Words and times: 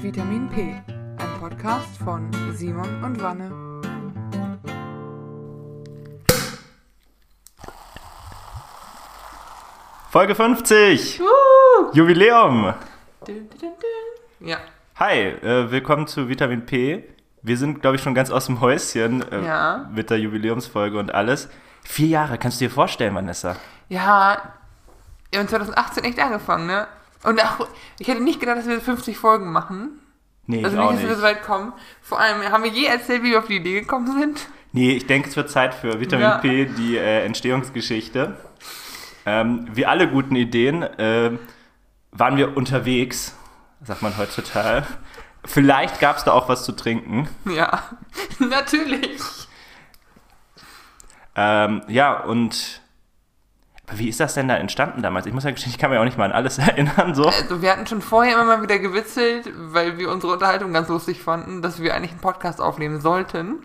Vitamin 0.00 0.48
P, 0.48 0.80
ein 1.18 1.40
Podcast 1.40 1.96
von 1.98 2.30
Simon 2.54 3.02
und 3.04 3.20
Wanne. 3.22 3.50
Folge 10.10 10.34
50! 10.34 11.20
Jubiläum! 11.92 12.74
Dün, 13.26 13.48
dün, 13.50 13.72
dün. 14.40 14.48
Ja. 14.48 14.56
Hi, 14.96 15.18
äh, 15.20 15.70
willkommen 15.70 16.06
zu 16.06 16.28
Vitamin 16.28 16.64
P. 16.66 17.04
Wir 17.42 17.56
sind, 17.56 17.80
glaube 17.82 17.96
ich, 17.96 18.02
schon 18.02 18.14
ganz 18.14 18.30
aus 18.30 18.46
dem 18.46 18.60
Häuschen 18.60 19.22
äh, 19.30 19.44
Ja. 19.44 19.86
mit 19.92 20.10
der 20.10 20.18
Jubiläumsfolge 20.18 20.98
und 20.98 21.14
alles. 21.14 21.48
Vier 21.84 22.08
Jahre, 22.08 22.38
kannst 22.38 22.60
du 22.60 22.64
dir 22.64 22.70
vorstellen, 22.70 23.14
Vanessa? 23.14 23.56
Ja, 23.88 24.42
wir 25.30 25.40
haben 25.40 25.48
2018 25.48 26.04
echt 26.04 26.18
angefangen, 26.18 26.66
ne? 26.66 26.86
Und 27.24 27.42
auch, 27.42 27.68
ich 27.98 28.08
hätte 28.08 28.22
nicht 28.22 28.40
gedacht, 28.40 28.58
dass 28.58 28.66
wir 28.66 28.80
50 28.80 29.18
Folgen 29.18 29.52
machen. 29.52 30.00
Nee, 30.46 30.64
Also 30.64 30.78
ich 30.78 30.90
nicht, 30.90 31.02
dass 31.02 31.08
wir 31.10 31.16
so 31.16 31.22
weit 31.22 31.42
kommen. 31.42 31.72
Vor 32.00 32.18
allem, 32.18 32.42
haben 32.50 32.62
wir 32.64 32.70
je 32.70 32.86
erzählt, 32.86 33.22
wie 33.22 33.30
wir 33.32 33.38
auf 33.40 33.46
die 33.46 33.56
Idee 33.56 33.80
gekommen 33.80 34.18
sind? 34.18 34.48
Nee, 34.72 34.92
ich 34.92 35.06
denke, 35.06 35.28
es 35.28 35.36
wird 35.36 35.50
Zeit 35.50 35.74
für 35.74 36.00
Vitamin 36.00 36.24
Ja. 36.26 36.38
P, 36.38 36.66
die 36.66 36.96
äh, 36.96 37.24
Entstehungsgeschichte. 37.24 38.36
Ähm, 39.26 39.66
wie 39.72 39.84
alle 39.84 40.08
guten 40.08 40.36
Ideen 40.36 40.82
äh, 40.82 41.32
waren 42.12 42.36
wir 42.36 42.56
unterwegs, 42.56 43.34
sagt 43.82 44.00
man 44.02 44.16
heutzutage. 44.16 44.86
Vielleicht 45.44 46.00
gab 46.00 46.16
es 46.16 46.24
da 46.24 46.32
auch 46.32 46.48
was 46.48 46.64
zu 46.64 46.72
trinken. 46.72 47.28
Ja, 47.44 47.82
natürlich. 48.38 49.20
Ähm, 51.34 51.82
ja, 51.88 52.20
und 52.24 52.80
wie 53.92 54.08
ist 54.08 54.20
das 54.20 54.34
denn 54.34 54.48
da 54.48 54.56
entstanden 54.56 55.02
damals? 55.02 55.26
Ich 55.26 55.32
muss 55.32 55.44
ja 55.44 55.50
gestehen, 55.50 55.72
ich 55.74 55.78
kann 55.78 55.90
mich 55.90 55.98
auch 55.98 56.04
nicht 56.04 56.18
mal 56.18 56.26
an 56.26 56.32
alles 56.32 56.58
erinnern. 56.58 57.14
So. 57.14 57.26
Also 57.26 57.62
wir 57.62 57.70
hatten 57.70 57.86
schon 57.86 58.02
vorher 58.02 58.34
immer 58.34 58.44
mal 58.44 58.62
wieder 58.62 58.78
gewitzelt, 58.78 59.50
weil 59.56 59.98
wir 59.98 60.10
unsere 60.10 60.32
Unterhaltung 60.32 60.72
ganz 60.72 60.88
lustig 60.88 61.22
fanden, 61.22 61.62
dass 61.62 61.80
wir 61.80 61.94
eigentlich 61.94 62.12
einen 62.12 62.20
Podcast 62.20 62.60
aufnehmen 62.60 63.00
sollten. 63.00 63.62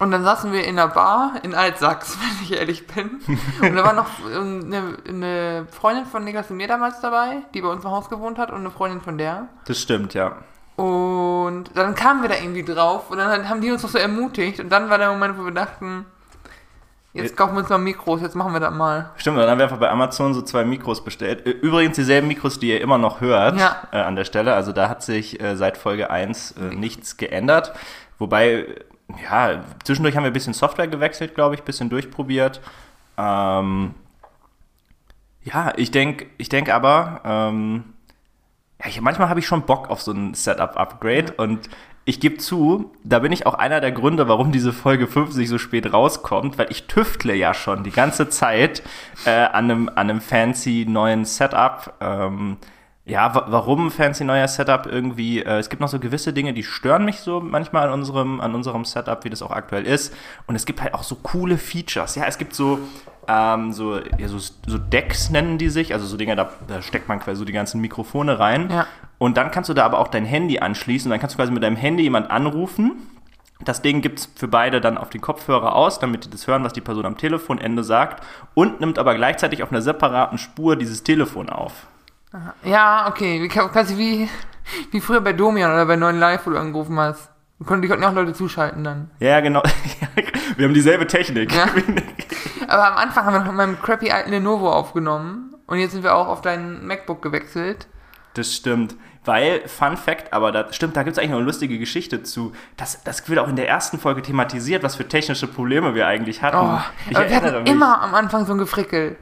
Und 0.00 0.12
dann 0.12 0.22
saßen 0.22 0.52
wir 0.52 0.62
in 0.64 0.78
einer 0.78 0.86
Bar 0.86 1.40
in 1.42 1.54
Altsachs, 1.54 2.16
wenn 2.20 2.44
ich 2.44 2.52
ehrlich 2.52 2.86
bin. 2.86 3.20
Und 3.60 3.74
da 3.74 3.84
war 3.84 3.92
noch 3.92 4.06
ähm, 4.32 4.62
eine, 4.66 4.96
eine 5.08 5.66
Freundin 5.70 6.06
von 6.06 6.24
Niklas 6.24 6.50
und 6.50 6.56
mir 6.56 6.68
damals 6.68 7.00
dabei, 7.00 7.42
die 7.52 7.62
bei 7.62 7.68
uns 7.68 7.84
im 7.84 7.90
Haus 7.90 8.08
gewohnt 8.08 8.38
hat 8.38 8.50
und 8.50 8.58
eine 8.58 8.70
Freundin 8.70 9.00
von 9.00 9.18
der. 9.18 9.48
Das 9.66 9.80
stimmt, 9.80 10.14
ja. 10.14 10.36
Und 10.76 11.70
dann 11.74 11.96
kamen 11.96 12.22
wir 12.22 12.28
da 12.28 12.36
irgendwie 12.36 12.62
drauf 12.62 13.10
und 13.10 13.18
dann 13.18 13.48
haben 13.48 13.60
die 13.60 13.72
uns 13.72 13.82
noch 13.82 13.90
so 13.90 13.98
ermutigt. 13.98 14.60
Und 14.60 14.68
dann 14.68 14.88
war 14.88 14.98
der 14.98 15.10
Moment, 15.10 15.36
wo 15.36 15.44
wir 15.44 15.50
dachten, 15.50 16.06
jetzt 17.22 17.36
kaufen 17.36 17.54
wir 17.54 17.60
uns 17.60 17.68
mal 17.68 17.78
Mikros, 17.78 18.20
jetzt 18.22 18.34
machen 18.34 18.52
wir 18.52 18.60
das 18.60 18.72
mal. 18.74 19.10
Stimmt, 19.16 19.38
dann 19.38 19.48
haben 19.48 19.58
wir 19.58 19.64
einfach 19.64 19.78
bei 19.78 19.90
Amazon 19.90 20.34
so 20.34 20.42
zwei 20.42 20.64
Mikros 20.64 21.04
bestellt. 21.04 21.46
Übrigens 21.46 21.96
dieselben 21.96 22.28
Mikros, 22.28 22.58
die 22.58 22.70
ihr 22.70 22.80
immer 22.80 22.98
noch 22.98 23.20
hört 23.20 23.58
Ja. 23.58 23.82
äh, 23.92 23.98
an 23.98 24.16
der 24.16 24.24
Stelle. 24.24 24.54
Also 24.54 24.72
da 24.72 24.88
hat 24.88 25.02
sich 25.02 25.40
äh, 25.40 25.56
seit 25.56 25.76
Folge 25.76 26.10
1 26.10 26.52
äh, 26.52 26.74
nichts 26.74 27.16
geändert. 27.16 27.72
Wobei, 28.18 28.66
ja, 29.30 29.62
zwischendurch 29.84 30.16
haben 30.16 30.24
wir 30.24 30.30
ein 30.30 30.34
bisschen 30.34 30.54
Software 30.54 30.88
gewechselt, 30.88 31.34
glaube 31.34 31.54
ich, 31.54 31.62
ein 31.62 31.64
bisschen 31.66 31.88
durchprobiert. 31.90 32.60
Ähm, 33.16 33.94
ja, 35.44 35.72
ich 35.76 35.90
denke 35.90 36.26
ich 36.36 36.48
denk 36.48 36.68
aber, 36.68 37.20
ähm, 37.24 37.84
ja, 38.80 38.86
ich, 38.88 39.00
manchmal 39.00 39.28
habe 39.28 39.40
ich 39.40 39.46
schon 39.46 39.62
Bock 39.62 39.88
auf 39.90 40.02
so 40.02 40.12
ein 40.12 40.34
Setup-Upgrade 40.34 41.32
und 41.36 41.68
ich 42.08 42.20
gebe 42.20 42.38
zu, 42.38 42.90
da 43.04 43.18
bin 43.18 43.32
ich 43.32 43.44
auch 43.44 43.52
einer 43.52 43.82
der 43.82 43.92
Gründe, 43.92 44.28
warum 44.28 44.50
diese 44.50 44.72
Folge 44.72 45.06
50 45.06 45.46
so 45.46 45.58
spät 45.58 45.92
rauskommt, 45.92 46.56
weil 46.56 46.68
ich 46.70 46.86
tüftle 46.86 47.34
ja 47.34 47.52
schon 47.52 47.84
die 47.84 47.90
ganze 47.90 48.30
Zeit 48.30 48.82
äh, 49.26 49.30
an, 49.30 49.70
einem, 49.70 49.88
an 49.90 50.08
einem 50.08 50.22
fancy 50.22 50.86
neuen 50.88 51.26
Setup. 51.26 51.92
Ähm, 52.00 52.56
ja, 53.04 53.34
wa 53.34 53.44
warum 53.48 53.90
fancy 53.90 54.24
neuer 54.24 54.48
Setup 54.48 54.86
irgendwie? 54.86 55.42
Äh, 55.42 55.58
es 55.58 55.68
gibt 55.68 55.80
noch 55.80 55.90
so 55.90 55.98
gewisse 55.98 56.32
Dinge, 56.32 56.54
die 56.54 56.62
stören 56.62 57.04
mich 57.04 57.20
so 57.20 57.40
manchmal 57.40 57.88
an 57.88 57.92
unserem, 57.92 58.40
an 58.40 58.54
unserem 58.54 58.86
Setup, 58.86 59.22
wie 59.24 59.30
das 59.30 59.42
auch 59.42 59.50
aktuell 59.50 59.84
ist. 59.84 60.14
Und 60.46 60.56
es 60.56 60.64
gibt 60.64 60.80
halt 60.80 60.94
auch 60.94 61.02
so 61.02 61.14
coole 61.16 61.58
Features. 61.58 62.14
Ja, 62.14 62.24
es 62.24 62.38
gibt 62.38 62.54
so, 62.54 62.78
ähm, 63.28 63.72
so, 63.72 63.98
ja, 63.98 64.26
so, 64.26 64.38
so 64.38 64.78
Decks 64.78 65.28
nennen 65.30 65.58
die 65.58 65.68
sich, 65.68 65.92
also 65.92 66.06
so 66.06 66.16
Dinge, 66.16 66.34
da, 66.34 66.50
da 66.66 66.80
steckt 66.80 67.08
man 67.08 67.20
quasi 67.20 67.38
so 67.38 67.44
die 67.44 67.52
ganzen 67.52 67.80
Mikrofone 67.80 68.38
rein. 68.38 68.70
Ja. 68.70 68.86
Und 69.18 69.36
dann 69.36 69.50
kannst 69.50 69.68
du 69.68 69.74
da 69.74 69.84
aber 69.84 69.98
auch 69.98 70.08
dein 70.08 70.24
Handy 70.24 70.58
anschließen. 70.60 71.08
Und 71.08 71.10
dann 71.10 71.20
kannst 71.20 71.34
du 71.34 71.38
quasi 71.38 71.52
mit 71.52 71.62
deinem 71.62 71.76
Handy 71.76 72.04
jemand 72.04 72.30
anrufen. 72.30 72.92
Das 73.64 73.82
Ding 73.82 74.00
gibt's 74.00 74.30
für 74.34 74.48
beide 74.48 74.80
dann 74.80 74.96
auf 74.96 75.10
den 75.10 75.20
Kopfhörer 75.20 75.74
aus, 75.74 75.98
damit 75.98 76.24
die 76.24 76.30
das 76.30 76.46
hören, 76.46 76.64
was 76.64 76.72
die 76.72 76.80
Person 76.80 77.04
am 77.04 77.18
Telefonende 77.18 77.84
sagt. 77.84 78.24
Und 78.54 78.80
nimmt 78.80 78.98
aber 78.98 79.14
gleichzeitig 79.14 79.62
auf 79.62 79.70
einer 79.70 79.82
separaten 79.82 80.38
Spur 80.38 80.76
dieses 80.76 81.02
Telefon 81.02 81.50
auf. 81.50 81.86
Ja, 82.64 83.08
okay. 83.08 83.42
Wie, 83.42 83.48
quasi 83.48 83.98
wie, 83.98 84.28
wie 84.90 85.00
früher 85.00 85.20
bei 85.20 85.32
Domian 85.32 85.72
oder 85.72 85.84
bei 85.86 85.96
9 85.96 86.18
Live, 86.18 86.46
wo 86.46 86.50
du 86.50 86.58
angerufen 86.58 86.98
hast. 86.98 87.30
Die 87.60 87.64
konnten, 87.64 87.82
die 87.82 87.88
konnten 87.88 88.04
ja 88.04 88.10
auch 88.10 88.14
Leute 88.14 88.34
zuschalten 88.34 88.84
dann. 88.84 89.10
Ja, 89.18 89.40
genau. 89.40 89.62
Wir 90.58 90.66
haben 90.66 90.74
dieselbe 90.74 91.06
Technik. 91.06 91.54
Ja. 91.54 91.66
Aber 92.66 92.88
am 92.88 92.96
Anfang 92.96 93.24
haben 93.24 93.34
wir 93.34 93.38
noch 93.38 93.46
mit 93.46 93.54
meinem 93.54 93.80
crappy 93.80 94.10
alten 94.10 94.30
Lenovo 94.30 94.72
aufgenommen. 94.72 95.54
Und 95.68 95.78
jetzt 95.78 95.92
sind 95.92 96.02
wir 96.02 96.16
auch 96.16 96.26
auf 96.26 96.40
dein 96.40 96.84
MacBook 96.84 97.22
gewechselt. 97.22 97.86
Das 98.34 98.52
stimmt. 98.52 98.96
Weil, 99.24 99.68
Fun 99.68 99.96
Fact, 99.96 100.32
aber 100.32 100.50
das 100.50 100.74
stimmt, 100.74 100.96
da 100.96 101.04
gibt 101.04 101.12
es 101.12 101.18
eigentlich 101.18 101.30
noch 101.30 101.36
eine 101.36 101.46
lustige 101.46 101.78
Geschichte 101.78 102.24
zu. 102.24 102.52
Das, 102.76 103.04
das 103.04 103.28
wird 103.28 103.38
auch 103.38 103.46
in 103.46 103.54
der 103.54 103.68
ersten 103.68 104.00
Folge 104.00 104.20
thematisiert, 104.20 104.82
was 104.82 104.96
für 104.96 105.06
technische 105.06 105.46
Probleme 105.46 105.94
wir 105.94 106.08
eigentlich 106.08 106.42
hatten. 106.42 106.56
Oh, 106.56 106.80
ich 107.08 107.16
aber 107.16 107.28
wir 107.28 107.36
hatten 107.36 107.62
mich. 107.62 107.70
immer 107.70 108.02
am 108.02 108.16
Anfang 108.16 108.44
so 108.44 108.52
ein 108.52 108.58
Gefrickel. 108.58 109.16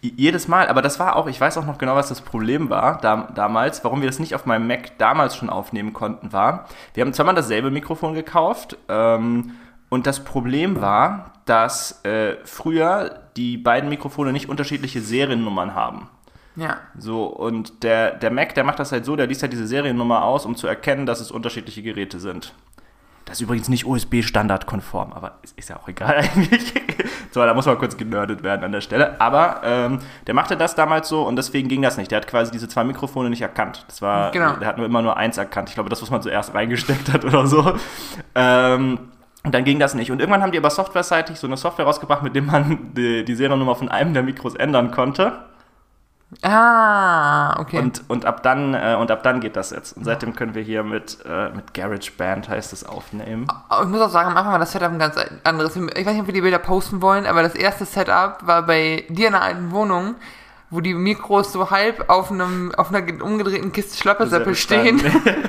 Jedes 0.00 0.48
Mal, 0.48 0.68
aber 0.68 0.80
das 0.80 0.98
war 0.98 1.16
auch, 1.16 1.26
ich 1.26 1.38
weiß 1.38 1.58
auch 1.58 1.66
noch 1.66 1.76
genau, 1.76 1.94
was 1.94 2.08
das 2.08 2.22
Problem 2.22 2.70
war 2.70 2.98
da, 3.02 3.28
damals, 3.34 3.84
warum 3.84 4.00
wir 4.00 4.08
das 4.08 4.18
nicht 4.18 4.34
auf 4.34 4.46
meinem 4.46 4.66
Mac 4.66 4.96
damals 4.96 5.36
schon 5.36 5.50
aufnehmen 5.50 5.92
konnten, 5.92 6.32
war, 6.32 6.66
wir 6.94 7.04
haben 7.04 7.12
zweimal 7.12 7.34
dasselbe 7.34 7.70
Mikrofon 7.70 8.14
gekauft 8.14 8.78
ähm, 8.88 9.56
und 9.90 10.06
das 10.06 10.24
Problem 10.24 10.80
war, 10.80 11.32
dass 11.44 12.02
äh, 12.04 12.36
früher 12.44 13.20
die 13.36 13.58
beiden 13.58 13.90
Mikrofone 13.90 14.32
nicht 14.32 14.48
unterschiedliche 14.48 15.00
Seriennummern 15.02 15.74
haben. 15.74 16.08
Ja. 16.56 16.78
So, 16.98 17.24
und 17.26 17.82
der, 17.82 18.12
der 18.12 18.30
Mac, 18.30 18.54
der 18.54 18.64
macht 18.64 18.78
das 18.78 18.92
halt 18.92 19.04
so, 19.04 19.16
der 19.16 19.26
liest 19.26 19.42
halt 19.42 19.52
diese 19.52 19.66
Seriennummer 19.66 20.24
aus, 20.24 20.46
um 20.46 20.56
zu 20.56 20.66
erkennen, 20.66 21.06
dass 21.06 21.20
es 21.20 21.30
unterschiedliche 21.30 21.82
Geräte 21.82 22.18
sind. 22.20 22.54
Das 23.24 23.36
ist 23.38 23.42
übrigens 23.42 23.68
nicht 23.68 23.86
USB-Standardkonform, 23.86 25.12
aber 25.12 25.38
ist, 25.42 25.56
ist 25.56 25.68
ja 25.68 25.76
auch 25.76 25.86
egal 25.88 26.16
eigentlich. 26.34 26.72
so, 27.30 27.40
da 27.44 27.54
muss 27.54 27.66
mal 27.66 27.76
kurz 27.76 27.96
genördet 27.96 28.42
werden 28.42 28.64
an 28.64 28.72
der 28.72 28.80
Stelle. 28.80 29.20
Aber 29.20 29.60
ähm, 29.64 29.98
der 30.26 30.34
machte 30.34 30.56
das 30.56 30.74
damals 30.74 31.08
so 31.08 31.22
und 31.22 31.36
deswegen 31.36 31.68
ging 31.68 31.82
das 31.82 31.96
nicht. 31.96 32.10
Der 32.10 32.16
hat 32.18 32.26
quasi 32.26 32.50
diese 32.50 32.68
zwei 32.68 32.82
Mikrofone 32.82 33.30
nicht 33.30 33.42
erkannt. 33.42 33.84
Das 33.88 34.02
war, 34.02 34.32
Genau. 34.32 34.54
der 34.54 34.66
hat 34.68 34.76
nur 34.78 34.86
immer 34.86 35.02
nur 35.02 35.16
eins 35.16 35.38
erkannt. 35.38 35.68
Ich 35.68 35.74
glaube, 35.76 35.90
das, 35.90 36.02
was 36.02 36.10
man 36.10 36.22
zuerst 36.22 36.54
reingesteckt 36.54 37.12
hat 37.12 37.24
oder 37.24 37.46
so. 37.46 37.74
Ähm, 38.34 38.98
und 39.42 39.54
dann 39.54 39.64
ging 39.64 39.78
das 39.78 39.94
nicht. 39.94 40.10
Und 40.10 40.20
irgendwann 40.20 40.42
haben 40.42 40.52
die 40.52 40.58
aber 40.58 40.70
softwareseitig 40.70 41.38
so 41.38 41.46
eine 41.46 41.56
Software 41.56 41.86
rausgebracht, 41.86 42.22
mit 42.22 42.34
dem 42.36 42.46
man 42.46 42.92
die, 42.94 43.24
die 43.24 43.34
Seriennummer 43.34 43.74
von 43.74 43.88
einem 43.88 44.12
der 44.12 44.22
Mikros 44.22 44.54
ändern 44.54 44.90
konnte. 44.90 45.44
Ah, 46.42 47.58
okay. 47.58 47.78
Und, 47.78 48.04
und, 48.08 48.24
ab 48.24 48.42
dann, 48.44 48.74
äh, 48.74 48.96
und 48.98 49.10
ab 49.10 49.22
dann 49.24 49.40
geht 49.40 49.56
das 49.56 49.70
jetzt. 49.70 49.96
Und 49.96 50.04
seitdem 50.04 50.36
können 50.36 50.54
wir 50.54 50.62
hier 50.62 50.84
mit, 50.84 51.18
äh, 51.26 51.50
mit 51.50 51.74
GarageBand 51.74 52.48
heißt 52.48 52.72
es 52.72 52.84
aufnehmen. 52.84 53.46
Aber 53.68 53.82
ich 53.82 53.88
muss 53.88 54.00
auch 54.00 54.10
sagen, 54.10 54.30
am 54.30 54.36
Anfang 54.36 54.52
war 54.52 54.58
das 54.60 54.70
Setup 54.70 54.92
ein 54.92 54.98
ganz 55.00 55.16
anderes. 55.42 55.74
Ich 55.74 55.82
weiß 55.82 56.12
nicht, 56.12 56.20
ob 56.20 56.26
wir 56.26 56.34
die 56.34 56.40
Bilder 56.40 56.60
posten 56.60 57.02
wollen, 57.02 57.26
aber 57.26 57.42
das 57.42 57.56
erste 57.56 57.84
Setup 57.84 58.46
war 58.46 58.62
bei 58.62 59.04
dir 59.08 59.28
in 59.28 59.34
einer 59.34 59.42
alten 59.42 59.72
Wohnung, 59.72 60.14
wo 60.70 60.80
die 60.80 60.94
Mikros 60.94 61.52
so 61.52 61.70
halb 61.70 62.08
auf 62.08 62.30
einem 62.30 62.72
auf 62.76 62.94
einer 62.94 63.24
umgedrehten 63.24 63.72
Kiste 63.72 63.96
Schlapperseppel 63.96 64.54
stehen. 64.54 65.02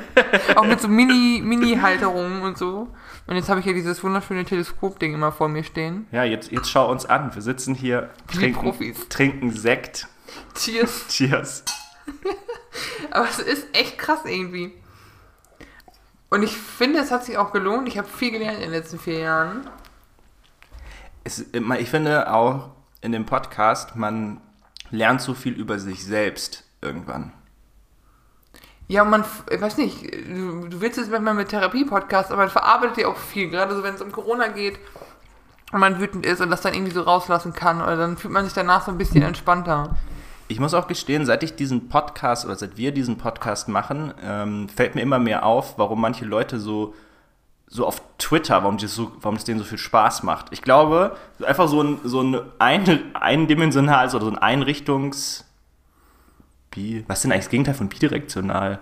auch 0.55 0.65
mit 0.65 0.81
so 0.81 0.87
Mini, 0.87 1.43
Mini-Halterungen 1.43 2.41
und 2.41 2.57
so. 2.57 2.87
Und 3.27 3.35
jetzt 3.35 3.49
habe 3.49 3.59
ich 3.59 3.65
hier 3.65 3.73
dieses 3.73 4.03
wunderschöne 4.03 4.45
Teleskop-Ding 4.45 5.13
immer 5.13 5.31
vor 5.31 5.47
mir 5.47 5.63
stehen. 5.63 6.07
Ja, 6.11 6.23
jetzt, 6.23 6.51
jetzt 6.51 6.69
schau 6.69 6.89
uns 6.91 7.05
an. 7.05 7.33
Wir 7.33 7.41
sitzen 7.41 7.75
hier, 7.75 8.09
trinken, 8.27 8.95
trinken 9.09 9.51
Sekt. 9.51 10.07
Cheers. 10.55 11.05
Cheers. 11.09 11.63
Aber 13.11 13.29
es 13.29 13.39
ist 13.39 13.67
echt 13.73 13.97
krass 13.97 14.21
irgendwie. 14.25 14.73
Und 16.29 16.43
ich 16.43 16.55
finde, 16.55 16.99
es 16.99 17.11
hat 17.11 17.25
sich 17.25 17.37
auch 17.37 17.51
gelohnt. 17.51 17.87
Ich 17.87 17.97
habe 17.97 18.07
viel 18.07 18.31
gelernt 18.31 18.57
in 18.57 18.63
den 18.63 18.71
letzten 18.71 18.99
vier 18.99 19.19
Jahren. 19.19 19.69
Es, 21.23 21.45
ich 21.53 21.89
finde 21.89 22.31
auch 22.31 22.71
in 23.01 23.11
dem 23.11 23.25
Podcast, 23.25 23.95
man 23.95 24.41
lernt 24.89 25.21
so 25.21 25.33
viel 25.33 25.53
über 25.53 25.79
sich 25.79 26.03
selbst 26.03 26.63
irgendwann. 26.81 27.33
Ja, 28.91 29.05
man, 29.05 29.23
ich 29.49 29.61
weiß 29.61 29.77
nicht, 29.77 30.03
du, 30.03 30.67
du 30.67 30.81
willst 30.81 30.97
jetzt 30.97 31.09
manchmal 31.09 31.33
mit 31.33 31.47
Therapie-Podcast, 31.47 32.29
aber 32.29 32.41
man 32.41 32.49
verarbeitet 32.49 32.97
ja 32.97 33.07
auch 33.07 33.15
viel, 33.15 33.49
gerade 33.49 33.73
so, 33.73 33.83
wenn 33.83 33.95
es 33.95 34.01
um 34.01 34.11
Corona 34.11 34.49
geht 34.49 34.79
und 35.71 35.79
man 35.79 36.01
wütend 36.01 36.25
ist 36.25 36.41
und 36.41 36.51
das 36.51 36.59
dann 36.59 36.73
irgendwie 36.73 36.91
so 36.91 37.01
rauslassen 37.03 37.53
kann, 37.53 37.81
oder 37.81 37.95
dann 37.95 38.17
fühlt 38.17 38.33
man 38.33 38.43
sich 38.43 38.53
danach 38.53 38.85
so 38.85 38.91
ein 38.91 38.97
bisschen 38.97 39.21
entspannter. 39.21 39.95
Ich 40.49 40.59
muss 40.59 40.73
auch 40.73 40.87
gestehen, 40.87 41.25
seit 41.25 41.41
ich 41.41 41.55
diesen 41.55 41.87
Podcast 41.87 42.43
oder 42.43 42.57
seit 42.57 42.75
wir 42.75 42.91
diesen 42.91 43.17
Podcast 43.17 43.69
machen, 43.69 44.13
ähm, 44.21 44.67
fällt 44.67 44.95
mir 44.95 45.01
immer 45.01 45.19
mehr 45.19 45.45
auf, 45.45 45.77
warum 45.77 46.01
manche 46.01 46.25
Leute 46.25 46.59
so, 46.59 46.93
so 47.67 47.87
auf 47.87 48.01
Twitter, 48.17 48.61
warum, 48.63 48.75
die 48.75 48.87
so, 48.87 49.13
es 49.37 49.45
denen 49.45 49.59
so 49.59 49.65
viel 49.65 49.77
Spaß 49.77 50.23
macht. 50.23 50.47
Ich 50.51 50.63
glaube, 50.63 51.15
einfach 51.47 51.69
so 51.69 51.81
ein, 51.81 51.99
so 52.03 52.19
ein, 52.19 52.41
ein 52.59 53.15
eindimensionales 53.15 54.13
oder 54.15 54.25
so 54.25 54.31
ein 54.31 54.37
Einrichtungs... 54.37 55.45
Bi, 56.71 57.03
was 57.07 57.19
ist 57.19 57.23
denn 57.23 57.31
eigentlich 57.31 57.45
das 57.45 57.51
Gegenteil 57.51 57.73
von 57.75 57.89
bidirektional? 57.89 58.79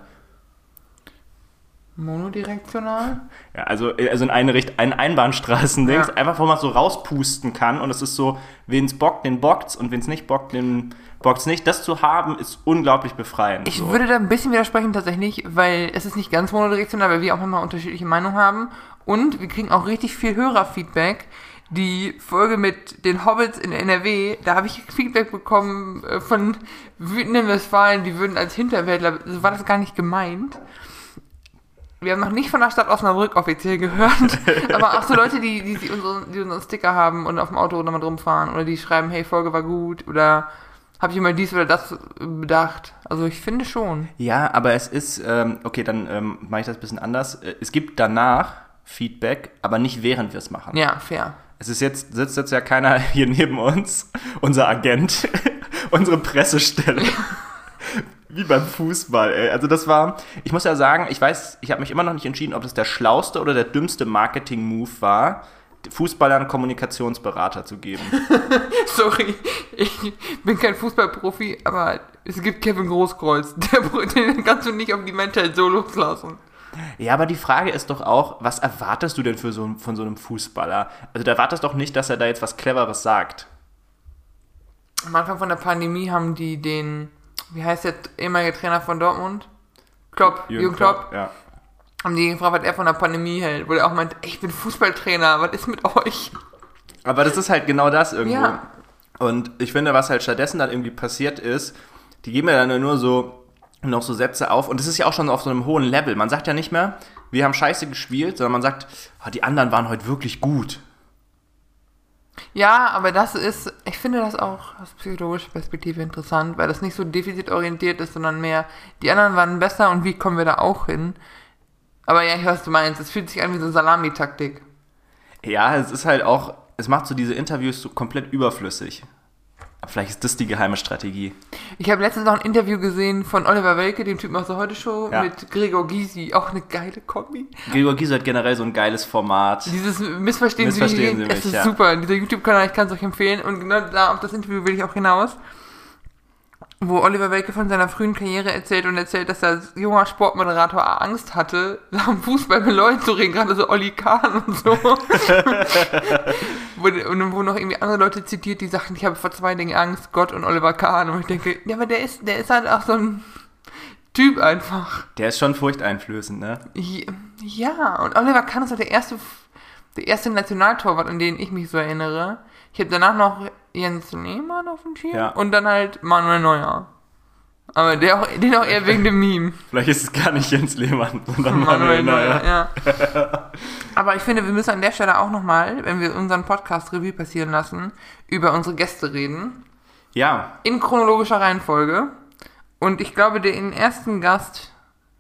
Monodirektional? 1.96 3.20
Ja, 3.56 3.64
also, 3.64 3.92
also 3.94 4.24
in 4.24 4.30
eine 4.30 4.54
Richt 4.54 4.80
ein 4.80 4.94
Einbahnstraßendings, 4.94 6.08
Ja. 6.08 6.14
einfach 6.14 6.40
wo 6.40 6.46
man 6.46 6.58
so 6.58 6.70
rauspusten 6.70 7.52
kann 7.54 7.82
und 7.82 7.90
es 7.90 8.02
ist 8.02 8.16
so, 8.16 8.38
wen 8.68 8.86
es 8.86 8.98
bockt, 8.98 9.26
den 9.26 9.42
bockt's 9.42 9.76
und 9.76 9.92
wen 9.92 10.00
es 10.00 10.08
nicht 10.08 10.26
bockt, 10.26 10.54
den 10.54 10.96
bockt's 11.22 11.46
nicht. 11.46 11.68
Das 11.68 11.84
zu 11.84 12.02
haben, 12.02 12.40
ist 12.40 12.60
unglaublich 12.64 13.14
befreiend. 13.14 13.68
Ich 13.68 13.80
so. 13.80 13.90
würde 13.92 14.08
da 14.08 14.16
ein 14.16 14.30
bisschen 14.30 14.52
widersprechen 14.52 14.94
tatsächlich, 14.94 15.44
weil 15.48 15.92
es 15.94 16.06
ist 16.06 16.16
nicht 16.16 16.32
ganz 16.32 16.54
monodirektional, 16.54 17.10
weil 17.10 17.22
wir 17.22 17.34
auch 17.34 17.40
manchmal 17.40 17.64
unterschiedliche 17.64 18.06
Meinungen 18.06 18.38
haben. 18.38 18.70
Und 19.06 19.42
wir 19.42 19.48
kriegen 19.48 19.72
auch 19.72 19.86
richtig 19.88 20.16
viel 20.16 20.36
Hörerfeedback. 20.36 21.28
Die 21.72 22.16
Folge 22.20 22.58
mit 22.58 23.06
den 23.06 23.26
Hobbits 23.26 23.60
in 23.60 23.72
NRW, 23.72 24.38
da 24.44 24.56
habe 24.56 24.66
ich 24.68 24.82
Feedback 24.92 25.32
bekommen 25.32 26.04
äh, 26.04 26.20
von 26.20 26.58
wütenden 26.98 27.48
Westfalen, 27.48 28.04
die 28.04 28.18
würden 28.18 28.38
als 28.38 28.56
Hinterwäldler, 28.56 29.20
so 29.26 29.44
war 29.44 29.52
das 29.52 29.66
gar 29.66 29.78
nicht 29.78 29.96
gemeint. 29.96 30.58
Wir 32.02 32.14
haben 32.14 32.22
noch 32.22 32.32
nicht 32.32 32.50
von 32.50 32.62
der 32.62 32.72
Stadt 32.72 32.88
Osnabrück 32.88 33.36
offiziell 33.36 33.78
gehört, 33.78 34.40
aber 34.74 34.98
auch 34.98 35.04
so 35.04 35.14
Leute, 35.14 35.40
die, 35.40 35.62
die, 35.62 35.78
die, 35.78 35.90
unseren, 35.90 36.32
die 36.32 36.40
unseren 36.40 36.62
Sticker 36.62 36.96
haben 36.96 37.26
und 37.26 37.38
auf 37.38 37.50
dem 37.50 37.58
Auto 37.58 37.84
nochmal 37.84 38.02
rumfahren 38.02 38.50
oder 38.54 38.64
die 38.66 38.78
schreiben, 38.78 39.10
hey, 39.10 39.24
Folge 39.24 39.54
war 39.54 39.64
gut 39.64 40.08
oder 40.08 40.48
habe 41.00 41.14
ich 41.14 41.20
mal 41.20 41.34
dies 41.34 41.54
oder 41.54 41.66
das 41.66 41.96
bedacht. 42.20 42.94
Also 43.08 43.26
ich 43.26 43.40
finde 43.40 43.66
schon. 43.66 44.10
Ja, 44.18 44.54
aber 44.54 44.74
es 44.74 44.88
ist, 44.88 45.22
ähm, 45.26 45.60
okay, 45.64 45.84
dann 45.84 46.08
ähm, 46.10 46.38
mache 46.50 46.62
ich 46.62 46.68
das 46.68 46.78
ein 46.78 46.82
bisschen 46.82 47.00
anders. 47.00 47.36
Äh, 47.36 47.56
Es 47.62 47.72
gibt 47.72 48.00
danach 48.00 48.54
Feedback, 48.86 49.52
aber 49.62 49.78
nicht 49.78 50.02
während 50.02 50.34
wir 50.34 50.40
es 50.40 50.50
machen. 50.52 50.76
Ja, 50.76 51.00
fair. 51.00 51.36
Es 51.62 51.68
ist 51.68 51.82
jetzt, 51.82 52.14
sitzt 52.14 52.38
jetzt 52.38 52.52
ja 52.52 52.62
keiner 52.62 52.98
hier 53.14 53.28
neben 53.28 53.60
uns, 53.60 54.10
unser 54.42 54.68
Agent, 54.68 55.28
unsere 55.92 56.18
Pressestelle. 56.18 57.04
Wie 58.30 58.44
beim 58.44 58.66
Fußball, 58.66 59.34
ey. 59.34 59.50
Also 59.50 59.68
das 59.68 59.88
war, 59.88 60.18
ich 60.44 60.54
muss 60.54 60.64
ja 60.64 60.76
sagen, 60.76 61.08
ich 61.10 61.20
weiß, 61.20 61.58
ich 61.62 61.72
habe 61.72 61.82
mich 61.82 61.92
immer 61.92 62.04
noch 62.04 62.14
nicht 62.14 62.26
entschieden, 62.26 62.54
ob 62.54 62.62
das 62.64 62.74
der 62.74 62.86
schlauste 62.86 63.42
oder 63.42 63.54
der 63.54 63.64
dümmste 63.66 64.06
Marketing-Move 64.06 64.90
war, 65.00 65.48
Fußballern 65.90 66.48
Kommunikationsberater 66.48 67.66
zu 67.66 67.78
geben. 67.78 68.04
Sorry, 68.86 69.34
ich 69.76 70.14
bin 70.44 70.60
kein 70.60 70.76
Fußballprofi, 70.76 71.60
aber 71.64 72.02
es 72.24 72.42
gibt 72.42 72.62
Kevin 72.62 72.88
Großkreuz. 72.88 73.56
Den 74.14 74.44
kannst 74.44 74.68
du 74.68 74.74
nicht 74.74 74.94
auf 74.94 75.04
die 75.06 75.14
Menschheit 75.14 75.56
so 75.56 75.68
loslassen. 75.68 76.38
Ja, 76.98 77.14
aber 77.14 77.26
die 77.26 77.36
Frage 77.36 77.72
ist 77.72 77.90
doch 77.90 78.02
auch, 78.02 78.38
was 78.42 78.60
erwartest 78.60 79.18
du 79.18 79.24
denn 79.24 79.38
für 79.38 79.52
so, 79.52 79.76
von 79.78 79.96
so 79.96 80.02
einem 80.04 80.18
Fußballer? 80.18 80.90
Also 81.14 81.24
du 81.24 81.32
erwartest 81.32 81.64
doch 81.64 81.74
nicht, 81.74 81.96
dass 81.96 82.10
er 82.10 82.18
da 82.18 82.26
jetzt 82.26 82.42
was 82.42 82.58
Cleveres 82.58 83.02
sagt. 83.04 83.48
Am 85.06 85.16
Anfang 85.16 85.38
von 85.40 85.50
der 85.50 85.56
Pandemie 85.56 86.12
haben 86.12 86.36
die 86.36 86.62
den, 86.62 87.10
wie 87.52 87.64
heißt 87.64 87.86
der 87.86 87.94
ehemalige 88.18 88.58
Trainer 88.58 88.82
von 88.82 89.00
Dortmund? 89.00 89.48
Klopp, 90.12 90.44
Jürgen, 90.50 90.76
Klopp, 90.76 91.12
Ja. 91.14 91.30
haben 92.04 92.16
die 92.16 92.30
gefragt, 92.32 92.58
was 92.60 92.64
er 92.64 92.74
von 92.74 92.86
der 92.86 92.94
Pandemie 92.94 93.40
hält. 93.42 93.68
Wo 93.70 93.74
er 93.74 93.88
auch 93.88 93.94
meint, 93.94 94.16
ey, 94.22 94.30
ich 94.30 94.42
bin 94.42 94.50
Fußballtrainer, 94.50 95.40
was 95.40 95.54
ist 95.54 95.68
mit 95.68 95.84
euch? 95.86 96.32
Aber 97.04 97.24
das 97.24 97.38
ist 97.38 97.50
halt 97.50 97.66
genau 97.66 97.90
das 97.90 98.12
irgendwo. 98.14 98.42
Ja. 98.42 98.64
Und 99.20 99.52
ich 99.60 99.72
finde, 99.72 99.94
was 99.94 100.10
halt 100.10 100.22
stattdessen 100.24 100.60
dann 100.60 100.70
irgendwie 100.70 100.92
passiert 100.92 101.40
ist, 101.40 101.76
die 102.26 102.32
geben 102.34 102.50
ja 102.50 102.66
dann 102.66 102.82
nur 102.82 102.98
so 102.98 103.39
noch 103.82 104.02
so 104.02 104.14
Sätze 104.14 104.52
auf 104.52 104.68
und 104.68 104.80
das 104.80 104.88
ist 104.88 104.98
ja 104.98 105.06
auch 105.06 105.14
schon 105.14 105.30
auf 105.30 105.42
so 105.42 105.50
einem 105.50 105.66
hohen 105.66 105.84
Level. 105.84 106.16
Man 106.16 106.30
sagt 106.30 106.48
ja 106.48 106.54
nicht 106.54 106.72
mehr, 106.72 106.98
wir 107.32 107.46
haben 107.46 107.54
scheiße 107.54 107.88
gespielt, 107.88 108.38
sondern 108.38 108.54
man 108.54 108.62
sagt, 108.62 108.88
ah, 109.20 109.30
die 109.30 109.44
anderen 109.44 109.72
waren 109.72 109.90
heute 109.90 110.06
wirklich 110.08 110.42
gut. 110.42 110.80
Ja, 112.54 112.88
aber 112.90 113.12
das 113.12 113.36
ist, 113.36 113.74
ich 113.86 113.98
finde 113.98 114.20
das 114.20 114.36
auch 114.36 114.80
aus 114.80 114.94
psychologischer 114.98 115.52
Perspektive 115.52 116.02
interessant, 116.02 116.58
weil 116.58 116.68
das 116.68 116.82
nicht 116.82 116.96
so 116.96 117.04
defizitorientiert 117.04 118.00
ist, 118.02 118.14
sondern 118.14 118.42
mehr, 118.42 118.66
die 119.02 119.12
anderen 119.12 119.36
waren 119.36 119.60
besser 119.60 119.90
und 119.92 120.04
wie 120.04 120.14
kommen 120.14 120.38
wir 120.38 120.46
da 120.46 120.56
auch 120.56 120.88
hin? 120.88 121.16
Aber 122.06 122.24
ja, 122.24 122.36
ich 122.36 122.46
weiß, 122.46 122.60
was 122.60 122.64
du 122.64 122.72
meinst. 122.72 123.00
Es 123.00 123.12
fühlt 123.12 123.30
sich 123.30 123.44
an 123.44 123.54
wie 123.54 123.60
so 123.60 123.66
eine 123.66 123.72
Salami-Taktik. 123.72 124.62
Ja, 125.46 125.76
es 125.76 125.92
ist 125.92 126.06
halt 126.06 126.24
auch, 126.24 126.56
es 126.78 126.88
macht 126.88 127.06
so 127.06 127.14
diese 127.14 127.36
Interviews 127.36 127.82
so 127.82 127.90
komplett 127.90 128.34
überflüssig. 128.34 129.04
Aber 129.82 129.92
vielleicht 129.92 130.10
ist 130.10 130.24
das 130.26 130.36
die 130.36 130.46
geheime 130.46 130.76
Strategie. 130.76 131.34
Ich 131.78 131.90
habe 131.90 132.02
letztens 132.02 132.26
noch 132.26 132.34
ein 132.34 132.42
Interview 132.42 132.80
gesehen 132.80 133.24
von 133.24 133.48
Oliver 133.48 133.78
Welke, 133.78 134.04
dem 134.04 134.18
Typen 134.18 134.36
aus 134.36 134.48
der 134.48 134.58
Heute-Show, 134.58 135.10
Ja. 135.12 135.24
mit 135.24 135.50
Gregor 135.50 135.88
Gysi. 135.88 136.34
Auch 136.34 136.50
eine 136.50 136.62
geile 136.62 137.00
Kombi. 137.06 137.48
Gregor 137.72 137.96
Gysi 137.96 138.14
hat 138.14 138.26
generell 138.26 138.56
so 138.58 138.64
ein 138.64 138.74
geiles 138.74 139.06
Format. 139.06 139.66
Dieses 139.68 140.00
Missverstehen, 140.00 140.68
Missverstehen 140.68 141.18
Sie 141.18 141.24
Sie 141.24 141.28
mich, 141.30 141.38
es 141.38 141.46
ist 141.46 141.54
ja. 141.54 141.64
super. 141.64 141.96
Dieser 141.96 142.16
YouTube-Kanal, 142.16 142.66
ich 142.68 142.74
kann 142.74 142.88
es 142.88 142.94
euch 142.94 143.04
empfehlen. 143.04 143.42
Und 143.42 143.62
genau 143.62 143.80
da 143.80 144.12
auf 144.14 144.20
das 144.20 144.34
Interview 144.34 144.66
will 144.66 144.74
ich 144.74 144.84
auch 144.84 144.94
hinaus. 144.94 145.38
Wo 146.82 147.00
Oliver 147.00 147.30
Welke 147.30 147.52
von 147.52 147.68
seiner 147.68 147.90
frühen 147.90 148.14
Karriere 148.14 148.54
erzählt 148.54 148.86
und 148.86 148.96
erzählt, 148.96 149.28
dass 149.28 149.44
er 149.44 149.50
als 149.50 149.74
junger 149.76 150.06
Sportmoderator 150.06 151.02
Angst 151.02 151.36
hatte, 151.36 151.82
am 152.06 152.24
Fußball 152.24 152.62
mit 152.62 152.74
Leuten 152.74 153.02
zu 153.02 153.12
reden, 153.12 153.34
gerade 153.34 153.54
so 153.54 153.68
Olli 153.68 153.92
Kahn 153.92 154.44
und 154.48 154.58
so. 154.58 154.72
und 156.82 157.34
wo 157.34 157.44
noch 157.44 157.58
irgendwie 157.58 157.82
andere 157.82 158.00
Leute 158.00 158.24
zitiert, 158.24 158.62
die 158.62 158.68
sagten, 158.68 158.96
ich 158.96 159.04
habe 159.04 159.18
vor 159.18 159.32
zwei 159.32 159.56
Dingen 159.56 159.76
Angst, 159.76 160.14
Gott 160.14 160.32
und 160.32 160.46
Oliver 160.46 160.72
Kahn. 160.72 161.10
Und 161.10 161.20
ich 161.20 161.26
denke, 161.26 161.60
ja, 161.66 161.76
aber 161.76 161.86
der 161.86 162.00
ist, 162.00 162.26
der 162.26 162.38
ist 162.38 162.50
halt 162.50 162.66
auch 162.66 162.84
so 162.84 162.94
ein 162.94 163.26
Typ 164.14 164.38
einfach. 164.38 165.06
Der 165.18 165.28
ist 165.28 165.40
schon 165.40 165.56
furchteinflößend, 165.56 166.40
ne? 166.40 166.62
Ja, 167.42 168.02
und 168.02 168.16
Oliver 168.16 168.44
Kahn 168.44 168.64
ist 168.64 168.70
halt 168.70 168.80
der 168.80 168.92
erste, 168.92 169.16
der 169.98 170.08
erste 170.08 170.30
Nationaltorwart, 170.30 171.10
an 171.10 171.20
den 171.20 171.40
ich 171.42 171.52
mich 171.52 171.70
so 171.70 171.78
erinnere. 171.78 172.38
Ich 172.72 172.80
habe 172.80 172.90
danach 172.90 173.16
noch 173.16 173.50
Jens 173.80 174.12
Lehmann 174.12 174.68
auf 174.68 174.84
dem 174.84 174.96
Schirm 174.96 175.16
Ja. 175.16 175.30
und 175.30 175.52
dann 175.52 175.66
halt 175.68 176.02
Manuel 176.04 176.40
Neuer. 176.40 176.88
Aber 177.76 177.96
der 177.98 178.20
auch, 178.20 178.28
den 178.38 178.56
auch 178.56 178.66
eher 178.66 178.88
wegen 178.88 179.04
dem 179.04 179.20
Meme. 179.20 179.54
Vielleicht 179.70 179.90
ist 179.90 180.04
es 180.04 180.12
gar 180.12 180.32
nicht 180.32 180.50
Jens 180.52 180.76
Lehmann, 180.76 181.22
sondern 181.28 181.60
Manuel 181.60 182.02
Neuer. 182.04 182.42
ja. 182.44 182.70
Aber 183.96 184.16
ich 184.16 184.22
finde, 184.24 184.44
wir 184.46 184.52
müssen 184.54 184.72
an 184.72 184.82
der 184.82 184.92
Stelle 184.92 185.20
auch 185.20 185.30
nochmal, 185.30 185.86
wenn 185.86 186.00
wir 186.00 186.16
unseren 186.16 186.46
Podcast 186.46 186.92
Revue 186.94 187.14
passieren 187.14 187.52
lassen, 187.52 187.92
über 188.28 188.54
unsere 188.54 188.76
Gäste 188.76 189.14
reden. 189.14 189.66
Ja, 190.14 190.54
In 190.64 190.80
chronologischer 190.80 191.40
Reihenfolge. 191.40 192.08
Und 192.80 193.02
ich 193.02 193.14
glaube, 193.14 193.40
den 193.42 193.72
ersten 193.74 194.22
Gast, 194.22 194.72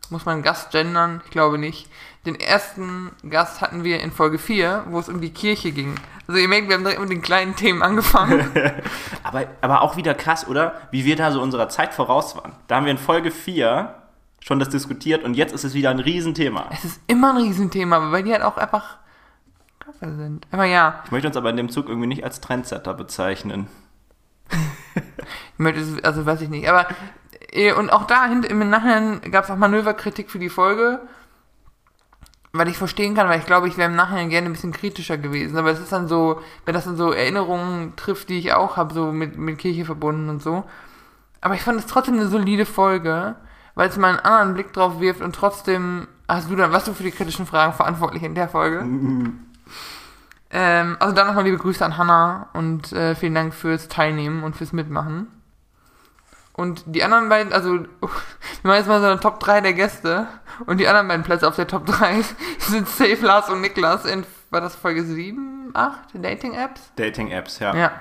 muss 0.09 0.25
man 0.25 0.41
Gast 0.41 0.71
gendern? 0.71 1.21
Ich 1.25 1.29
glaube 1.31 1.59
nicht. 1.59 1.87
Den 2.25 2.35
ersten 2.39 3.11
Gast 3.29 3.61
hatten 3.61 3.83
wir 3.83 4.01
in 4.01 4.11
Folge 4.11 4.37
4, 4.39 4.85
wo 4.89 4.99
es 4.99 5.07
um 5.09 5.21
die 5.21 5.31
Kirche 5.31 5.71
ging. 5.71 5.95
Also 6.27 6.39
ihr 6.39 6.47
merkt, 6.49 6.67
wir 6.67 6.75
haben 6.75 6.83
direkt 6.83 6.99
mit 7.01 7.09
den 7.09 7.21
kleinen 7.21 7.55
Themen 7.55 7.81
angefangen. 7.81 8.45
Aber, 9.23 9.45
aber 9.61 9.81
auch 9.81 9.95
wieder 9.95 10.13
krass, 10.15 10.47
oder? 10.47 10.73
Wie 10.91 11.05
wir 11.05 11.15
da 11.15 11.31
so 11.31 11.41
unserer 11.41 11.69
Zeit 11.69 11.93
voraus 11.93 12.35
waren. 12.35 12.53
Da 12.67 12.75
haben 12.77 12.85
wir 12.85 12.91
in 12.91 12.97
Folge 12.97 13.31
4 13.31 13.93
schon 14.41 14.57
das 14.59 14.69
diskutiert 14.69 15.23
und 15.23 15.33
jetzt 15.35 15.53
ist 15.53 15.63
es 15.63 15.73
wieder 15.73 15.89
ein 15.91 15.99
Riesenthema. 15.99 16.69
es 16.71 16.83
ist 16.85 17.01
immer 17.07 17.31
ein 17.31 17.37
Riesenthema, 17.37 18.11
weil 18.11 18.23
die 18.23 18.31
halt 18.31 18.41
auch 18.41 18.57
einfach 18.57 18.97
Kacke 19.79 20.15
sind. 20.15 20.47
Aber 20.51 20.65
ja, 20.65 21.03
Ich 21.05 21.11
möchte 21.11 21.27
uns 21.27 21.37
aber 21.37 21.49
in 21.51 21.57
dem 21.57 21.69
Zug 21.69 21.87
irgendwie 21.89 22.07
nicht 22.07 22.23
als 22.23 22.41
Trendsetter 22.41 22.93
bezeichnen. 22.93 23.67
ich 24.95 25.01
möchte 25.57 25.81
es- 25.81 26.03
also 26.03 26.25
weiß 26.25 26.41
ich 26.41 26.49
nicht. 26.49 26.67
Aber 26.69 26.87
äh, 27.51 27.73
und 27.73 27.91
auch 27.91 28.05
da 28.07 28.25
hint- 28.25 28.45
im 28.45 28.67
Nachhinein 28.69 29.21
gab 29.31 29.43
es 29.45 29.51
auch 29.51 29.57
Manöverkritik 29.57 30.29
für 30.31 30.39
die 30.39 30.49
Folge. 30.49 31.01
Weil 32.51 32.67
ich 32.67 32.77
verstehen 32.77 33.13
kann, 33.13 33.29
weil 33.29 33.39
ich 33.39 33.45
glaube, 33.45 33.67
ich 33.67 33.77
wäre 33.77 33.89
im 33.89 33.95
Nachhinein 33.95 34.29
gerne 34.29 34.47
ein 34.47 34.53
bisschen 34.53 34.71
kritischer 34.71 35.17
gewesen. 35.17 35.57
Aber 35.57 35.69
es 35.69 35.79
ist 35.79 35.91
dann 35.91 36.07
so, 36.07 36.41
wenn 36.65 36.73
das 36.73 36.85
dann 36.85 36.97
so 36.97 37.11
Erinnerungen 37.11 37.95
trifft, 37.95 38.29
die 38.29 38.39
ich 38.39 38.53
auch 38.53 38.75
habe, 38.75 38.93
so 38.93 39.11
mit, 39.11 39.37
mit 39.37 39.59
Kirche 39.59 39.85
verbunden 39.85 40.29
und 40.29 40.41
so. 40.41 40.63
Aber 41.41 41.53
ich 41.53 41.61
fand 41.61 41.79
es 41.79 41.85
trotzdem 41.85 42.15
eine 42.15 42.27
solide 42.27 42.65
Folge, 42.65 43.35
weil 43.75 43.89
es 43.89 43.97
mal 43.97 44.09
einen 44.09 44.19
anderen 44.19 44.53
Blick 44.55 44.73
drauf 44.73 44.99
wirft 44.99 45.21
und 45.21 45.35
trotzdem 45.35 46.07
hast 46.27 46.49
du 46.49 46.55
dann, 46.55 46.71
was 46.71 46.85
du 46.85 46.93
für 46.93 47.03
die 47.03 47.11
kritischen 47.11 47.45
Fragen 47.45 47.73
verantwortlich 47.73 48.23
in 48.23 48.35
der 48.35 48.49
Folge? 48.49 48.79
ähm, 50.51 50.97
also 50.99 51.13
dann 51.15 51.27
nochmal 51.27 51.43
liebe 51.43 51.57
Grüße 51.57 51.85
an 51.85 51.97
Hannah 51.97 52.49
und 52.53 52.91
äh, 52.93 53.15
vielen 53.15 53.35
Dank 53.35 53.53
fürs 53.53 53.87
Teilnehmen 53.87 54.43
und 54.43 54.55
fürs 54.55 54.73
Mitmachen. 54.73 55.27
Und 56.59 56.83
die 56.85 57.03
anderen 57.03 57.29
beiden, 57.29 57.53
also 57.53 57.71
wir 57.79 57.87
machen 58.63 58.75
jetzt 58.77 58.87
mal 58.87 58.99
so 58.99 59.07
eine 59.07 59.19
Top 59.19 59.39
3 59.39 59.61
der 59.61 59.73
Gäste 59.73 60.27
und 60.65 60.77
die 60.79 60.87
anderen 60.87 61.07
beiden 61.07 61.23
Plätze 61.23 61.47
auf 61.47 61.55
der 61.55 61.67
Top 61.67 61.85
3 61.85 62.21
sind 62.59 62.87
Safe 62.87 63.15
Lars 63.25 63.49
und 63.49 63.61
Niklas 63.61 64.05
in, 64.05 64.25
war 64.49 64.61
das 64.61 64.75
Folge 64.75 65.03
7, 65.03 65.71
8, 65.73 65.97
Dating-Apps? 66.13 66.91
Dating-Apps, 66.95 67.59
ja. 67.59 67.75
Ja. 67.75 67.91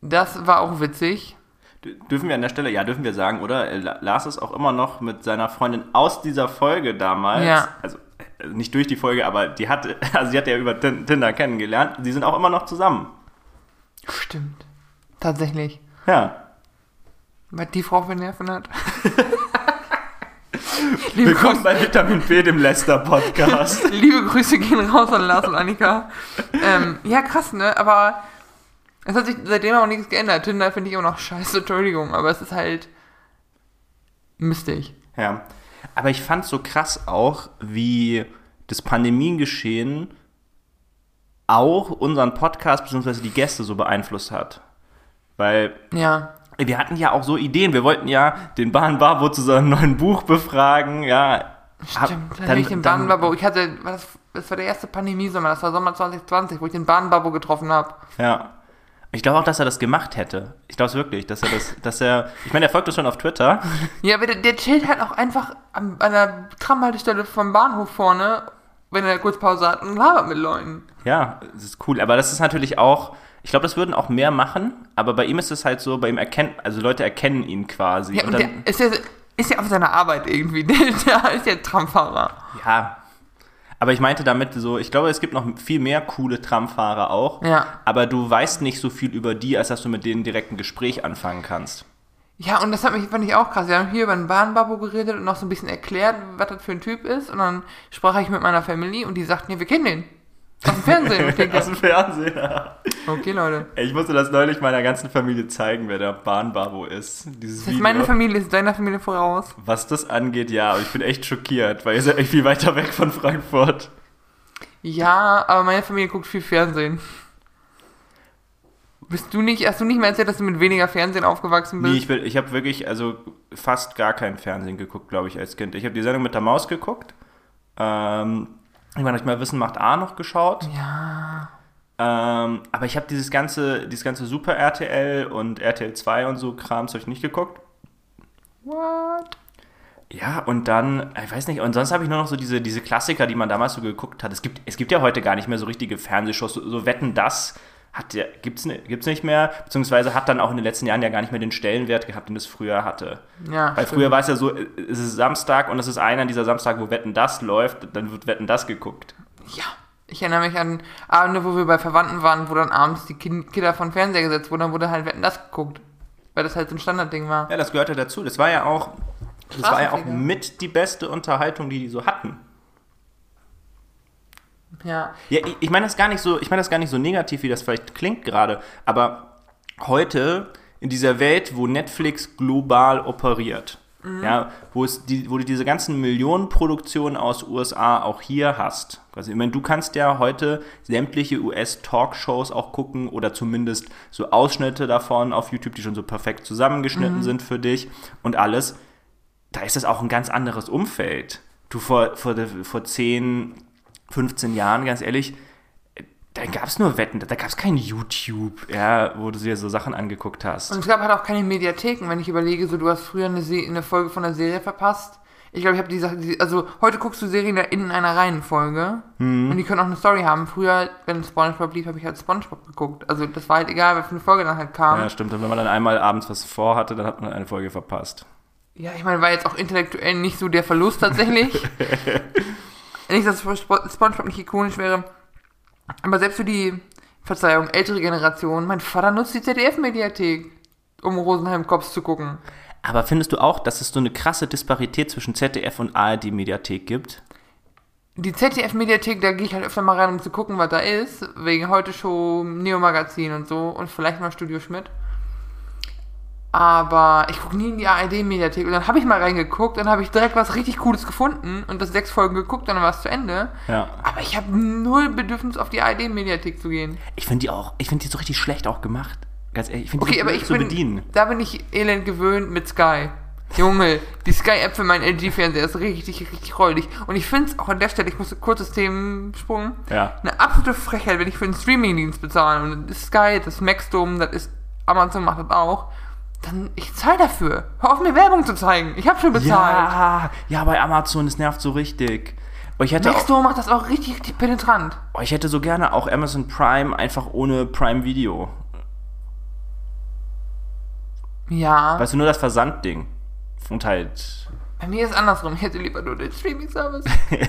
Das 0.00 0.46
war 0.46 0.60
auch 0.60 0.80
witzig. 0.80 1.36
Dürfen 2.10 2.28
wir 2.28 2.34
an 2.34 2.42
der 2.42 2.48
Stelle, 2.48 2.70
ja, 2.70 2.82
dürfen 2.84 3.04
wir 3.04 3.12
sagen, 3.12 3.40
oder? 3.42 3.70
Äh, 3.70 3.78
La- 3.78 3.98
Lars 4.00 4.24
ist 4.26 4.38
auch 4.40 4.52
immer 4.52 4.72
noch 4.72 5.00
mit 5.02 5.22
seiner 5.24 5.48
Freundin 5.50 5.84
aus 5.92 6.22
dieser 6.22 6.48
Folge 6.48 6.94
damals. 6.94 7.44
Ja. 7.44 7.68
Also 7.82 7.98
äh, 8.38 8.46
nicht 8.48 8.74
durch 8.74 8.86
die 8.86 8.96
Folge, 8.96 9.26
aber 9.26 9.48
die 9.48 9.68
hat, 9.68 9.86
also 10.14 10.30
sie 10.32 10.38
hat 10.38 10.46
ja 10.46 10.56
über 10.56 10.80
Tin- 10.80 11.06
Tinder 11.06 11.32
kennengelernt. 11.34 11.96
Die 11.98 12.12
sind 12.12 12.24
auch 12.24 12.36
immer 12.36 12.48
noch 12.48 12.64
zusammen. 12.64 13.10
Stimmt. 14.08 14.64
Tatsächlich. 15.20 15.80
Ja. 16.06 16.43
Weil 17.56 17.66
die 17.66 17.84
Frau 17.84 18.02
für 18.02 18.16
Nerven 18.16 18.50
hat. 18.50 18.68
liebe, 21.14 21.30
Willkommen 21.30 21.54
Grüße, 21.54 21.62
bei 21.62 21.80
Vitamin 21.80 22.20
B, 22.20 22.42
dem 22.42 22.58
Lester-Podcast. 22.58 23.90
liebe 23.92 24.24
Grüße 24.24 24.58
gehen 24.58 24.90
raus 24.90 25.12
an 25.12 25.22
Lars 25.22 25.46
und 25.46 25.54
Annika. 25.54 26.10
Ähm, 26.52 26.98
ja, 27.04 27.22
krass, 27.22 27.52
ne? 27.52 27.76
Aber 27.76 28.24
es 29.04 29.14
hat 29.14 29.26
sich 29.26 29.36
seitdem 29.44 29.76
auch 29.76 29.86
nichts 29.86 30.08
geändert. 30.08 30.44
Tinder 30.44 30.72
finde 30.72 30.88
ich 30.90 30.94
immer 30.94 31.04
noch 31.08 31.18
scheiße, 31.18 31.58
Entschuldigung, 31.58 32.12
aber 32.12 32.28
es 32.30 32.42
ist 32.42 32.52
halt 32.52 32.88
mistig. 34.38 34.94
ja. 35.16 35.42
Aber 35.94 36.10
ich 36.10 36.22
fand 36.22 36.44
so 36.44 36.58
krass 36.60 37.06
auch, 37.06 37.50
wie 37.60 38.24
das 38.66 38.82
Pandemiengeschehen 38.82 40.10
auch 41.46 41.90
unseren 41.90 42.34
Podcast 42.34 42.82
bzw. 42.84 43.20
die 43.22 43.30
Gäste 43.30 43.62
so 43.62 43.76
beeinflusst 43.76 44.32
hat. 44.32 44.60
Weil 45.36 45.76
Ja. 45.92 46.34
Wir 46.58 46.78
hatten 46.78 46.96
ja 46.96 47.12
auch 47.12 47.22
so 47.22 47.36
Ideen. 47.36 47.72
Wir 47.72 47.84
wollten 47.84 48.08
ja 48.08 48.34
den 48.58 48.72
Bahn 48.72 48.98
Barbo 48.98 49.28
zu 49.30 49.42
seinem 49.42 49.70
neuen 49.70 49.96
Buch 49.96 50.22
befragen. 50.22 51.02
Ja, 51.02 51.54
Stimmt, 51.86 52.38
dann, 52.46 52.58
ich 52.58 52.68
den 52.68 52.82
Bahnbabo. 52.82 53.34
Ich 53.34 53.44
hatte, 53.44 53.76
das, 53.84 54.06
das 54.32 54.50
war 54.50 54.56
der 54.56 54.66
erste 54.66 54.86
Pandemiesommer, 54.86 55.50
das 55.50 55.62
war 55.62 55.72
Sommer 55.72 55.94
2020, 55.94 56.60
wo 56.60 56.66
ich 56.66 56.72
den 56.72 56.86
Bahnbabo 56.86 57.30
getroffen 57.30 57.70
habe. 57.70 57.94
Ja. 58.18 58.50
Ich 59.12 59.22
glaube 59.22 59.38
auch, 59.38 59.44
dass 59.44 59.60
er 59.60 59.64
das 59.64 59.78
gemacht 59.78 60.16
hätte. 60.16 60.54
Ich 60.66 60.76
glaube 60.76 60.88
es 60.88 60.94
wirklich, 60.96 61.26
dass 61.26 61.42
er 61.42 61.50
das, 61.50 61.76
dass 61.82 62.00
er. 62.00 62.30
Ich 62.46 62.52
meine, 62.52 62.66
er 62.66 62.70
folgt 62.70 62.88
uns 62.88 62.96
schon 62.96 63.06
auf 63.06 63.16
Twitter. 63.16 63.60
Ja, 64.02 64.16
aber 64.16 64.26
der, 64.26 64.36
der 64.36 64.56
chillt 64.56 64.88
halt 64.88 65.00
auch 65.00 65.12
einfach 65.12 65.54
an, 65.72 65.96
an 66.00 66.12
der 66.12 66.48
Tramhaltestelle 66.58 67.24
vom 67.24 67.52
Bahnhof 67.52 67.90
vorne, 67.90 68.42
wenn 68.90 69.04
er 69.04 69.18
kurz 69.18 69.38
Pause 69.38 69.68
hat 69.68 69.82
und 69.82 69.96
labert 69.96 70.26
mit 70.26 70.38
Leuten. 70.38 70.82
Ja, 71.04 71.38
das 71.54 71.62
ist 71.62 71.86
cool. 71.86 72.00
Aber 72.00 72.16
das 72.16 72.32
ist 72.32 72.40
natürlich 72.40 72.78
auch. 72.78 73.14
Ich 73.44 73.50
glaube, 73.50 73.62
das 73.62 73.76
würden 73.76 73.94
auch 73.94 74.08
mehr 74.08 74.30
machen, 74.30 74.72
aber 74.96 75.12
bei 75.12 75.26
ihm 75.26 75.38
ist 75.38 75.50
es 75.50 75.64
halt 75.64 75.80
so, 75.80 75.98
bei 75.98 76.08
ihm 76.08 76.18
erkennt, 76.18 76.52
also 76.64 76.80
Leute 76.80 77.04
erkennen 77.04 77.44
ihn 77.44 77.66
quasi. 77.66 78.16
Ja, 78.16 78.24
und, 78.24 78.32
dann, 78.32 78.64
ist 78.64 78.80
ja, 78.80 78.86
ist 79.36 79.50
ja 79.50 79.58
auf 79.58 79.68
seiner 79.68 79.92
Arbeit 79.92 80.26
irgendwie. 80.26 80.64
Der, 81.06 81.22
der 81.22 81.32
ist 81.32 81.46
ja 81.46 81.54
Tramfahrer. 81.56 82.30
ja. 82.64 82.96
Aber 83.80 83.92
ich 83.92 84.00
meinte 84.00 84.24
damit 84.24 84.54
so, 84.54 84.78
ich 84.78 84.90
glaube, 84.90 85.10
es 85.10 85.20
gibt 85.20 85.34
noch 85.34 85.44
viel 85.58 85.78
mehr 85.78 86.00
coole 86.00 86.40
Tramfahrer 86.40 87.10
auch. 87.10 87.42
Ja. 87.42 87.66
Aber 87.84 88.06
du 88.06 88.30
weißt 88.30 88.62
nicht 88.62 88.80
so 88.80 88.88
viel 88.88 89.10
über 89.10 89.34
die, 89.34 89.58
als 89.58 89.68
dass 89.68 89.82
du 89.82 89.90
mit 89.90 90.06
denen 90.06 90.24
direkt 90.24 90.52
ein 90.52 90.56
Gespräch 90.56 91.04
anfangen 91.04 91.42
kannst. 91.42 91.84
Ja, 92.38 92.62
und 92.62 92.72
das 92.72 92.82
hat 92.82 92.94
mich, 92.94 93.08
fand 93.08 93.24
ich 93.24 93.34
auch 93.34 93.50
krass. 93.50 93.68
Wir 93.68 93.78
haben 93.78 93.90
hier 93.90 94.04
über 94.04 94.16
den 94.16 94.26
Bahnbabo 94.26 94.78
geredet 94.78 95.16
und 95.16 95.24
noch 95.24 95.36
so 95.36 95.44
ein 95.44 95.50
bisschen 95.50 95.68
erklärt, 95.68 96.16
was 96.38 96.48
das 96.48 96.62
für 96.62 96.72
ein 96.72 96.80
Typ 96.80 97.04
ist. 97.04 97.28
Und 97.28 97.38
dann 97.38 97.62
sprach 97.90 98.18
ich 98.20 98.30
mit 98.30 98.40
meiner 98.40 98.62
Family 98.62 99.04
und 99.04 99.14
die 99.14 99.24
sagten, 99.24 99.52
ja, 99.52 99.58
wir 99.58 99.66
kennen 99.66 99.84
den. 99.84 100.04
Aus 100.66 100.74
dem 100.74 100.82
Fernsehen. 100.82 101.52
Aus 101.52 101.66
dem 101.66 101.76
Fernsehen. 101.76 102.36
ja. 102.36 102.78
Okay, 103.06 103.32
Leute. 103.32 103.66
Ich 103.76 103.92
musste 103.94 104.12
das 104.12 104.30
neulich 104.30 104.60
meiner 104.60 104.82
ganzen 104.82 105.10
Familie 105.10 105.48
zeigen, 105.48 105.88
wer 105.88 105.98
der 105.98 106.12
Bahnbabo 106.12 106.84
ist. 106.86 107.26
Dieses 107.42 107.64
Das 107.64 107.74
ist 107.74 107.80
meine 107.80 108.04
Familie, 108.04 108.38
ist 108.38 108.52
deiner 108.52 108.74
Familie 108.74 109.00
voraus. 109.00 109.54
Was 109.64 109.86
das 109.86 110.08
angeht, 110.08 110.50
ja, 110.50 110.72
aber 110.72 110.80
ich 110.80 110.88
bin 110.92 111.02
echt 111.02 111.24
schockiert, 111.26 111.84
weil 111.86 111.96
ihr 111.96 112.02
seid 112.02 112.18
echt 112.18 112.30
viel 112.30 112.44
weiter 112.44 112.74
weg 112.76 112.92
von 112.92 113.10
Frankfurt. 113.12 113.90
Ja, 114.82 115.44
aber 115.48 115.64
meine 115.64 115.82
Familie 115.82 116.08
guckt 116.08 116.26
viel 116.26 116.42
Fernsehen. 116.42 117.00
Bist 119.08 119.32
du 119.34 119.42
nicht, 119.42 119.66
hast 119.66 119.80
du 119.80 119.84
nicht 119.84 119.98
mehr 120.00 120.08
erzählt, 120.08 120.28
dass 120.28 120.38
du 120.38 120.44
mit 120.44 120.60
weniger 120.60 120.88
Fernsehen 120.88 121.24
aufgewachsen 121.24 121.82
bist? 121.82 121.92
Nee, 121.92 121.98
ich, 121.98 122.08
will- 122.08 122.24
ich 122.26 122.36
habe 122.36 122.52
wirklich, 122.52 122.88
also 122.88 123.18
fast 123.54 123.96
gar 123.96 124.14
kein 124.14 124.38
Fernsehen 124.38 124.78
geguckt, 124.78 125.08
glaube 125.08 125.28
ich, 125.28 125.38
als 125.38 125.56
Kind. 125.56 125.74
Ich 125.74 125.84
habe 125.84 125.94
die 125.94 126.02
Sendung 126.02 126.22
mit 126.22 126.32
der 126.34 126.40
Maus 126.40 126.68
geguckt. 126.68 127.14
Ähm, 127.76 128.48
irgendwann 128.94 129.06
habe 129.14 129.16
ich 129.18 129.24
mal 129.24 129.40
Wissen 129.40 129.58
macht 129.58 129.76
A 129.78 129.96
noch 129.96 130.16
geschaut. 130.16 130.66
ja. 130.74 131.50
Ähm, 131.98 132.62
aber 132.72 132.86
ich 132.86 132.96
habe 132.96 133.06
dieses 133.08 133.30
ganze, 133.30 133.86
dieses 133.86 134.04
ganze 134.04 134.26
Super 134.26 134.56
RTL 134.56 135.26
und 135.26 135.60
RTL 135.60 135.92
2 135.92 136.26
und 136.26 136.36
so 136.38 136.54
Krams 136.54 136.92
habe 136.92 137.00
ich 137.00 137.06
nicht 137.06 137.22
geguckt. 137.22 137.60
What? 138.64 139.36
Ja, 140.10 140.40
und 140.40 140.68
dann, 140.68 141.12
ich 141.22 141.32
weiß 141.32 141.48
nicht, 141.48 141.60
und 141.60 141.72
sonst 141.72 141.92
habe 141.92 142.04
ich 142.04 142.10
nur 142.10 142.18
noch 142.18 142.26
so 142.26 142.36
diese, 142.36 142.60
diese 142.60 142.80
Klassiker, 142.80 143.26
die 143.26 143.34
man 143.34 143.48
damals 143.48 143.74
so 143.74 143.80
geguckt 143.80 144.22
hat. 144.22 144.32
Es 144.32 144.42
gibt, 144.42 144.60
es 144.64 144.76
gibt 144.76 144.92
ja 144.92 145.00
heute 145.00 145.22
gar 145.22 145.34
nicht 145.34 145.48
mehr 145.48 145.58
so 145.58 145.66
richtige 145.66 145.98
Fernsehshows, 145.98 146.54
so, 146.54 146.68
so 146.68 146.86
Wetten, 146.86 147.14
das 147.14 147.54
hat 147.92 148.12
ja, 148.12 148.24
gibt's, 148.42 148.68
gibt's 148.88 149.06
nicht 149.06 149.22
mehr, 149.22 149.52
beziehungsweise 149.64 150.14
hat 150.14 150.28
dann 150.28 150.40
auch 150.40 150.50
in 150.50 150.56
den 150.56 150.64
letzten 150.64 150.86
Jahren 150.86 151.00
ja 151.00 151.08
gar 151.10 151.20
nicht 151.20 151.30
mehr 151.30 151.38
den 151.38 151.52
Stellenwert 151.52 152.08
gehabt, 152.08 152.28
den 152.28 152.34
es 152.36 152.44
früher 152.44 152.84
hatte. 152.84 153.20
Ja. 153.50 153.76
Weil 153.76 153.86
stimmt. 153.86 153.88
früher 153.88 154.10
war 154.10 154.18
es 154.18 154.26
ja 154.26 154.34
so, 154.34 154.52
es 154.56 154.98
ist 154.98 155.14
Samstag 155.14 155.70
und 155.70 155.78
es 155.78 155.86
ist 155.86 155.98
einer 155.98 156.26
dieser 156.26 156.44
Samstag, 156.44 156.80
wo 156.80 156.90
Wetten, 156.90 157.14
das 157.14 157.40
läuft, 157.40 157.88
dann 157.92 158.10
wird 158.10 158.26
Wetten, 158.26 158.48
das 158.48 158.66
geguckt. 158.66 159.14
Ja. 159.54 159.64
Ich 160.14 160.22
erinnere 160.22 160.48
mich 160.48 160.56
an 160.56 160.80
Abende, 161.08 161.44
wo 161.44 161.56
wir 161.56 161.64
bei 161.64 161.76
Verwandten 161.76 162.22
waren, 162.22 162.48
wo 162.48 162.54
dann 162.54 162.70
abends 162.70 163.04
die 163.06 163.14
Kin- 163.14 163.50
Kinder 163.50 163.74
von 163.74 163.90
Fernseher 163.90 164.22
gesetzt 164.22 164.48
wurden, 164.48 164.60
dann 164.60 164.72
wurde 164.72 164.88
halt 164.88 165.06
Wetten 165.06 165.22
das 165.22 165.42
geguckt. 165.50 165.80
Weil 166.34 166.44
das 166.44 166.54
halt 166.54 166.68
so 166.68 166.76
ein 166.76 166.78
Standardding 166.78 167.28
war. 167.28 167.50
Ja, 167.50 167.56
das 167.56 167.72
gehörte 167.72 167.96
dazu. 167.96 168.22
Das 168.22 168.38
war 168.38 168.48
ja 168.48 168.62
auch, 168.64 168.90
das 169.50 169.62
war 169.62 169.82
ja 169.82 169.90
auch 169.90 170.04
mit 170.04 170.60
die 170.60 170.68
beste 170.68 171.08
Unterhaltung, 171.08 171.68
die 171.68 171.80
die 171.80 171.88
so 171.88 172.06
hatten. 172.06 172.38
Ja. 174.84 175.14
Ja, 175.30 175.40
ich, 175.44 175.56
ich 175.58 175.70
meine 175.70 175.86
das 175.86 175.96
gar 175.96 176.06
nicht 176.06 176.20
so, 176.20 176.40
ich 176.40 176.48
meine 176.48 176.60
das 176.60 176.70
gar 176.70 176.78
nicht 176.78 176.90
so 176.90 176.98
negativ, 176.98 177.42
wie 177.42 177.48
das 177.48 177.62
vielleicht 177.62 177.94
klingt 177.96 178.24
gerade, 178.24 178.60
aber 178.84 179.40
heute 179.80 180.52
in 180.78 180.90
dieser 180.90 181.18
Welt, 181.18 181.56
wo 181.56 181.66
Netflix 181.66 182.36
global 182.36 183.00
operiert, 183.00 183.78
ja, 184.22 184.50
wo 184.74 184.84
es 184.84 185.06
die, 185.06 185.30
wo 185.30 185.38
du 185.38 185.44
diese 185.44 185.64
ganzen 185.64 186.00
Millionenproduktionen 186.00 187.16
aus 187.16 187.42
USA 187.42 188.02
auch 188.02 188.20
hier 188.20 188.58
hast. 188.58 189.00
Also, 189.14 189.30
ich 189.30 189.36
meine, 189.36 189.52
du 189.52 189.62
kannst 189.62 189.94
ja 189.94 190.18
heute 190.18 190.62
sämtliche 190.82 191.40
US-Talkshows 191.40 192.52
auch 192.52 192.72
gucken 192.72 193.08
oder 193.08 193.32
zumindest 193.32 193.88
so 194.10 194.30
Ausschnitte 194.30 194.86
davon 194.86 195.32
auf 195.32 195.52
YouTube, 195.52 195.74
die 195.74 195.82
schon 195.82 195.94
so 195.94 196.02
perfekt 196.02 196.44
zusammengeschnitten 196.44 197.22
sind 197.22 197.40
für 197.40 197.58
dich 197.58 197.88
und 198.22 198.36
alles. 198.36 198.76
Da 199.52 199.60
ist 199.60 199.76
es 199.76 199.84
auch 199.84 200.02
ein 200.02 200.08
ganz 200.08 200.28
anderes 200.28 200.68
Umfeld. 200.68 201.40
Du 201.70 201.78
vor, 201.78 202.16
vor, 202.16 202.34
vor 202.62 202.84
10, 202.84 203.54
15 204.10 204.54
Jahren, 204.54 204.84
ganz 204.84 205.00
ehrlich, 205.00 205.34
da 206.34 206.46
gab 206.46 206.64
es 206.64 206.78
nur 206.78 206.96
Wetten, 206.98 207.20
da 207.20 207.34
gab 207.34 207.46
es 207.48 207.56
kein 207.56 207.76
YouTube, 207.76 208.66
ja, 208.68 209.12
wo 209.16 209.30
du 209.30 209.38
dir 209.38 209.56
so 209.56 209.68
Sachen 209.68 209.94
angeguckt 209.94 210.44
hast. 210.44 210.72
Und 210.72 210.80
es 210.80 210.86
gab 210.88 211.00
halt 211.00 211.12
auch 211.12 211.22
keine 211.22 211.42
Mediatheken, 211.44 212.08
wenn 212.08 212.18
ich 212.20 212.28
überlege, 212.28 212.66
so 212.66 212.76
du 212.76 212.88
hast 212.88 213.02
früher 213.04 213.26
eine, 213.26 213.40
Se 213.42 213.62
eine 213.66 213.82
Folge 213.82 214.10
von 214.10 214.22
der 214.24 214.34
Serie 214.34 214.60
verpasst. 214.60 215.20
Ich 215.52 215.60
glaube, 215.60 215.76
ich 215.76 215.78
habe 215.78 215.88
die 215.88 216.00
Sache, 216.00 216.16
die, 216.16 216.40
also 216.40 216.66
heute 216.80 216.98
guckst 216.98 217.22
du 217.22 217.28
Serien 217.28 217.56
in 217.56 217.92
einer 217.92 218.16
Reihenfolge 218.16 219.02
und 219.20 219.56
die 219.56 219.62
können 219.62 219.78
auch 219.78 219.84
eine 219.84 219.94
Story 219.94 220.22
haben. 220.22 220.48
Früher, 220.48 220.90
wenn 221.06 221.22
SpongeBob 221.22 221.72
lief, 221.72 221.86
habe 221.86 221.96
ich 221.96 222.04
halt 222.04 222.18
SpongeBob 222.18 222.66
geguckt. 222.66 223.08
Also 223.08 223.26
das 223.26 223.48
war 223.48 223.58
halt 223.58 223.68
egal, 223.68 224.04
eine 224.10 224.18
Folge 224.18 224.42
dann 224.42 224.56
halt 224.56 224.74
kam. 224.74 224.98
ja, 224.98 225.08
stimmt. 225.08 225.32
Und 225.32 225.40
wenn 225.42 225.48
man 225.48 225.58
dann 225.58 225.68
einmal 225.68 225.98
abends 225.98 226.28
was 226.28 226.42
vorhatte, 226.42 226.96
dann 226.96 227.06
hat 227.06 227.20
man 227.20 227.32
eine 227.32 227.46
Folge 227.46 227.70
verpasst. 227.70 228.26
Ja, 228.74 228.90
ich 228.96 229.04
meine, 229.04 229.22
war 229.22 229.30
jetzt 229.30 229.46
auch 229.46 229.54
intellektuell 229.54 230.14
nicht 230.14 230.40
so 230.40 230.48
der 230.48 230.64
Verlust 230.64 231.00
tatsächlich. 231.02 231.52
nicht, 233.08 233.26
dass 233.26 233.44
Spo- 233.44 233.88
SpongeBob 233.88 234.26
nicht 234.26 234.38
ikonisch 234.40 234.76
wäre. 234.78 235.04
Aber 236.02 236.18
selbst 236.18 236.36
für 236.36 236.44
die, 236.44 236.80
Verzeihung, 237.24 237.68
ältere 237.68 238.02
Generation, 238.02 238.66
mein 238.66 238.80
Vater 238.80 239.10
nutzt 239.10 239.34
die 239.34 239.40
ZDF-Mediathek, 239.40 240.52
um 241.02 241.18
Rosenheim 241.18 241.66
Cops 241.66 241.92
zu 241.94 242.02
gucken. 242.02 242.36
Aber 242.82 243.02
findest 243.02 243.32
du 243.32 243.38
auch, 243.38 243.60
dass 243.60 243.80
es 243.80 243.88
so 243.88 243.98
eine 243.98 244.10
krasse 244.10 244.46
Disparität 244.46 245.10
zwischen 245.10 245.34
ZDF 245.34 245.80
und 245.80 245.96
ARD-Mediathek 245.96 246.86
gibt? 246.86 247.22
Die 248.16 248.34
ZDF-Mediathek, 248.34 249.22
da 249.22 249.32
gehe 249.32 249.46
ich 249.46 249.54
halt 249.54 249.64
öfter 249.64 249.80
mal 249.80 249.98
rein, 249.98 250.10
um 250.10 250.20
zu 250.20 250.28
gucken, 250.28 250.58
was 250.58 250.68
da 250.68 250.80
ist. 250.80 251.26
Wegen 251.34 251.70
heute 251.70 251.94
Show, 251.94 252.44
Neo-Magazin 252.44 253.32
und 253.32 253.48
so. 253.48 253.70
Und 253.70 253.88
vielleicht 253.88 254.20
mal 254.20 254.30
Studio 254.30 254.60
Schmidt. 254.60 254.90
Aber 256.54 257.26
ich 257.30 257.40
gucke 257.40 257.56
nie 257.56 257.70
in 257.70 257.78
die 257.78 257.86
ARD-Mediathek. 257.88 258.64
Und 258.64 258.72
dann 258.72 258.86
habe 258.86 258.98
ich 259.00 259.04
mal 259.04 259.20
reingeguckt, 259.20 259.76
dann 259.76 259.88
habe 259.88 260.02
ich 260.02 260.10
direkt 260.12 260.36
was 260.36 260.54
richtig 260.54 260.76
Cooles 260.78 261.04
gefunden 261.04 261.64
und 261.66 261.82
das 261.82 261.90
sechs 261.90 262.12
Folgen 262.12 262.36
geguckt, 262.36 262.68
dann 262.68 262.76
war 262.80 262.90
es 262.90 263.02
zu 263.02 263.08
Ende. 263.10 263.48
Ja. 263.66 263.88
Aber 264.04 264.20
ich 264.20 264.36
habe 264.36 264.56
null 264.56 265.08
Bedürfnis, 265.08 265.56
auf 265.56 265.68
die 265.70 265.82
ARD-Mediathek 265.82 266.60
zu 266.60 266.68
gehen. 266.68 266.96
Ich 267.16 267.26
finde 267.26 267.40
die 267.40 267.50
auch, 267.50 267.72
ich 267.78 267.88
finde 267.88 268.04
die 268.04 268.08
so 268.08 268.18
richtig 268.18 268.38
schlecht 268.38 268.68
auch 268.68 268.80
gemacht. 268.82 269.18
Ganz 269.52 269.68
ehrlich, 269.68 269.86
ich 269.86 269.90
finde 269.90 270.06
die 270.06 270.10
Okay, 270.12 270.20
so 270.20 270.26
aber 270.26 270.32
ich 270.36 270.44
zu 270.44 270.52
bin, 270.52 270.62
bedienen. 270.68 271.02
da 271.12 271.24
bin 271.24 271.40
ich 271.40 271.64
elend 271.72 272.04
gewöhnt 272.04 272.50
mit 272.52 272.68
Sky. 272.68 273.08
Junge, 273.56 273.98
die 274.26 274.32
Sky-App 274.32 274.76
für 274.76 274.84
meinen 274.84 275.02
LG-Fernseher 275.02 275.64
ist 275.64 275.76
richtig, 275.76 276.20
richtig 276.20 276.58
räudig. 276.58 276.88
Und 277.08 277.16
ich 277.16 277.26
finde 277.26 277.50
es 277.50 277.58
auch 277.58 277.68
an 277.68 277.80
der 277.80 277.88
Stelle, 277.88 278.08
ich 278.08 278.18
muss 278.18 278.34
kurzes 278.40 278.70
Themensprung, 278.72 279.72
Ja. 279.90 280.14
eine 280.22 280.38
absolute 280.40 280.74
Frechheit, 280.74 281.18
wenn 281.18 281.26
ich 281.28 281.36
für 281.36 281.44
einen 281.46 281.54
Streaming-Dienst 281.54 282.20
bezahle. 282.20 282.62
Und 282.62 282.88
das 282.90 282.98
ist 282.98 283.06
Sky, 283.06 283.40
das 283.44 283.54
ist 283.56 283.60
Maxdome, 283.60 284.18
das 284.18 284.32
ist 284.34 284.50
Amazon 284.86 285.24
macht 285.24 285.38
das 285.38 285.50
auch. 285.50 285.86
Dann, 286.44 286.70
ich 286.74 286.94
zahle 286.94 287.18
dafür. 287.18 287.64
Hör 287.80 287.92
auf, 287.92 288.00
mir 288.00 288.14
Werbung 288.14 288.44
zu 288.44 288.54
zeigen. 288.54 288.94
Ich 288.96 289.08
habe 289.08 289.18
schon 289.18 289.32
bezahlt. 289.32 289.92
Ja, 289.92 290.30
ja, 290.48 290.64
bei 290.64 290.80
Amazon, 290.80 291.24
das 291.24 291.38
nervt 291.38 291.60
so 291.60 291.70
richtig. 291.70 292.34
Oh, 292.78 292.82
ich 292.82 292.92
hätte, 292.92 293.10
Maxdome 293.10 293.44
macht 293.44 293.56
das 293.56 293.68
auch 293.68 293.88
richtig, 293.88 294.14
richtig 294.14 294.36
penetrant. 294.36 294.98
oh, 295.14 295.20
ich 295.20 295.30
hätte 295.30 295.48
so 295.48 295.60
gerne 295.60 295.92
auch 295.92 296.08
Amazon 296.08 296.48
Prime 296.48 296.98
einfach 296.98 297.28
ohne 297.32 297.66
Prime 297.66 298.04
Video. 298.04 298.50
Ja. 301.48 301.98
Weißt 301.98 302.12
du, 302.12 302.16
nur 302.16 302.26
das 302.26 302.38
Versandding. 302.38 303.06
Und 303.70 303.84
halt. 303.84 304.48
Bei 304.80 304.88
mir 304.88 305.04
ist 305.04 305.12
es 305.12 305.16
andersrum. 305.16 305.54
Ich 305.54 305.62
hätte 305.62 305.78
lieber 305.78 306.02
nur 306.02 306.16
den 306.16 306.32
Streaming-Service. 306.32 307.04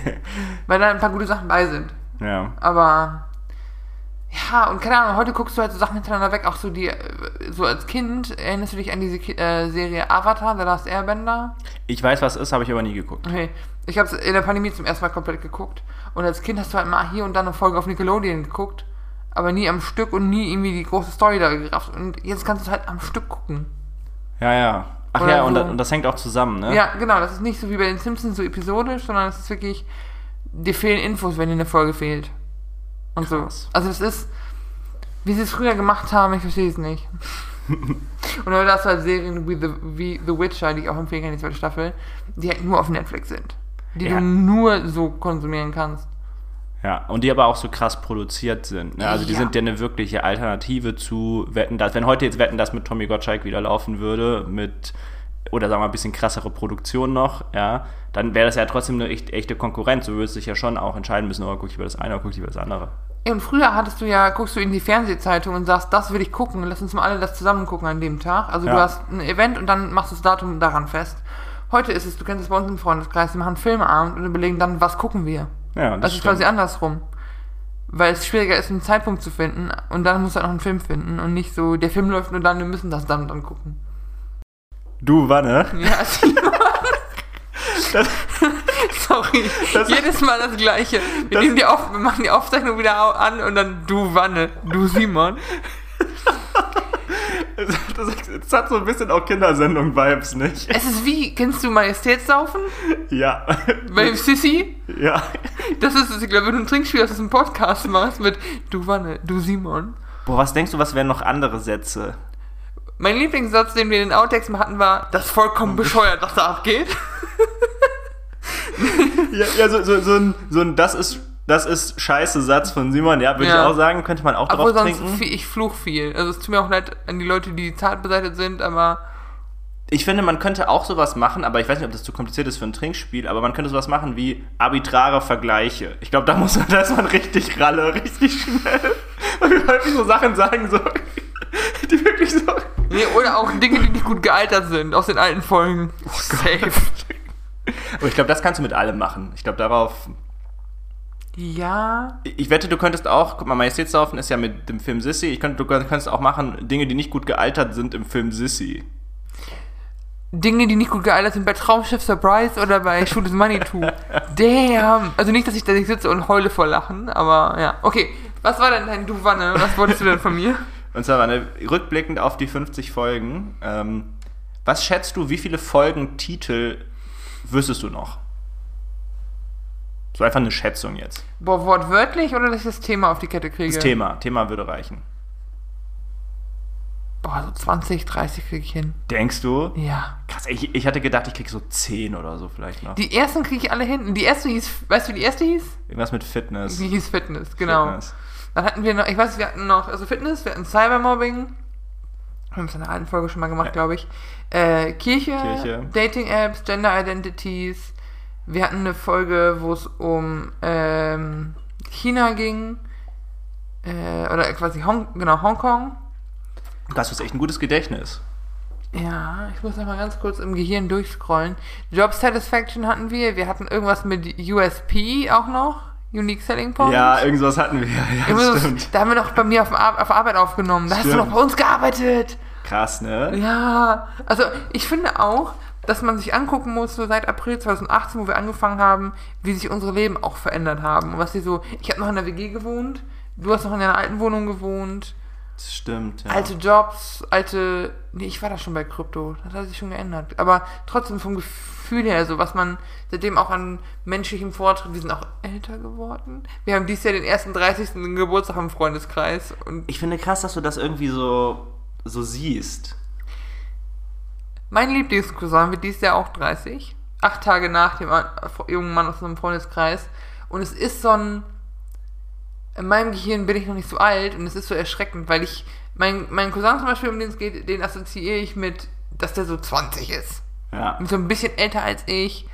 weil 0.68 0.80
da 0.80 0.92
ein 0.92 1.00
paar 1.00 1.10
gute 1.10 1.28
Sachen 1.28 1.48
bei 1.48 1.66
sind. 1.66 1.94
Ja. 2.20 2.54
Aber 2.62 3.26
ja, 4.52 4.70
und 4.70 4.82
keine 4.82 4.98
Ahnung, 5.00 5.16
heute 5.18 5.34
guckst 5.34 5.58
du 5.58 5.62
halt 5.62 5.72
so 5.72 5.78
Sachen 5.78 5.94
hintereinander 5.94 6.32
weg, 6.32 6.46
auch 6.46 6.56
so 6.56 6.70
die, 6.70 6.88
äh, 6.90 6.96
so 7.52 7.64
als 7.66 7.88
Kind, 7.88 8.38
erinnerst 8.38 8.74
du 8.74 8.78
dich 8.78 8.92
an 8.92 9.00
diese 9.00 9.18
äh, 9.18 9.70
Serie 9.70 10.10
Avatar, 10.10 10.58
The 10.58 10.64
Last 10.64 10.88
Airbender? 10.88 11.56
Ich 11.88 12.02
weiß, 12.02 12.22
was 12.22 12.36
ist, 12.36 12.52
habe 12.52 12.64
ich 12.64 12.72
aber 12.72 12.82
nie 12.82 12.94
geguckt. 12.94 13.28
Okay, 13.28 13.50
ich 13.86 13.98
habe 13.98 14.08
es 14.08 14.14
in 14.14 14.34
der 14.34 14.42
Pandemie 14.42 14.74
zum 14.74 14.86
ersten 14.86 15.06
Mal 15.06 15.10
komplett 15.10 15.42
geguckt. 15.42 15.84
Und 16.16 16.26
als 16.26 16.42
Kind 16.42 16.60
hast 16.60 16.74
du 16.74 16.78
halt 16.78 16.88
mal 16.88 17.12
hier 17.12 17.24
und 17.24 17.34
da 17.34 17.42
eine 17.42 17.54
Folge 17.54 17.78
auf 17.78 17.88
Nickelodeon 17.88 18.44
geguckt, 18.44 18.86
aber 19.32 19.52
nie 19.52 19.70
am 19.70 19.82
Stück 19.82 20.12
und 20.14 20.30
nie 20.30 20.52
irgendwie 20.52 20.72
die 20.72 20.84
große 20.84 21.12
Story 21.12 21.40
da 21.40 21.54
gerafft. 21.54 21.96
Und 21.96 22.24
jetzt 22.24 22.46
kannst 22.46 22.66
du 22.66 22.72
es 22.72 22.78
halt 22.78 22.88
am 22.88 23.00
Stück 23.00 23.30
gucken. 23.30 23.66
Ja, 24.40 24.54
ja. 24.54 24.86
Ach 25.14 25.22
Oder 25.22 25.38
ja, 25.38 25.44
und, 25.44 25.56
so. 25.56 25.64
da- 25.64 25.70
und 25.70 25.78
das 25.78 25.92
hängt 25.92 26.06
auch 26.06 26.16
zusammen, 26.16 26.60
ne? 26.60 26.76
Ja, 26.76 26.90
genau. 27.00 27.20
Das 27.20 27.34
ist 27.34 27.42
nicht 27.42 27.60
so 27.60 27.70
wie 27.70 27.78
bei 27.78 27.86
den 27.86 28.00
Simpsons 28.00 28.36
so 28.36 28.44
episodisch, 28.44 29.04
sondern 29.04 29.30
es 29.30 29.40
ist 29.40 29.50
wirklich, 29.50 29.86
dir 30.52 30.74
fehlen 30.74 31.00
Infos, 31.00 31.38
wenn 31.38 31.48
dir 31.48 31.54
eine 31.54 31.66
Folge 31.66 31.94
fehlt. 31.94 32.30
Und 33.16 33.28
Krass. 33.28 33.64
so. 33.64 33.70
Also 33.74 33.90
es 33.90 34.02
ist, 34.02 34.30
wie 35.24 35.34
sie 35.34 35.42
es 35.42 35.52
früher 35.52 35.74
gemacht 35.76 36.12
haben, 36.12 36.34
ich 36.34 36.42
verstehe 36.42 36.70
es 36.70 36.78
nicht. 36.78 37.08
und 37.68 37.98
oder 38.48 38.66
das 38.66 38.86
halt 38.86 39.02
Serien 39.02 39.48
wie 39.48 39.56
The, 39.56 39.70
wie 39.82 40.20
The 40.26 40.38
Witcher, 40.38 40.74
die 40.74 40.82
ich 40.82 40.90
auch 40.90 40.98
empfehlen 40.98 41.24
kann, 41.24 41.32
die 41.32 41.38
zweite 41.40 41.56
Staffel, 41.56 41.94
die 42.36 42.50
halt 42.50 42.64
nur 42.64 42.80
auf 42.80 42.90
Netflix 42.90 43.30
sind. 43.30 43.56
Die 43.96 44.06
Ja. 44.06 44.20
du 44.20 44.22
nur 44.26 44.88
so 44.88 45.10
konsumieren 45.10 45.72
kannst. 45.72 46.08
Ja, 46.84 47.06
und 47.08 47.24
die 47.24 47.32
aber 47.32 47.46
auch 47.48 47.56
so 47.56 47.70
krass 47.70 48.00
produziert 48.02 48.68
sind. 48.68 49.00
Ne? 49.00 49.08
Also 49.10 49.26
die 49.26 49.34
Ja. 49.34 49.40
sind 49.40 49.56
ja 49.56 49.62
eine 49.62 49.80
wirkliche 49.80 50.24
Alternative 50.24 50.96
zu 50.96 51.48
Wetten, 51.50 51.80
das. 51.80 51.96
Wenn 51.96 52.06
heute 52.06 52.26
jetzt 52.26 52.38
Wetten, 52.38 52.58
das 52.60 52.74
mit 52.74 52.86
Tommy 52.86 53.08
Gottschalk 53.08 53.44
wieder 53.46 53.60
laufen 53.62 53.98
würde, 54.00 54.46
mit, 54.48 54.94
oder 55.50 55.68
sagen 55.68 55.78
wir 55.80 55.80
mal, 55.80 55.86
ein 55.86 55.92
bisschen 55.92 56.12
krassere 56.12 56.52
Produktion 56.52 57.12
noch, 57.14 57.46
ja, 57.56 57.88
dann 58.14 58.36
wäre 58.36 58.46
das 58.46 58.56
ja 58.56 58.66
trotzdem 58.66 58.96
eine 59.02 59.08
echt, 59.10 59.32
echte 59.32 59.56
Konkurrenz. 59.56 60.06
Du 60.06 60.12
würdest 60.12 60.36
dich 60.36 60.46
ja 60.46 60.54
schon 60.54 60.78
auch 60.78 60.96
entscheiden 60.96 61.28
müssen, 61.28 61.44
oh, 61.44 61.56
guck 61.56 61.70
ich 61.70 61.76
über 61.76 61.86
das 61.86 61.96
eine 61.96 62.14
oder 62.14 62.22
guck 62.22 62.34
ich 62.34 62.38
über 62.38 62.48
das 62.48 62.58
andere. 62.58 62.90
Ja, 63.28 63.34
Und 63.34 63.42
früher 63.42 63.74
hattest 63.74 64.00
du 64.02 64.06
ja, 64.06 64.30
guckst 64.30 64.56
du 64.56 64.60
in 64.60 64.72
die 64.72 64.80
Fernsehzeitung 64.80 65.56
und 65.56 65.66
sagst, 65.66 65.92
das 65.92 66.12
will 66.12 66.22
ich 66.22 66.32
gucken, 66.32 66.64
lass 66.64 66.82
uns 66.82 66.94
mal 66.94 67.02
alle 67.02 67.20
das 67.20 67.36
zusammen 67.36 67.66
gucken 67.66 67.88
an 67.88 68.00
dem 68.00 68.20
Tag. 68.20 68.50
Also 68.50 68.68
du 68.68 68.74
Ja. 68.74 68.82
hast 68.82 69.02
ein 69.12 69.20
Event 69.20 69.58
und 69.58 69.66
dann 69.68 69.92
machst 69.94 70.12
du 70.12 70.16
das 70.16 70.22
Datum 70.22 70.60
daran 70.60 70.88
fest. 70.88 71.18
Heute 71.72 71.92
ist 71.92 72.06
es, 72.06 72.18
du 72.18 72.24
kennst 72.24 72.44
es 72.44 72.50
bei 72.50 72.58
uns 72.58 72.70
im 72.70 72.78
Freundeskreis, 72.78 73.34
wir 73.34 73.40
machen 73.40 73.50
einen 73.50 73.58
Filmeabend 73.58 74.18
und 74.18 74.26
überlegen 74.26 74.60
dann, 74.60 74.80
was 74.80 74.98
gucken 75.00 75.26
wir. 75.26 75.48
Ja, 75.76 75.98
Das, 75.98 76.12
ist 76.12 76.20
stimmt. 76.20 76.34
quasi 76.36 76.44
andersrum. 76.44 77.02
Weil 77.88 78.14
es 78.14 78.26
schwieriger 78.28 78.58
ist, 78.58 78.70
einen 78.70 78.82
Zeitpunkt 78.82 79.22
zu 79.24 79.32
finden 79.32 79.70
und 79.90 80.04
dann 80.04 80.22
musst 80.22 80.36
du 80.36 80.40
halt 80.40 80.46
noch 80.46 80.52
einen 80.52 80.60
Film 80.60 80.80
finden 80.80 81.20
und 81.20 81.34
nicht 81.34 81.54
so, 81.56 81.76
der 81.78 81.90
Film 81.90 82.10
läuft 82.12 82.32
nur 82.32 82.42
dann, 82.42 82.60
wir 82.60 82.66
müssen 82.66 82.92
das 82.92 83.06
dann 83.08 83.22
und 83.22 83.28
dann 83.30 83.42
gucken. 83.44 83.80
Du, 85.02 85.28
Wanne? 85.30 85.66
Ja, 85.78 86.04
Simon. 86.06 86.44
Das- 87.94 88.08
Sorry. 89.08 89.50
Das- 89.74 89.90
Jedes 89.90 90.22
Mal 90.22 90.40
das 90.40 90.58
Gleiche. 90.58 91.00
Wir, 91.00 91.30
Das- 91.30 91.44
nehmen 91.44 91.56
die 91.56 91.66
auf, 91.66 91.92
wir 91.92 92.00
machen 92.00 92.24
die 92.24 92.30
Aufzeichnung 92.30 92.78
wieder 92.78 92.96
an 93.20 93.40
und 93.42 93.56
dann 93.56 93.84
du 93.88 94.14
Wanne, 94.14 94.50
du 94.64 94.88
Simon. 94.88 95.38
Das, 97.56 98.08
das 98.42 98.54
hat 98.54 98.70
so 98.70 98.76
ein 98.78 98.86
bisschen 98.86 99.10
auch 99.12 99.24
Kindersendung-Vibes, 99.26 100.36
nicht? 100.36 100.70
Es 100.70 100.84
ist 100.84 101.06
wie, 101.06 101.34
kennst 101.34 101.64
du 101.64 101.72
Majestätssaufen? 101.72 102.60
Ja. 103.10 103.46
Bei 103.94 104.14
Sissy? 104.14 104.76
Ja. 105.00 105.24
Das 105.80 105.96
ist 105.96 106.22
ich 106.22 106.30
glaube, 106.30 106.48
wenn 106.48 106.56
du 106.56 106.62
ein 106.64 106.68
Trinkspiel 106.68 107.02
aus 107.04 107.18
einem 107.18 107.30
Podcast 107.30 107.88
machst 107.88 108.20
mit 108.20 108.38
du 108.72 108.86
Wanne, 108.88 109.20
du 109.24 109.40
Simon. 109.40 109.94
Boah, 110.26 110.38
was 110.40 110.54
denkst 110.54 110.72
du, 110.72 110.80
was 110.80 110.96
wären 110.96 111.08
noch 111.08 111.22
andere 111.22 111.60
Sätze? 111.60 112.16
Mein 112.98 113.18
Lieblingssatz, 113.18 113.74
den 113.74 113.90
wir 113.90 114.02
in 114.02 114.10
den 114.10 114.18
Outtakes 114.18 114.50
hatten, 114.50 114.78
war, 114.80 115.08
das 115.12 115.26
ist 115.26 115.32
vollkommen 115.32 115.76
bescheuert, 115.78 116.22
was 116.22 116.34
da 116.34 116.48
abgeht. 116.48 116.88
Ja, 119.36 119.46
ja 119.58 119.70
so, 119.70 119.84
so, 119.84 120.00
so, 120.02 120.14
ein, 120.16 120.36
so 120.50 120.62
ein 120.62 120.76
Das 120.76 120.96
ist, 120.96 121.20
das 121.48 121.66
ist 121.66 122.00
scheiße 122.02 122.42
Satz 122.42 122.72
von 122.72 122.92
Simon, 122.92 123.22
ja, 123.22 123.38
würde 123.38 123.48
Ja. 123.50 123.64
ich 123.64 123.68
auch 123.72 123.76
sagen, 123.76 124.04
könnte 124.04 124.24
man 124.24 124.36
auch 124.36 124.50
Obwohl 124.52 124.74
drauf 124.74 124.84
sonst, 124.84 124.98
trinken. 125.00 125.18
viel, 125.18 125.34
ich 125.34 125.46
fluch 125.46 125.76
viel. 125.76 126.14
Also 126.16 126.32
es 126.32 126.40
tut 126.40 126.50
mir 126.50 126.60
auch 126.62 126.70
leid 126.70 126.92
an 127.08 127.20
die 127.20 127.26
Leute, 127.26 127.52
die 127.52 127.76
zart 127.76 128.02
beseitigt 128.02 128.36
sind, 128.36 128.62
aber 128.62 129.00
Ich 129.92 130.04
finde, 130.06 130.24
man 130.24 130.40
könnte 130.40 130.68
auch 130.68 130.86
sowas 130.86 131.16
machen, 131.16 131.44
aber 131.44 131.60
ich 131.60 131.70
weiß 131.70 131.78
nicht, 131.78 131.86
ob 131.86 131.92
das 131.92 132.02
zu 132.04 132.12
kompliziert 132.12 132.48
ist 132.48 132.58
für 132.58 132.66
ein 132.66 132.74
Trinkspiel, 132.74 133.28
aber 133.28 133.42
man 133.42 133.54
könnte 133.54 133.70
sowas 133.70 133.88
machen 133.88 134.16
wie 134.16 134.44
arbitrare 134.58 135.22
Vergleiche. 135.22 135.96
Ich 136.02 136.10
glaube, 136.10 136.26
da 136.26 136.34
muss 136.36 136.58
man, 136.58 136.68
da 136.70 136.80
ist 136.82 136.96
man 136.96 137.06
richtig 137.06 137.60
ralle, 137.60 137.94
richtig 137.94 138.42
schnell. 138.42 138.96
Und 139.42 139.52
wir 139.52 139.68
häufig 139.68 139.94
so 139.94 140.04
Sachen 140.04 140.36
sagen, 140.36 140.68
so, 140.72 140.80
die 141.92 142.04
wirklich 142.04 142.32
so. 142.34 142.42
Nee, 142.90 143.06
oder 143.16 143.38
auch 143.38 143.52
Dinge, 143.60 143.80
die 143.80 143.90
nicht 143.90 144.06
gut 144.06 144.24
gealtert 144.24 144.70
sind 144.70 144.96
aus 144.96 145.06
den 145.06 145.18
alten 145.20 145.42
Folgen. 145.44 145.92
Oh 146.08 146.10
Safe. 146.14 146.72
Aber 147.96 148.08
ich 148.08 148.14
glaube, 148.14 148.28
das 148.28 148.42
kannst 148.42 148.60
du 148.60 148.64
mit 148.64 148.74
allem 148.74 148.98
machen. 148.98 149.32
Ich 149.36 149.44
glaube, 149.44 149.58
darauf. 149.58 150.10
Ja. 151.36 152.20
Ich 152.24 152.50
wette, 152.50 152.68
du 152.68 152.78
könntest 152.78 153.08
auch, 153.08 153.38
guck 153.38 153.48
mal, 153.48 153.56
Majestätssaufen 153.56 154.18
ist 154.18 154.30
ja 154.30 154.38
mit 154.38 154.70
dem 154.70 154.80
Film 154.80 155.02
Sissy. 155.02 155.28
Ich 155.28 155.40
könnte, 155.40 155.58
du 155.58 155.66
könntest 155.66 156.08
auch 156.08 156.22
machen, 156.22 156.68
Dinge, 156.68 156.88
die 156.88 156.96
nicht 156.96 157.10
gut 157.10 157.26
gealtert 157.26 157.76
sind 157.76 157.94
im 157.94 158.06
Film 158.06 158.32
Sissy. 158.32 158.84
Dinge, 160.32 160.68
die 160.68 160.76
nicht 160.76 160.92
gut 160.92 161.04
gealtert 161.04 161.34
sind 161.34 161.46
bei 161.46 161.54
Traumschiff 161.54 162.02
Surprise 162.02 162.60
oder 162.60 162.80
bei 162.80 163.06
Shoot 163.06 163.26
is 163.26 163.32
Money 163.32 163.60
2. 163.60 163.94
Damn. 164.36 165.14
Also 165.18 165.32
nicht, 165.32 165.48
dass 165.48 165.56
ich 165.56 165.64
da 165.64 165.74
nicht 165.74 165.88
sitze 165.88 166.10
und 166.10 166.28
heule 166.28 166.50
vor 166.50 166.68
Lachen, 166.68 167.10
aber 167.10 167.60
ja. 167.60 167.78
Okay, 167.82 168.10
was 168.42 168.60
war 168.60 168.72
denn 168.72 168.88
dein 168.88 169.06
Du 169.06 169.24
Wanne? 169.24 169.54
Was 169.56 169.78
wolltest 169.78 170.02
du 170.02 170.06
denn 170.06 170.20
von 170.20 170.36
mir? 170.36 170.58
Und 170.94 171.04
zwar, 171.04 171.20
Wanne, 171.20 171.48
rückblickend 171.70 172.20
auf 172.20 172.38
die 172.38 172.48
50 172.48 172.94
Folgen, 172.94 173.58
ähm, 173.62 174.14
was 174.64 174.86
schätzt 174.86 175.18
du, 175.18 175.30
wie 175.30 175.38
viele 175.38 175.58
Folgentitel 175.58 176.78
wüsstest 177.52 177.84
du 177.84 177.90
noch? 177.90 178.20
So 180.18 180.24
einfach 180.24 180.40
eine 180.40 180.52
Schätzung 180.52 180.96
jetzt. 180.96 181.26
Boah, 181.40 181.66
wortwörtlich 181.66 182.34
oder 182.34 182.48
dass 182.48 182.58
ich 182.58 182.64
das 182.64 182.80
Thema 182.80 183.12
auf 183.12 183.20
die 183.20 183.28
Kette 183.28 183.50
kriege? 183.50 183.74
Das 183.74 183.84
Thema. 183.84 184.16
Thema 184.16 184.50
würde 184.50 184.68
reichen. 184.68 185.02
Boah, 187.22 187.44
so 187.44 187.52
20, 187.52 188.06
30 188.06 188.48
kriege 188.48 188.64
ich 188.64 188.72
hin. 188.72 188.94
Denkst 189.10 189.42
du? 189.42 189.74
Ja. 189.76 190.20
Krass, 190.28 190.46
ich, 190.46 190.74
ich 190.74 190.88
hatte 190.88 191.02
gedacht, 191.02 191.28
ich 191.28 191.34
krieg 191.34 191.50
so 191.50 191.60
10 191.60 192.16
oder 192.16 192.38
so 192.38 192.48
vielleicht 192.48 192.84
noch. 192.84 192.96
Die 192.96 193.14
ersten 193.14 193.44
kriege 193.44 193.66
ich 193.66 193.72
alle 193.72 193.84
hin. 193.84 194.14
Die 194.14 194.24
erste 194.24 194.48
hieß, 194.48 194.86
weißt 194.88 195.10
du, 195.10 195.14
wie 195.14 195.20
die 195.20 195.26
erste 195.26 195.44
hieß? 195.44 195.64
Irgendwas 195.88 196.12
mit 196.12 196.24
Fitness. 196.24 196.78
Die 196.78 196.88
hieß 196.88 197.10
Fitness, 197.10 197.58
genau. 197.58 197.86
Fitness. 197.86 198.14
Dann 198.54 198.64
hatten 198.64 198.84
wir 198.84 198.94
noch, 198.94 199.08
ich 199.08 199.18
weiß, 199.18 199.38
wir 199.38 199.48
hatten 199.48 199.68
noch, 199.68 199.88
also 199.90 200.06
Fitness, 200.06 200.46
wir 200.46 200.54
hatten 200.54 200.66
Cybermobbing. 200.66 201.48
Wir 202.56 202.62
haben 202.62 202.70
es 202.70 202.76
in 202.76 202.82
einer 202.82 202.92
alten 202.92 203.06
Folge 203.08 203.28
schon 203.30 203.42
mal 203.42 203.48
gemacht, 203.48 203.68
Ja. 203.68 203.72
glaube 203.74 203.96
ich. 203.96 204.08
Äh, 204.50 204.94
Kirche, 204.94 205.32
Kirche. 205.38 205.86
Dating-Apps, 205.92 206.64
Gender 206.64 206.98
Identities. 207.00 207.94
Wir 208.46 208.64
hatten 208.64 208.78
eine 208.78 208.94
Folge, 208.94 209.58
wo 209.60 209.74
es 209.74 209.88
um 209.88 210.52
ähm, 210.62 211.56
China 211.92 212.32
ging. 212.32 212.78
Äh, 213.84 214.32
oder 214.32 214.52
quasi 214.54 214.82
Hong, 214.82 215.08
genau, 215.16 215.42
Hongkong. 215.42 215.98
Du 216.90 216.96
hast 216.96 217.20
echt 217.20 217.34
ein 217.34 217.40
gutes 217.40 217.60
Gedächtnis. 217.60 218.22
Ja, 218.94 219.50
ich 219.54 219.62
muss 219.62 219.76
noch 219.76 219.86
mal 219.86 219.98
ganz 219.98 220.20
kurz 220.20 220.40
im 220.40 220.56
Gehirn 220.56 220.88
durchscrollen. 220.88 221.58
Job 221.92 222.14
Satisfaction 222.14 222.88
hatten 222.88 223.10
wir. 223.10 223.36
Wir 223.36 223.48
hatten 223.48 223.68
irgendwas 223.68 224.06
mit 224.06 224.40
USP 224.40 225.30
auch 225.30 225.48
noch. 225.48 225.82
Unique 226.18 226.42
Selling 226.42 226.74
Point. 226.74 226.94
Ja, 226.94 227.20
irgendwas 227.22 227.58
hatten 227.58 227.82
wir. 227.82 227.88
Ja, 228.28 228.34
muss- 228.34 228.60
stimmt. 228.60 228.94
Da 228.94 229.00
haben 229.02 229.10
wir 229.10 229.16
doch 229.16 229.32
bei 229.32 229.44
mir 229.44 229.62
auf, 229.62 229.72
auf 229.72 230.12
Arbeit 230.12 230.36
aufgenommen. 230.36 230.90
Da 230.90 230.96
hast 230.98 231.06
du 231.06 231.10
Stimmt. 231.12 231.28
noch 231.30 231.36
bei 231.36 231.42
uns 231.42 231.56
gearbeitet. 231.56 232.38
Krass, 232.64 233.02
ne? 233.02 233.36
Ja, 233.38 234.08
also 234.26 234.44
ich 234.74 234.88
finde 234.88 235.20
auch, 235.20 235.54
dass 235.86 236.02
man 236.02 236.18
sich 236.18 236.34
angucken 236.34 236.74
muss, 236.74 236.96
so 236.96 237.06
seit 237.06 237.28
April 237.28 237.60
2018, 237.60 238.20
wo 238.22 238.28
wir 238.28 238.38
angefangen 238.38 238.80
haben, 238.80 239.14
wie 239.44 239.54
sich 239.54 239.70
unsere 239.70 239.92
Leben 239.92 240.18
auch 240.24 240.36
verändert 240.38 240.82
haben. 240.82 241.14
Und 241.14 241.20
was 241.20 241.32
sie 241.34 241.42
so, 241.42 241.62
ich 241.82 241.90
habe 241.92 242.00
noch 242.02 242.10
in 242.10 242.16
der 242.16 242.26
WG 242.26 242.50
gewohnt, 242.50 243.04
du 243.38 243.54
hast 243.54 243.66
noch 243.66 243.74
in 243.74 243.80
deiner 243.82 243.98
alten 243.98 244.20
Wohnung 244.20 244.48
gewohnt, 244.48 245.14
Das 245.58 245.76
stimmt, 245.76 246.24
ja. 246.24 246.32
alte 246.32 246.54
Jobs, 246.54 247.24
alte, 247.30 247.94
nee, 248.14 248.26
ich 248.26 248.42
war 248.42 248.50
da 248.50 248.58
schon 248.58 248.74
bei 248.74 248.84
Krypto, 248.84 249.36
das 249.44 249.54
hat 249.54 249.68
sich 249.68 249.78
schon 249.78 249.92
geändert. 249.92 250.40
Aber 250.40 250.64
trotzdem 250.88 251.20
vom 251.20 251.36
Gefühl 251.36 251.75
her, 251.92 252.26
so 252.26 252.38
was 252.38 252.54
man 252.54 252.78
seitdem 253.12 253.38
auch 253.38 253.50
an 253.50 253.80
menschlichem 254.04 254.52
Fortschritt, 254.52 254.94
wir 254.94 255.02
sind 255.02 255.12
auch 255.12 255.26
älter 255.42 255.78
geworden. 255.78 256.44
Wir 256.66 256.76
haben 256.76 256.86
dieses 256.86 257.04
Jahr 257.04 257.14
den 257.14 257.24
ersten 257.24 257.54
30. 257.54 257.94
Geburtstag 258.16 258.58
im 258.58 258.70
Freundeskreis 258.70 259.54
und 259.66 259.84
Ich 259.88 260.00
finde 260.00 260.18
krass, 260.18 260.42
dass 260.42 260.54
du 260.54 260.62
das 260.62 260.78
irgendwie 260.78 261.10
so, 261.10 261.68
so 262.04 262.22
siehst. 262.22 262.96
Mein 264.70 264.92
Lieblingscousin 264.92 265.72
wird 265.72 265.84
dieses 265.84 266.02
Jahr 266.02 266.16
auch 266.16 266.30
30. 266.30 266.96
Acht 267.22 267.44
Tage 267.44 267.70
nach 267.70 267.98
dem 267.98 268.10
jungen 268.68 268.94
Mann 268.94 269.08
aus 269.08 269.16
unserem 269.16 269.38
Freundeskreis. 269.38 270.08
Und 270.50 270.62
es 270.62 270.74
ist 270.74 271.02
so 271.02 271.10
ein. 271.10 271.44
In 272.78 272.88
meinem 272.88 273.12
Gehirn 273.14 273.46
bin 273.46 273.56
ich 273.56 273.68
noch 273.68 273.74
nicht 273.74 273.88
so 273.88 273.98
alt 273.98 274.36
und 274.36 274.46
es 274.46 274.56
ist 274.56 274.68
so 274.68 274.76
erschreckend, 274.76 275.30
weil 275.30 275.44
ich. 275.44 275.66
Mein, 275.98 276.28
mein 276.30 276.52
Cousin 276.52 276.78
zum 276.78 276.88
Beispiel, 276.88 277.08
um 277.08 277.18
den 277.18 277.30
es 277.30 277.38
geht, 277.38 277.70
den 277.70 277.82
assoziiere 277.82 278.36
ich 278.36 278.58
mit, 278.58 278.90
dass 279.18 279.32
der 279.32 279.46
so 279.46 279.56
20 279.56 280.10
ist. 280.10 280.42
Ja. 280.76 281.00
So 281.06 281.16
ein 281.16 281.28
bisschen 281.28 281.58
älter 281.58 281.84
als 281.84 282.04
ich, 282.08 282.48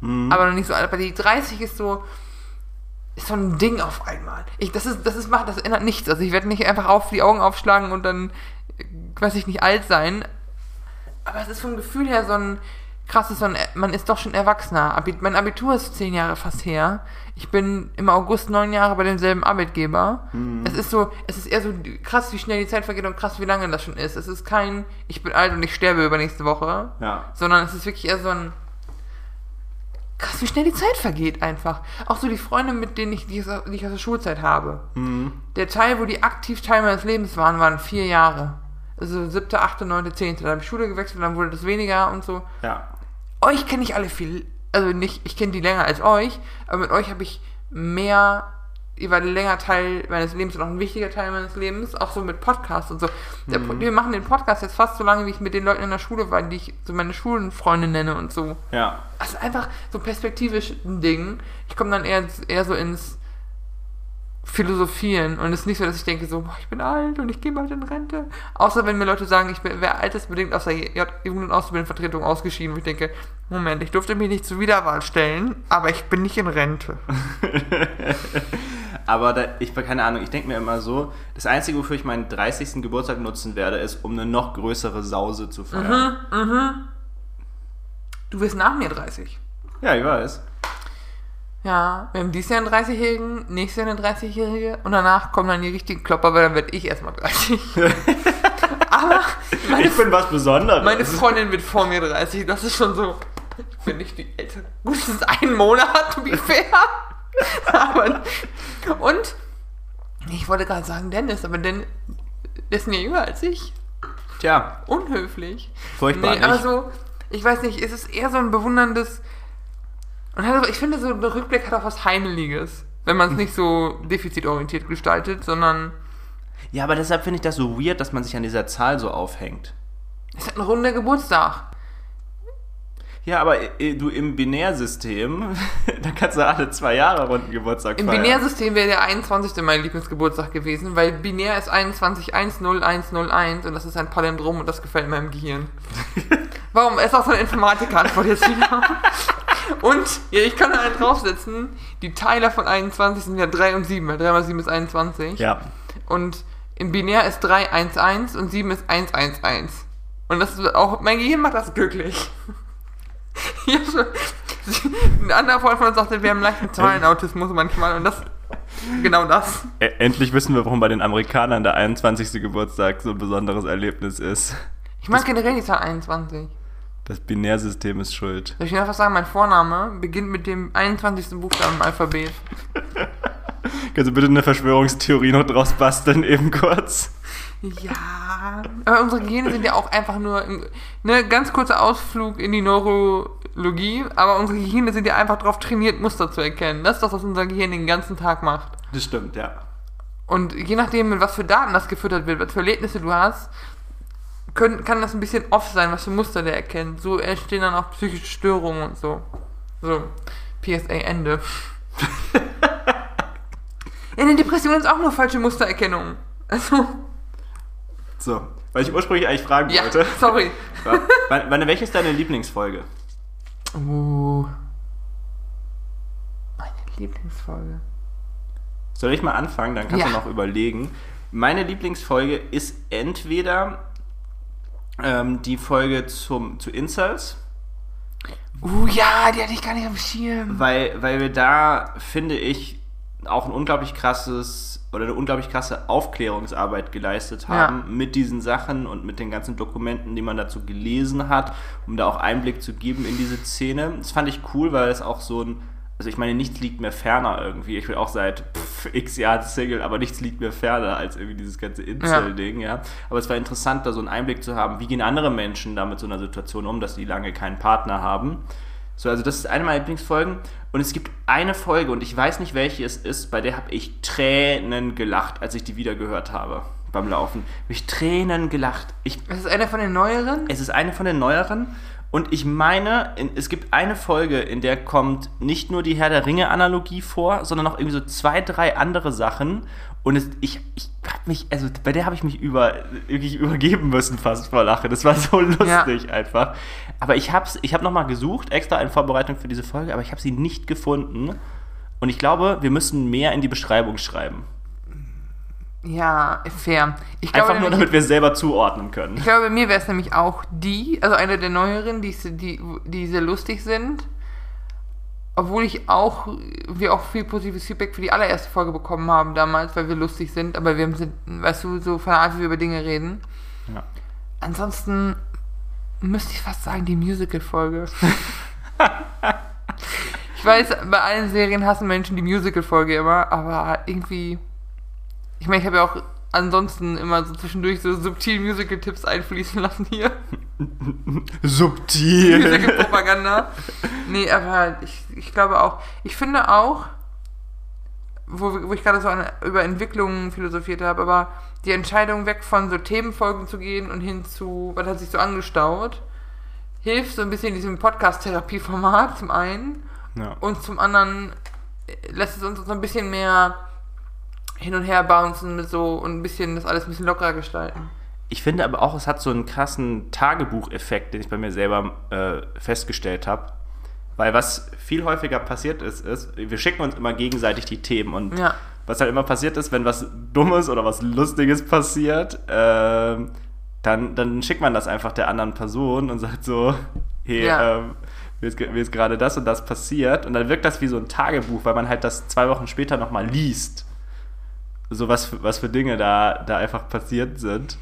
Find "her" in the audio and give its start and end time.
12.08-12.24, 16.66-17.00, 364.84-365.02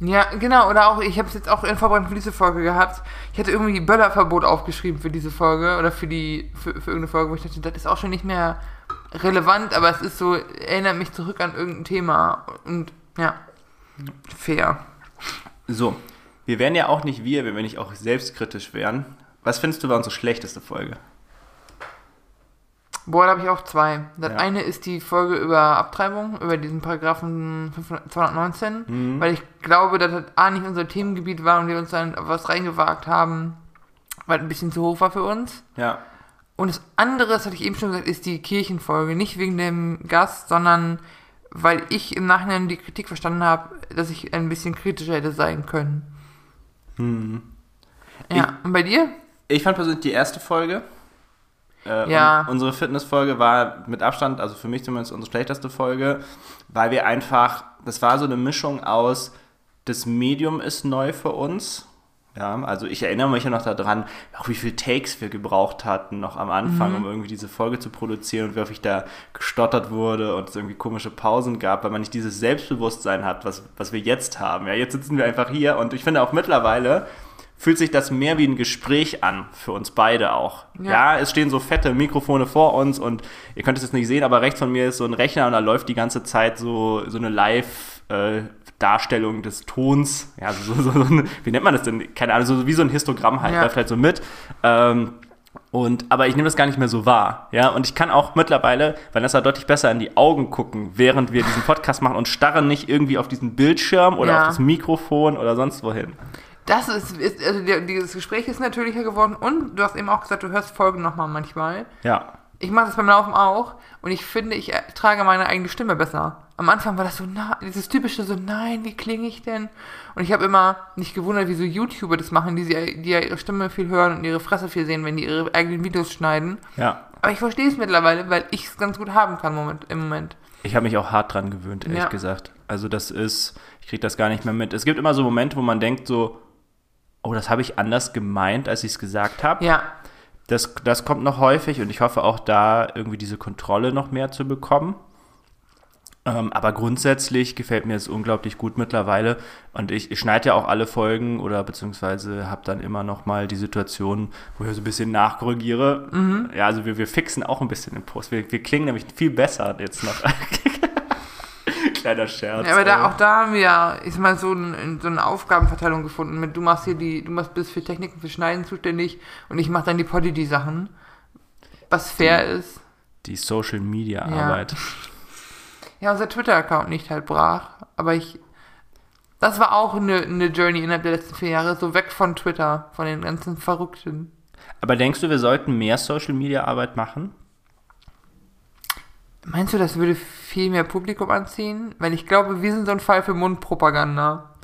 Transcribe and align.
Ja, 0.00 0.26
genau, 0.38 0.70
oder 0.70 0.88
auch, 0.88 1.00
ich 1.00 1.18
habe 1.18 1.26
es 1.26 1.34
jetzt 1.34 1.48
auch 1.48 1.64
in 1.64 1.76
Vorbereitung 1.76 2.08
für 2.08 2.14
diese 2.14 2.30
Folge 2.30 2.62
gehabt. 2.62 3.02
Ich 3.32 3.38
hatte 3.38 3.50
irgendwie 3.50 3.80
Böllerverbot 3.80 4.44
aufgeschrieben 4.44 5.00
für 5.00 5.10
diese 5.10 5.30
Folge 5.30 5.76
oder 5.76 5.90
für 5.90 6.06
die, 6.06 6.52
für, 6.54 6.72
für 6.74 6.90
irgendeine 6.90 7.08
Folge, 7.08 7.30
wo 7.30 7.34
ich 7.34 7.42
dachte, 7.42 7.60
das 7.60 7.74
ist 7.74 7.86
auch 7.86 7.96
schon 7.96 8.10
nicht 8.10 8.24
mehr 8.24 8.60
relevant, 9.12 9.74
aber 9.74 9.90
es 9.90 10.00
ist 10.00 10.18
so, 10.18 10.34
erinnert 10.34 10.96
mich 10.96 11.12
zurück 11.12 11.40
an 11.40 11.54
irgendein 11.54 11.84
Thema 11.84 12.46
und 12.64 12.92
ja, 13.16 13.34
fair. 14.36 14.86
So, 15.66 15.96
wir 16.46 16.60
wären 16.60 16.76
ja 16.76 16.88
auch 16.88 17.02
nicht 17.02 17.24
wir, 17.24 17.44
wenn 17.44 17.56
wir 17.56 17.62
nicht 17.62 17.78
auch 17.78 17.94
selbstkritisch 17.94 18.74
wären. 18.74 19.04
Was 19.42 19.58
findest 19.58 19.82
du 19.82 19.88
war 19.88 19.96
unsere 19.96 20.14
schlechteste 20.14 20.60
Folge? 20.60 20.96
Boah, 23.10 23.24
da 23.24 23.30
habe 23.32 23.40
ich 23.42 23.48
auch 23.48 23.64
zwei. 23.64 24.04
Das 24.18 24.32
Ja. 24.32 24.36
eine 24.38 24.60
ist 24.60 24.84
die 24.84 25.00
Folge 25.00 25.36
über 25.36 25.58
Abtreibung, 25.78 26.38
über 26.42 26.58
diesen 26.58 26.82
Paragraphen 26.82 27.72
500 27.74 28.12
219, 28.12 28.84
Mhm. 28.86 29.20
weil 29.20 29.32
ich 29.32 29.42
glaube, 29.62 29.96
dass 29.98 30.10
das 30.12 30.24
A 30.36 30.50
nicht 30.50 30.66
unser 30.66 30.86
Themengebiet 30.86 31.42
war 31.42 31.58
und 31.60 31.68
wir 31.68 31.78
uns 31.78 31.90
dann 31.90 32.14
was 32.18 32.48
reingewagt 32.50 33.06
haben, 33.06 33.56
weil 34.26 34.40
ein 34.40 34.48
bisschen 34.48 34.72
zu 34.72 34.82
hoch 34.82 35.00
war 35.00 35.10
für 35.10 35.22
uns. 35.22 35.64
Ja. 35.76 35.98
Und 36.56 36.68
das 36.68 36.82
andere, 36.96 37.28
das 37.30 37.46
hatte 37.46 37.54
ich 37.54 37.64
eben 37.64 37.76
schon 37.76 37.90
gesagt, 37.92 38.08
ist 38.08 38.26
die 38.26 38.42
Kirchenfolge. 38.42 39.14
Nicht 39.16 39.38
wegen 39.38 39.56
dem 39.56 40.00
Gast, 40.06 40.48
sondern 40.50 40.98
weil 41.50 41.82
ich 41.88 42.14
im 42.14 42.26
Nachhinein 42.26 42.68
die 42.68 42.76
Kritik 42.76 43.06
verstanden 43.08 43.42
habe, 43.42 43.70
dass 43.96 44.10
ich 44.10 44.34
ein 44.34 44.50
bisschen 44.50 44.74
kritischer 44.74 45.14
hätte 45.14 45.32
sein 45.32 45.64
können. 45.64 46.02
Hm. 46.96 47.40
Ja, 48.30 48.58
und 48.64 48.72
bei 48.74 48.82
dir? 48.82 49.08
Ich 49.46 49.62
fand 49.62 49.76
persönlich 49.76 50.00
die 50.02 50.10
erste 50.12 50.40
Folge. 50.40 50.82
Äh, 51.88 52.10
Ja. 52.10 52.46
unsere 52.50 52.72
Fitnessfolge 52.72 53.38
war 53.38 53.84
mit 53.86 54.02
Abstand, 54.02 54.40
also 54.40 54.54
für 54.54 54.68
mich 54.68 54.84
zumindest 54.84 55.12
unsere 55.12 55.30
schlechteste 55.30 55.70
Folge, 55.70 56.20
weil 56.68 56.90
wir 56.90 57.06
einfach, 57.06 57.64
das 57.84 58.02
war 58.02 58.18
so 58.18 58.24
eine 58.24 58.36
Mischung 58.36 58.84
aus, 58.84 59.32
das 59.84 60.06
Medium 60.06 60.60
ist 60.60 60.84
neu 60.84 61.12
für 61.12 61.32
uns. 61.32 61.84
Ja, 62.36 62.62
also 62.62 62.86
ich 62.86 63.02
erinnere 63.02 63.28
mich 63.30 63.42
ja 63.42 63.50
noch 63.50 63.62
daran, 63.62 64.04
auch 64.38 64.46
wie 64.48 64.54
viele 64.54 64.76
Takes 64.76 65.20
wir 65.20 65.28
gebraucht 65.28 65.84
hatten, 65.84 66.20
noch 66.20 66.36
am 66.36 66.50
Anfang, 66.50 66.94
um 66.94 67.04
irgendwie 67.04 67.26
diese 67.26 67.48
Folge 67.48 67.80
zu 67.80 67.90
produzieren 67.90 68.50
und 68.50 68.54
wie 68.54 68.60
häufig 68.60 68.80
da 68.80 69.06
gestottert 69.32 69.90
wurde 69.90 70.36
und 70.36 70.48
es 70.48 70.54
irgendwie 70.54 70.76
komische 70.76 71.10
Pausen 71.10 71.58
gab, 71.58 71.82
weil 71.82 71.90
man 71.90 72.00
nicht 72.02 72.14
dieses 72.14 72.38
Selbstbewusstsein 72.38 73.24
hat, 73.24 73.44
was, 73.44 73.64
was 73.76 73.92
wir 73.92 73.98
jetzt 73.98 74.38
haben. 74.38 74.68
Ja, 74.68 74.74
jetzt 74.74 74.92
sitzen 74.92 75.16
wir 75.16 75.24
einfach 75.24 75.50
hier 75.50 75.78
und 75.78 75.92
ich 75.94 76.04
finde 76.04 76.22
auch 76.22 76.32
mittlerweile 76.32 77.06
fühlt 77.58 77.76
sich 77.76 77.90
das 77.90 78.10
mehr 78.10 78.38
wie 78.38 78.46
ein 78.46 78.56
Gespräch 78.56 79.22
an, 79.24 79.46
für 79.52 79.72
uns 79.72 79.90
beide 79.90 80.32
auch. 80.32 80.64
Ja. 80.80 80.90
Ja, 80.90 81.18
es 81.18 81.30
stehen 81.30 81.50
so 81.50 81.58
fette 81.58 81.92
Mikrofone 81.92 82.46
vor 82.46 82.74
uns 82.74 82.98
und 82.98 83.22
ihr 83.56 83.62
könnt 83.64 83.76
es 83.78 83.84
jetzt 83.84 83.92
nicht 83.92 84.06
sehen, 84.06 84.22
aber 84.24 84.40
rechts 84.40 84.60
von 84.60 84.70
mir 84.72 84.88
ist 84.88 84.98
so 84.98 85.04
ein 85.04 85.12
Rechner 85.14 85.46
und 85.46 85.52
da 85.52 85.58
läuft 85.58 85.88
die 85.88 85.94
ganze 85.94 86.22
Zeit 86.22 86.56
so, 86.58 87.02
so 87.08 87.18
eine 87.18 87.28
Live- 87.28 88.00
äh, 88.08 88.42
Darstellung 88.78 89.42
des 89.42 89.66
Tons, 89.66 90.32
ja, 90.40 90.52
so, 90.52 90.72
so, 90.74 90.92
so 90.92 91.00
ein, 91.00 91.28
wie 91.42 91.50
nennt 91.50 91.64
man 91.64 91.74
das 91.74 91.82
denn? 91.82 92.14
Keine 92.14 92.32
Ahnung, 92.32 92.46
so 92.46 92.64
wie 92.66 92.72
so 92.72 92.82
ein 92.82 92.88
Histogramm 92.90 93.42
halt, 93.42 93.52
Ja. 93.54 93.62
läuft 93.64 93.74
halt 93.76 93.88
so 93.88 93.96
mit. 93.96 94.22
Ähm, 94.62 95.14
und, 95.72 96.04
aber 96.10 96.28
ich 96.28 96.36
nehme 96.36 96.46
das 96.46 96.54
gar 96.54 96.66
nicht 96.66 96.78
mehr 96.78 96.86
so 96.88 97.04
wahr, 97.04 97.48
ja, 97.50 97.68
und 97.70 97.86
ich 97.88 97.96
kann 97.96 98.10
auch 98.12 98.36
mittlerweile 98.36 98.94
Vanessa 99.12 99.40
deutlich 99.40 99.66
besser 99.66 99.90
in 99.90 99.98
die 99.98 100.16
Augen 100.16 100.50
gucken, 100.50 100.90
während 100.94 101.32
wir 101.32 101.42
diesen 101.42 101.62
Podcast 101.62 102.02
machen 102.02 102.14
und 102.16 102.28
starren 102.28 102.68
nicht 102.68 102.88
irgendwie 102.88 103.18
auf 103.18 103.26
diesen 103.26 103.56
Bildschirm 103.56 104.16
oder 104.16 104.32
Ja. 104.32 104.40
auf 104.42 104.46
das 104.48 104.58
Mikrofon 104.60 105.36
oder 105.36 105.56
sonst 105.56 105.82
wohin. 105.82 106.12
Das 106.68 106.88
ist, 106.88 107.16
ist 107.16 107.44
also 107.44 107.60
dieses 107.80 108.12
Gespräch 108.12 108.46
ist 108.48 108.60
natürlicher 108.60 109.02
geworden 109.02 109.34
und 109.34 109.76
du 109.76 109.82
hast 109.82 109.96
eben 109.96 110.08
auch 110.08 110.20
gesagt, 110.20 110.42
du 110.42 110.48
hörst 110.48 110.74
Folgen 110.76 111.02
nochmal 111.02 111.28
manchmal. 111.28 111.86
Ja, 112.02 112.34
Ich 112.60 112.70
mache 112.70 112.86
das 112.86 112.96
beim 112.96 113.06
Laufen 113.06 113.32
auch 113.34 113.74
und 114.02 114.10
ich 114.10 114.24
finde, 114.24 114.54
ich 114.56 114.72
trage 114.94 115.24
meine 115.24 115.46
eigene 115.46 115.68
Stimme 115.68 115.96
besser. 115.96 116.42
Am 116.56 116.68
Anfang 116.68 116.98
war 116.98 117.04
das 117.04 117.16
so, 117.18 117.24
na, 117.32 117.56
dieses 117.62 117.88
typische 117.88 118.24
so, 118.24 118.34
nein, 118.34 118.84
wie 118.84 118.96
klinge 118.96 119.28
ich 119.28 119.42
denn? 119.42 119.68
Und 120.16 120.24
ich 120.24 120.32
habe 120.32 120.44
immer 120.44 120.76
nicht 120.96 121.14
gewundert, 121.14 121.46
wie 121.48 121.54
so 121.54 121.62
YouTuber 121.62 122.16
das 122.16 122.32
machen, 122.32 122.56
die, 122.56 122.64
sie, 122.64 123.00
die 123.00 123.10
ja 123.10 123.20
ihre 123.20 123.38
Stimme 123.38 123.70
viel 123.70 123.88
hören 123.88 124.18
und 124.18 124.24
ihre 124.24 124.40
Fresse 124.40 124.68
viel 124.68 124.84
sehen, 124.84 125.04
wenn 125.04 125.16
die 125.16 125.24
ihre 125.24 125.54
eigenen 125.54 125.84
Videos 125.84 126.12
schneiden. 126.12 126.58
ja. 126.76 127.04
Aber 127.20 127.32
ich 127.32 127.38
verstehe 127.40 127.66
es 127.66 127.76
mittlerweile, 127.76 128.30
weil 128.30 128.44
ich 128.52 128.66
es 128.66 128.76
ganz 128.76 128.96
gut 128.96 129.10
haben 129.12 129.38
kann 129.38 129.52
Moment, 129.52 129.86
im 129.88 129.98
Moment. 129.98 130.36
Ich 130.62 130.76
habe 130.76 130.84
mich 130.84 130.96
auch 130.96 131.10
hart 131.10 131.34
dran 131.34 131.50
gewöhnt, 131.50 131.84
ehrlich 131.84 131.98
Ja. 132.02 132.08
gesagt. 132.08 132.52
Also 132.68 132.88
das 132.88 133.10
ist, 133.10 133.58
ich 133.80 133.88
kriege 133.88 133.98
das 134.00 134.16
gar 134.16 134.28
nicht 134.28 134.44
mehr 134.44 134.54
mit. 134.54 134.72
Es 134.72 134.84
gibt 134.84 135.00
immer 135.00 135.14
so 135.14 135.24
Momente, 135.24 135.56
wo 135.56 135.62
man 135.62 135.80
denkt 135.80 136.06
so, 136.06 136.40
oh, 137.22 137.34
das 137.34 137.50
habe 137.50 137.62
ich 137.62 137.78
anders 137.78 138.12
gemeint, 138.12 138.68
als 138.68 138.84
ich 138.84 138.92
es 138.92 138.98
gesagt 138.98 139.42
habe. 139.44 139.64
Ja, 139.64 139.82
Das, 140.46 140.74
das 140.84 141.04
kommt 141.04 141.22
noch 141.22 141.38
häufig 141.38 141.80
und 141.80 141.90
ich 141.90 142.00
hoffe 142.00 142.22
auch 142.22 142.38
da 142.38 142.88
irgendwie 142.94 143.18
diese 143.18 143.36
Kontrolle 143.36 143.92
noch 143.92 144.10
mehr 144.10 144.30
zu 144.30 144.46
bekommen. 144.46 144.94
Ähm, 146.24 146.52
aber 146.52 146.72
grundsätzlich 146.72 147.54
gefällt 147.56 147.86
mir 147.86 147.94
es 147.96 148.08
unglaublich 148.08 148.58
gut 148.58 148.76
mittlerweile 148.76 149.36
und 149.72 149.90
ich, 149.90 150.10
ich 150.10 150.18
schneide 150.18 150.48
ja 150.48 150.54
auch 150.54 150.66
alle 150.68 150.86
Folgen 150.86 151.40
oder 151.40 151.62
beziehungsweise 151.64 152.50
habe 152.50 152.62
dann 152.64 152.80
immer 152.80 153.02
noch 153.02 153.24
mal 153.24 153.46
die 153.46 153.56
Situation, 153.56 154.30
wo 154.58 154.64
ich 154.64 154.74
so 154.74 154.80
ein 154.80 154.84
bisschen 154.84 155.10
nachkorrigiere. 155.10 156.08
Ja, 156.56 156.66
also 156.66 156.84
wir, 156.84 156.98
wir 156.98 157.06
fixen 157.06 157.42
auch 157.42 157.60
ein 157.62 157.68
bisschen 157.68 157.94
den 157.94 158.02
Post. 158.02 158.30
Wir, 158.32 158.50
wir 158.50 158.62
klingen 158.62 158.86
nämlich 158.86 159.06
viel 159.14 159.30
besser 159.30 159.76
jetzt 159.78 160.02
noch. 160.02 160.22
Kleiner 162.00 162.26
Scherz. 162.26 162.66
ja 162.66 162.72
aber 162.74 162.84
da, 162.84 163.06
auch 163.06 163.16
da 163.16 163.42
haben 163.42 163.52
wir 163.54 163.60
ja, 163.60 163.96
ich 164.04 164.14
sag 164.14 164.20
mal, 164.22 164.38
so, 164.38 164.52
ein, 164.52 164.98
so 165.00 165.08
eine 165.08 165.24
Aufgabenverteilung 165.24 166.02
gefunden 166.02 166.38
mit, 166.40 166.56
du 166.56 166.60
machst 166.60 166.84
hier 166.84 166.94
die, 166.94 167.22
du 167.24 167.30
machst 167.30 167.54
bist 167.54 167.70
für 167.72 167.82
Techniken, 167.82 168.20
für 168.20 168.28
Schneiden 168.28 168.64
zuständig 168.64 169.18
und 169.48 169.58
ich 169.58 169.68
mache 169.68 169.84
dann 169.86 169.98
die 169.98 170.04
Poddy-Sachen. 170.04 170.88
Was 171.90 172.10
fair 172.10 172.44
ist. 172.46 172.80
die 173.26 173.36
Social 173.36 173.80
Media 173.80 174.28
Ja. 174.28 174.36
Arbeit. 174.46 174.74
Ja, 176.00 176.12
unser 176.12 176.28
Twitter-Account 176.28 176.88
nicht 176.90 177.10
halt 177.10 177.26
brach, 177.26 177.70
aber 177.96 178.14
ich. 178.14 178.38
Das 179.40 179.58
war 179.58 179.72
auch 179.72 179.94
eine, 179.94 180.18
eine 180.18 180.46
Journey 180.46 180.78
innerhalb 180.78 181.02
der 181.02 181.10
letzten 181.10 181.34
vier 181.34 181.48
Jahre, 181.48 181.74
so 181.74 181.92
weg 181.92 182.12
von 182.12 182.36
Twitter, 182.36 182.88
von 182.92 183.04
den 183.06 183.22
ganzen 183.22 183.56
Verrückten. 183.56 184.30
Aber 184.80 184.94
denkst 184.94 185.20
du, 185.20 185.28
wir 185.28 185.40
sollten 185.40 185.76
mehr 185.76 185.98
Social 185.98 186.34
Media 186.34 186.62
Arbeit 186.64 186.96
machen? 186.96 187.34
Meinst 189.50 189.72
du, 189.72 189.78
das 189.78 189.96
würde 189.96 190.14
viel 190.14 190.70
mehr 190.70 190.84
Publikum 190.84 191.30
anziehen? 191.30 191.94
Weil 191.98 192.12
ich 192.12 192.26
glaube, 192.26 192.62
wir 192.62 192.72
sind 192.72 192.86
so 192.86 192.92
ein 192.92 193.00
Fall 193.00 193.22
für 193.22 193.34
Mundpropaganda. 193.34 194.54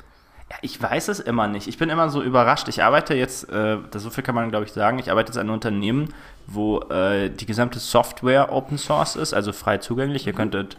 Ja, 0.51 0.57
ich 0.61 0.79
weiß 0.79 1.07
es 1.07 1.19
immer 1.19 1.47
nicht. 1.47 1.67
Ich 1.67 1.79
bin 1.79 1.89
immer 1.89 2.09
so 2.09 2.21
überrascht. 2.21 2.67
Ich 2.67 2.83
arbeite 2.83 3.15
jetzt, 3.15 3.49
äh, 3.51 3.77
so 3.95 4.11
viel 4.11 4.23
kann 4.23 4.35
man 4.35 4.49
glaube 4.49 4.65
ich 4.65 4.73
sagen, 4.73 4.99
ich 4.99 5.09
arbeite 5.09 5.29
jetzt 5.29 5.37
an 5.37 5.47
einem 5.47 5.55
Unternehmen, 5.55 6.13
wo 6.45 6.81
äh, 6.81 7.29
die 7.29 7.47
gesamte 7.47 7.79
Software 7.79 8.51
Open 8.51 8.77
Source 8.77 9.15
ist, 9.15 9.33
also 9.33 9.53
frei 9.53 9.79
zugänglich. 9.79 10.27
Ihr 10.27 10.33
könntet 10.33 10.77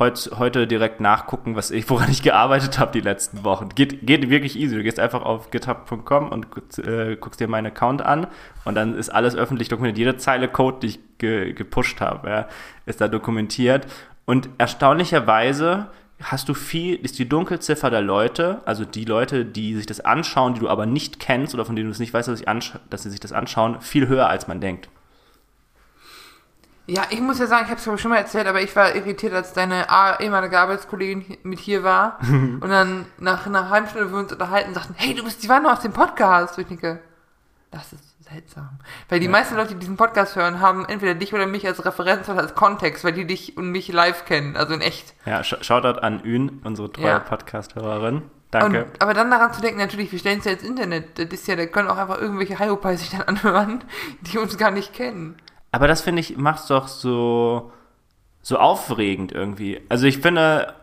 heut, 0.00 0.30
heute 0.36 0.66
direkt 0.66 1.00
nachgucken, 1.00 1.54
was 1.54 1.70
ich, 1.70 1.88
woran 1.88 2.10
ich 2.10 2.22
gearbeitet 2.22 2.80
habe 2.80 2.90
die 2.90 3.00
letzten 3.00 3.44
Wochen. 3.44 3.68
Geht, 3.68 4.04
geht 4.06 4.28
wirklich 4.28 4.58
easy. 4.58 4.74
Du 4.74 4.82
gehst 4.82 4.98
einfach 4.98 5.22
auf 5.22 5.50
github.com 5.50 6.30
und 6.30 6.46
äh, 6.78 7.16
guckst 7.16 7.38
dir 7.38 7.46
meinen 7.46 7.66
Account 7.66 8.02
an 8.02 8.26
und 8.64 8.74
dann 8.74 8.96
ist 8.96 9.10
alles 9.10 9.36
öffentlich 9.36 9.68
dokumentiert. 9.68 9.98
Jede 9.98 10.16
Zeile 10.16 10.48
Code, 10.48 10.78
die 10.82 10.86
ich 10.88 11.00
ge 11.18 11.52
gepusht 11.52 12.00
habe, 12.00 12.28
ja, 12.28 12.48
ist 12.86 13.00
da 13.00 13.06
dokumentiert. 13.06 13.86
Und 14.24 14.48
erstaunlicherweise 14.58 15.88
hast 16.22 16.48
du 16.48 16.54
viel, 16.54 16.96
ist 16.96 17.18
die 17.18 17.28
Dunkelziffer 17.28 17.90
der 17.90 18.02
Leute, 18.02 18.60
also 18.64 18.84
die 18.84 19.04
Leute, 19.04 19.44
die 19.44 19.74
sich 19.74 19.86
das 19.86 20.00
anschauen, 20.00 20.54
die 20.54 20.60
du 20.60 20.68
aber 20.68 20.86
nicht 20.86 21.20
kennst 21.20 21.54
oder 21.54 21.64
von 21.64 21.76
denen 21.76 21.88
du 21.88 21.92
es 21.92 21.98
nicht 21.98 22.12
weißt, 22.12 22.28
dass, 22.28 22.40
ich 22.40 22.72
dass 22.90 23.02
sie 23.02 23.10
sich 23.10 23.20
das 23.20 23.32
anschauen, 23.32 23.80
viel 23.80 24.08
höher, 24.08 24.28
als 24.28 24.48
man 24.48 24.60
denkt. 24.60 24.88
Ja, 26.90 27.02
ich 27.10 27.20
muss 27.20 27.38
ja 27.38 27.46
sagen, 27.46 27.64
ich 27.66 27.70
habe 27.70 27.94
es 27.94 28.00
schon 28.00 28.10
mal 28.10 28.16
erzählt, 28.18 28.46
aber 28.48 28.60
ich 28.60 28.74
war 28.74 28.94
irritiert, 28.96 29.32
als 29.32 29.52
deine 29.52 29.86
ehemalige 30.18 30.58
Arbeitskollegin 30.58 31.38
mit 31.44 31.58
hier 31.60 31.84
war 31.84 32.18
und 32.28 32.68
dann 32.68 33.06
nach 33.18 33.46
einer 33.46 33.68
halben 33.70 33.86
Stunde 33.88 34.10
wir 34.10 34.18
uns 34.18 34.32
unterhalten 34.32 34.74
sagten, 34.74 34.94
hey, 34.96 35.14
du 35.14 35.22
bist 35.22 35.42
die 35.42 35.48
Wanne 35.48 35.72
aus 35.72 35.80
dem 35.80 35.92
Podcast. 35.92 36.56
Und 36.58 36.62
ich 36.62 36.68
denke, 36.68 37.00
das 37.70 37.92
ist 37.92 38.24
seltsam. 38.24 38.70
Weil 39.08 39.20
die 39.20 39.26
Ja. 39.26 39.30
meisten 39.32 39.54
Leute, 39.56 39.74
die 39.74 39.78
diesen 39.80 39.96
Podcast 39.96 40.34
hören, 40.34 40.60
haben 40.60 40.84
entweder 40.86 41.14
dich 41.14 41.32
oder 41.32 41.46
mich 41.46 41.66
als 41.66 41.84
Referenz 41.84 42.28
oder 42.28 42.40
als 42.40 42.54
Kontext, 42.56 43.04
weil 43.04 43.12
die 43.12 43.24
dich 43.26 43.56
und 43.56 43.70
mich 43.70 43.88
live 43.92 44.24
kennen, 44.24 44.56
also 44.56 44.74
in 44.74 44.80
echt. 44.80 45.14
Ja, 45.26 45.44
Shoutout 45.44 46.00
an 46.00 46.20
Ün, 46.24 46.60
unsere 46.64 46.92
treue 46.92 47.06
Ja. 47.06 47.18
Podcast-Hörerin. 47.20 48.22
Danke. 48.50 48.84
Und, 48.86 49.00
aber 49.02 49.14
dann 49.14 49.30
daran 49.30 49.52
zu 49.52 49.60
denken, 49.60 49.78
natürlich, 49.78 50.10
wir 50.10 50.18
stellen 50.18 50.40
es 50.40 50.44
ja 50.44 50.50
ins 50.52 50.64
Internet. 50.64 51.18
Das 51.20 51.26
ist 51.28 51.46
ja, 51.46 51.54
da 51.54 51.66
können 51.66 51.88
auch 51.88 51.96
einfach 51.98 52.20
irgendwelche 52.20 52.58
Hyopai 52.58 52.96
sich 52.96 53.10
dann 53.10 53.22
anhören, 53.28 53.84
die 54.22 54.38
uns 54.38 54.58
gar 54.58 54.72
nicht 54.72 54.92
kennen. 54.92 55.36
Aber 55.72 55.88
das 55.88 56.00
finde 56.00 56.20
ich, 56.20 56.36
macht's 56.36 56.66
doch 56.66 56.88
so, 56.88 57.72
so 58.42 58.58
aufregend 58.58 59.32
irgendwie. 59.32 59.80
Also 59.88 60.06
ich 60.06 60.18
finde, 60.18 60.74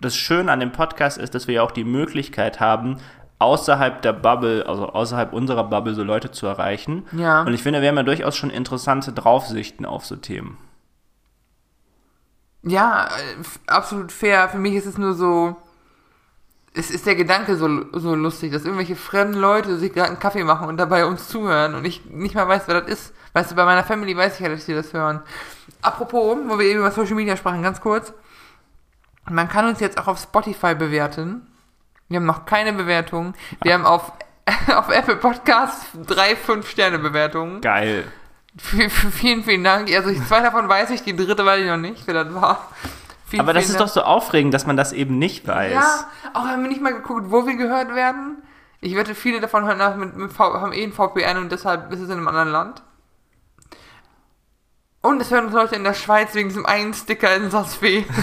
das 0.00 0.16
Schöne 0.16 0.52
an 0.52 0.60
dem 0.60 0.72
Podcast 0.72 1.18
ist, 1.18 1.34
dass 1.34 1.46
wir 1.48 1.56
ja 1.56 1.62
auch 1.62 1.70
die 1.70 1.84
Möglichkeit 1.84 2.60
haben, 2.60 2.98
außerhalb 3.38 4.02
der 4.02 4.12
Bubble, 4.12 4.66
also 4.66 4.88
außerhalb 4.88 5.32
unserer 5.32 5.64
Bubble, 5.64 5.94
so 5.94 6.02
Leute 6.02 6.30
zu 6.30 6.46
erreichen. 6.46 7.06
Ja. 7.12 7.42
Und 7.42 7.54
ich 7.54 7.62
finde, 7.62 7.80
wir 7.80 7.88
haben 7.88 7.96
ja 7.96 8.02
durchaus 8.02 8.36
schon 8.36 8.50
interessante 8.50 9.12
Draufsichten 9.12 9.86
auf 9.86 10.04
so 10.04 10.16
Themen. 10.16 10.58
Ja, 12.62 13.06
äh, 13.06 13.44
absolut 13.68 14.10
fair. 14.12 14.48
Für 14.48 14.58
mich 14.58 14.74
ist 14.74 14.86
es 14.86 14.98
nur 14.98 15.14
so, 15.14 15.56
es 16.74 16.90
ist 16.90 17.06
der 17.06 17.14
Gedanke 17.14 17.56
so, 17.56 17.68
so 17.92 18.14
lustig, 18.14 18.52
dass 18.52 18.64
irgendwelche 18.64 18.96
fremden 18.96 19.38
Leute 19.38 19.78
sich 19.78 19.92
gerade 19.92 20.08
einen 20.08 20.18
Kaffee 20.18 20.44
machen 20.44 20.68
und 20.68 20.76
dabei 20.76 21.06
uns 21.06 21.28
zuhören 21.28 21.74
und 21.74 21.84
ich 21.84 22.06
nicht 22.06 22.34
mal 22.34 22.48
weiß, 22.48 22.62
wer 22.66 22.80
das 22.80 22.90
ist. 22.90 23.14
Weißt 23.32 23.50
du, 23.50 23.54
bei 23.54 23.64
meiner 23.64 23.84
Family 23.84 24.16
weiß 24.16 24.34
ich 24.34 24.40
ja, 24.40 24.48
dass 24.48 24.66
die 24.66 24.74
das 24.74 24.92
hören. 24.92 25.22
Apropos, 25.82 26.36
wo 26.46 26.58
wir 26.58 26.66
eben 26.66 26.80
über 26.80 26.90
Social 26.90 27.14
Media 27.14 27.36
sprachen, 27.36 27.62
ganz 27.62 27.80
kurz. 27.80 28.12
Man 29.30 29.48
kann 29.48 29.66
uns 29.66 29.80
jetzt 29.80 29.98
auch 29.98 30.06
auf 30.06 30.18
Spotify 30.18 30.74
bewerten. 30.74 31.46
Wir 32.08 32.16
haben 32.16 32.26
noch 32.26 32.46
keine 32.46 32.72
Bewertung. 32.72 33.34
Wir 33.62 33.74
haben 33.74 33.84
auf, 33.84 34.12
auf 34.74 34.88
Apple 34.88 35.16
Podcasts 35.16 35.86
drei, 36.06 36.34
fünf 36.36 36.68
Sterne 36.70 36.98
Bewertungen. 36.98 37.60
Geil. 37.60 38.04
V 38.56 38.78
vielen, 39.10 39.44
vielen 39.44 39.62
Dank. 39.62 39.92
Also 39.94 40.12
zwei 40.24 40.40
davon 40.40 40.68
weiß 40.68 40.90
ich, 40.90 41.02
die 41.02 41.14
dritte 41.14 41.44
weiß 41.44 41.60
ich 41.60 41.66
noch 41.68 41.76
nicht, 41.76 42.06
wer 42.06 42.24
das 42.24 42.34
war. 42.34 42.68
Vielen, 43.26 43.42
Aber 43.42 43.52
das 43.52 43.64
vielen 43.64 43.76
ist 43.76 43.80
doch 43.80 43.88
so 43.88 44.02
aufregend, 44.02 44.54
dass 44.54 44.66
man 44.66 44.76
das 44.76 44.92
eben 44.92 45.18
nicht 45.18 45.46
weiß. 45.46 45.74
Ja, 45.74 46.08
auch 46.32 46.46
haben 46.46 46.62
wir 46.62 46.68
nicht 46.70 46.80
mal 46.80 46.94
geguckt, 46.94 47.26
wo 47.28 47.46
wir 47.46 47.56
gehört 47.56 47.94
werden. 47.94 48.42
Ich 48.80 48.96
wette, 48.96 49.14
viele 49.14 49.40
davon 49.40 49.66
hören 49.66 49.78
nach 49.78 49.96
mit, 49.96 50.16
mit 50.16 50.32
v, 50.32 50.54
haben 50.60 50.72
eh 50.72 50.82
ein 50.82 50.92
VPN 50.92 51.36
und 51.36 51.52
deshalb 51.52 51.92
ist 51.92 52.00
es 52.00 52.06
in 52.06 52.12
einem 52.12 52.28
anderen 52.28 52.48
Land. 52.48 52.82
Und 55.08 55.22
es 55.22 55.30
hören 55.30 55.46
uns 55.46 55.54
Leute 55.54 55.74
in 55.74 55.84
der 55.84 55.94
Schweiz 55.94 56.34
wegen 56.34 56.50
diesem 56.50 56.66
einen 56.66 56.92
Sticker 56.92 57.34
in 57.34 57.50
Sassfee. 57.50 58.04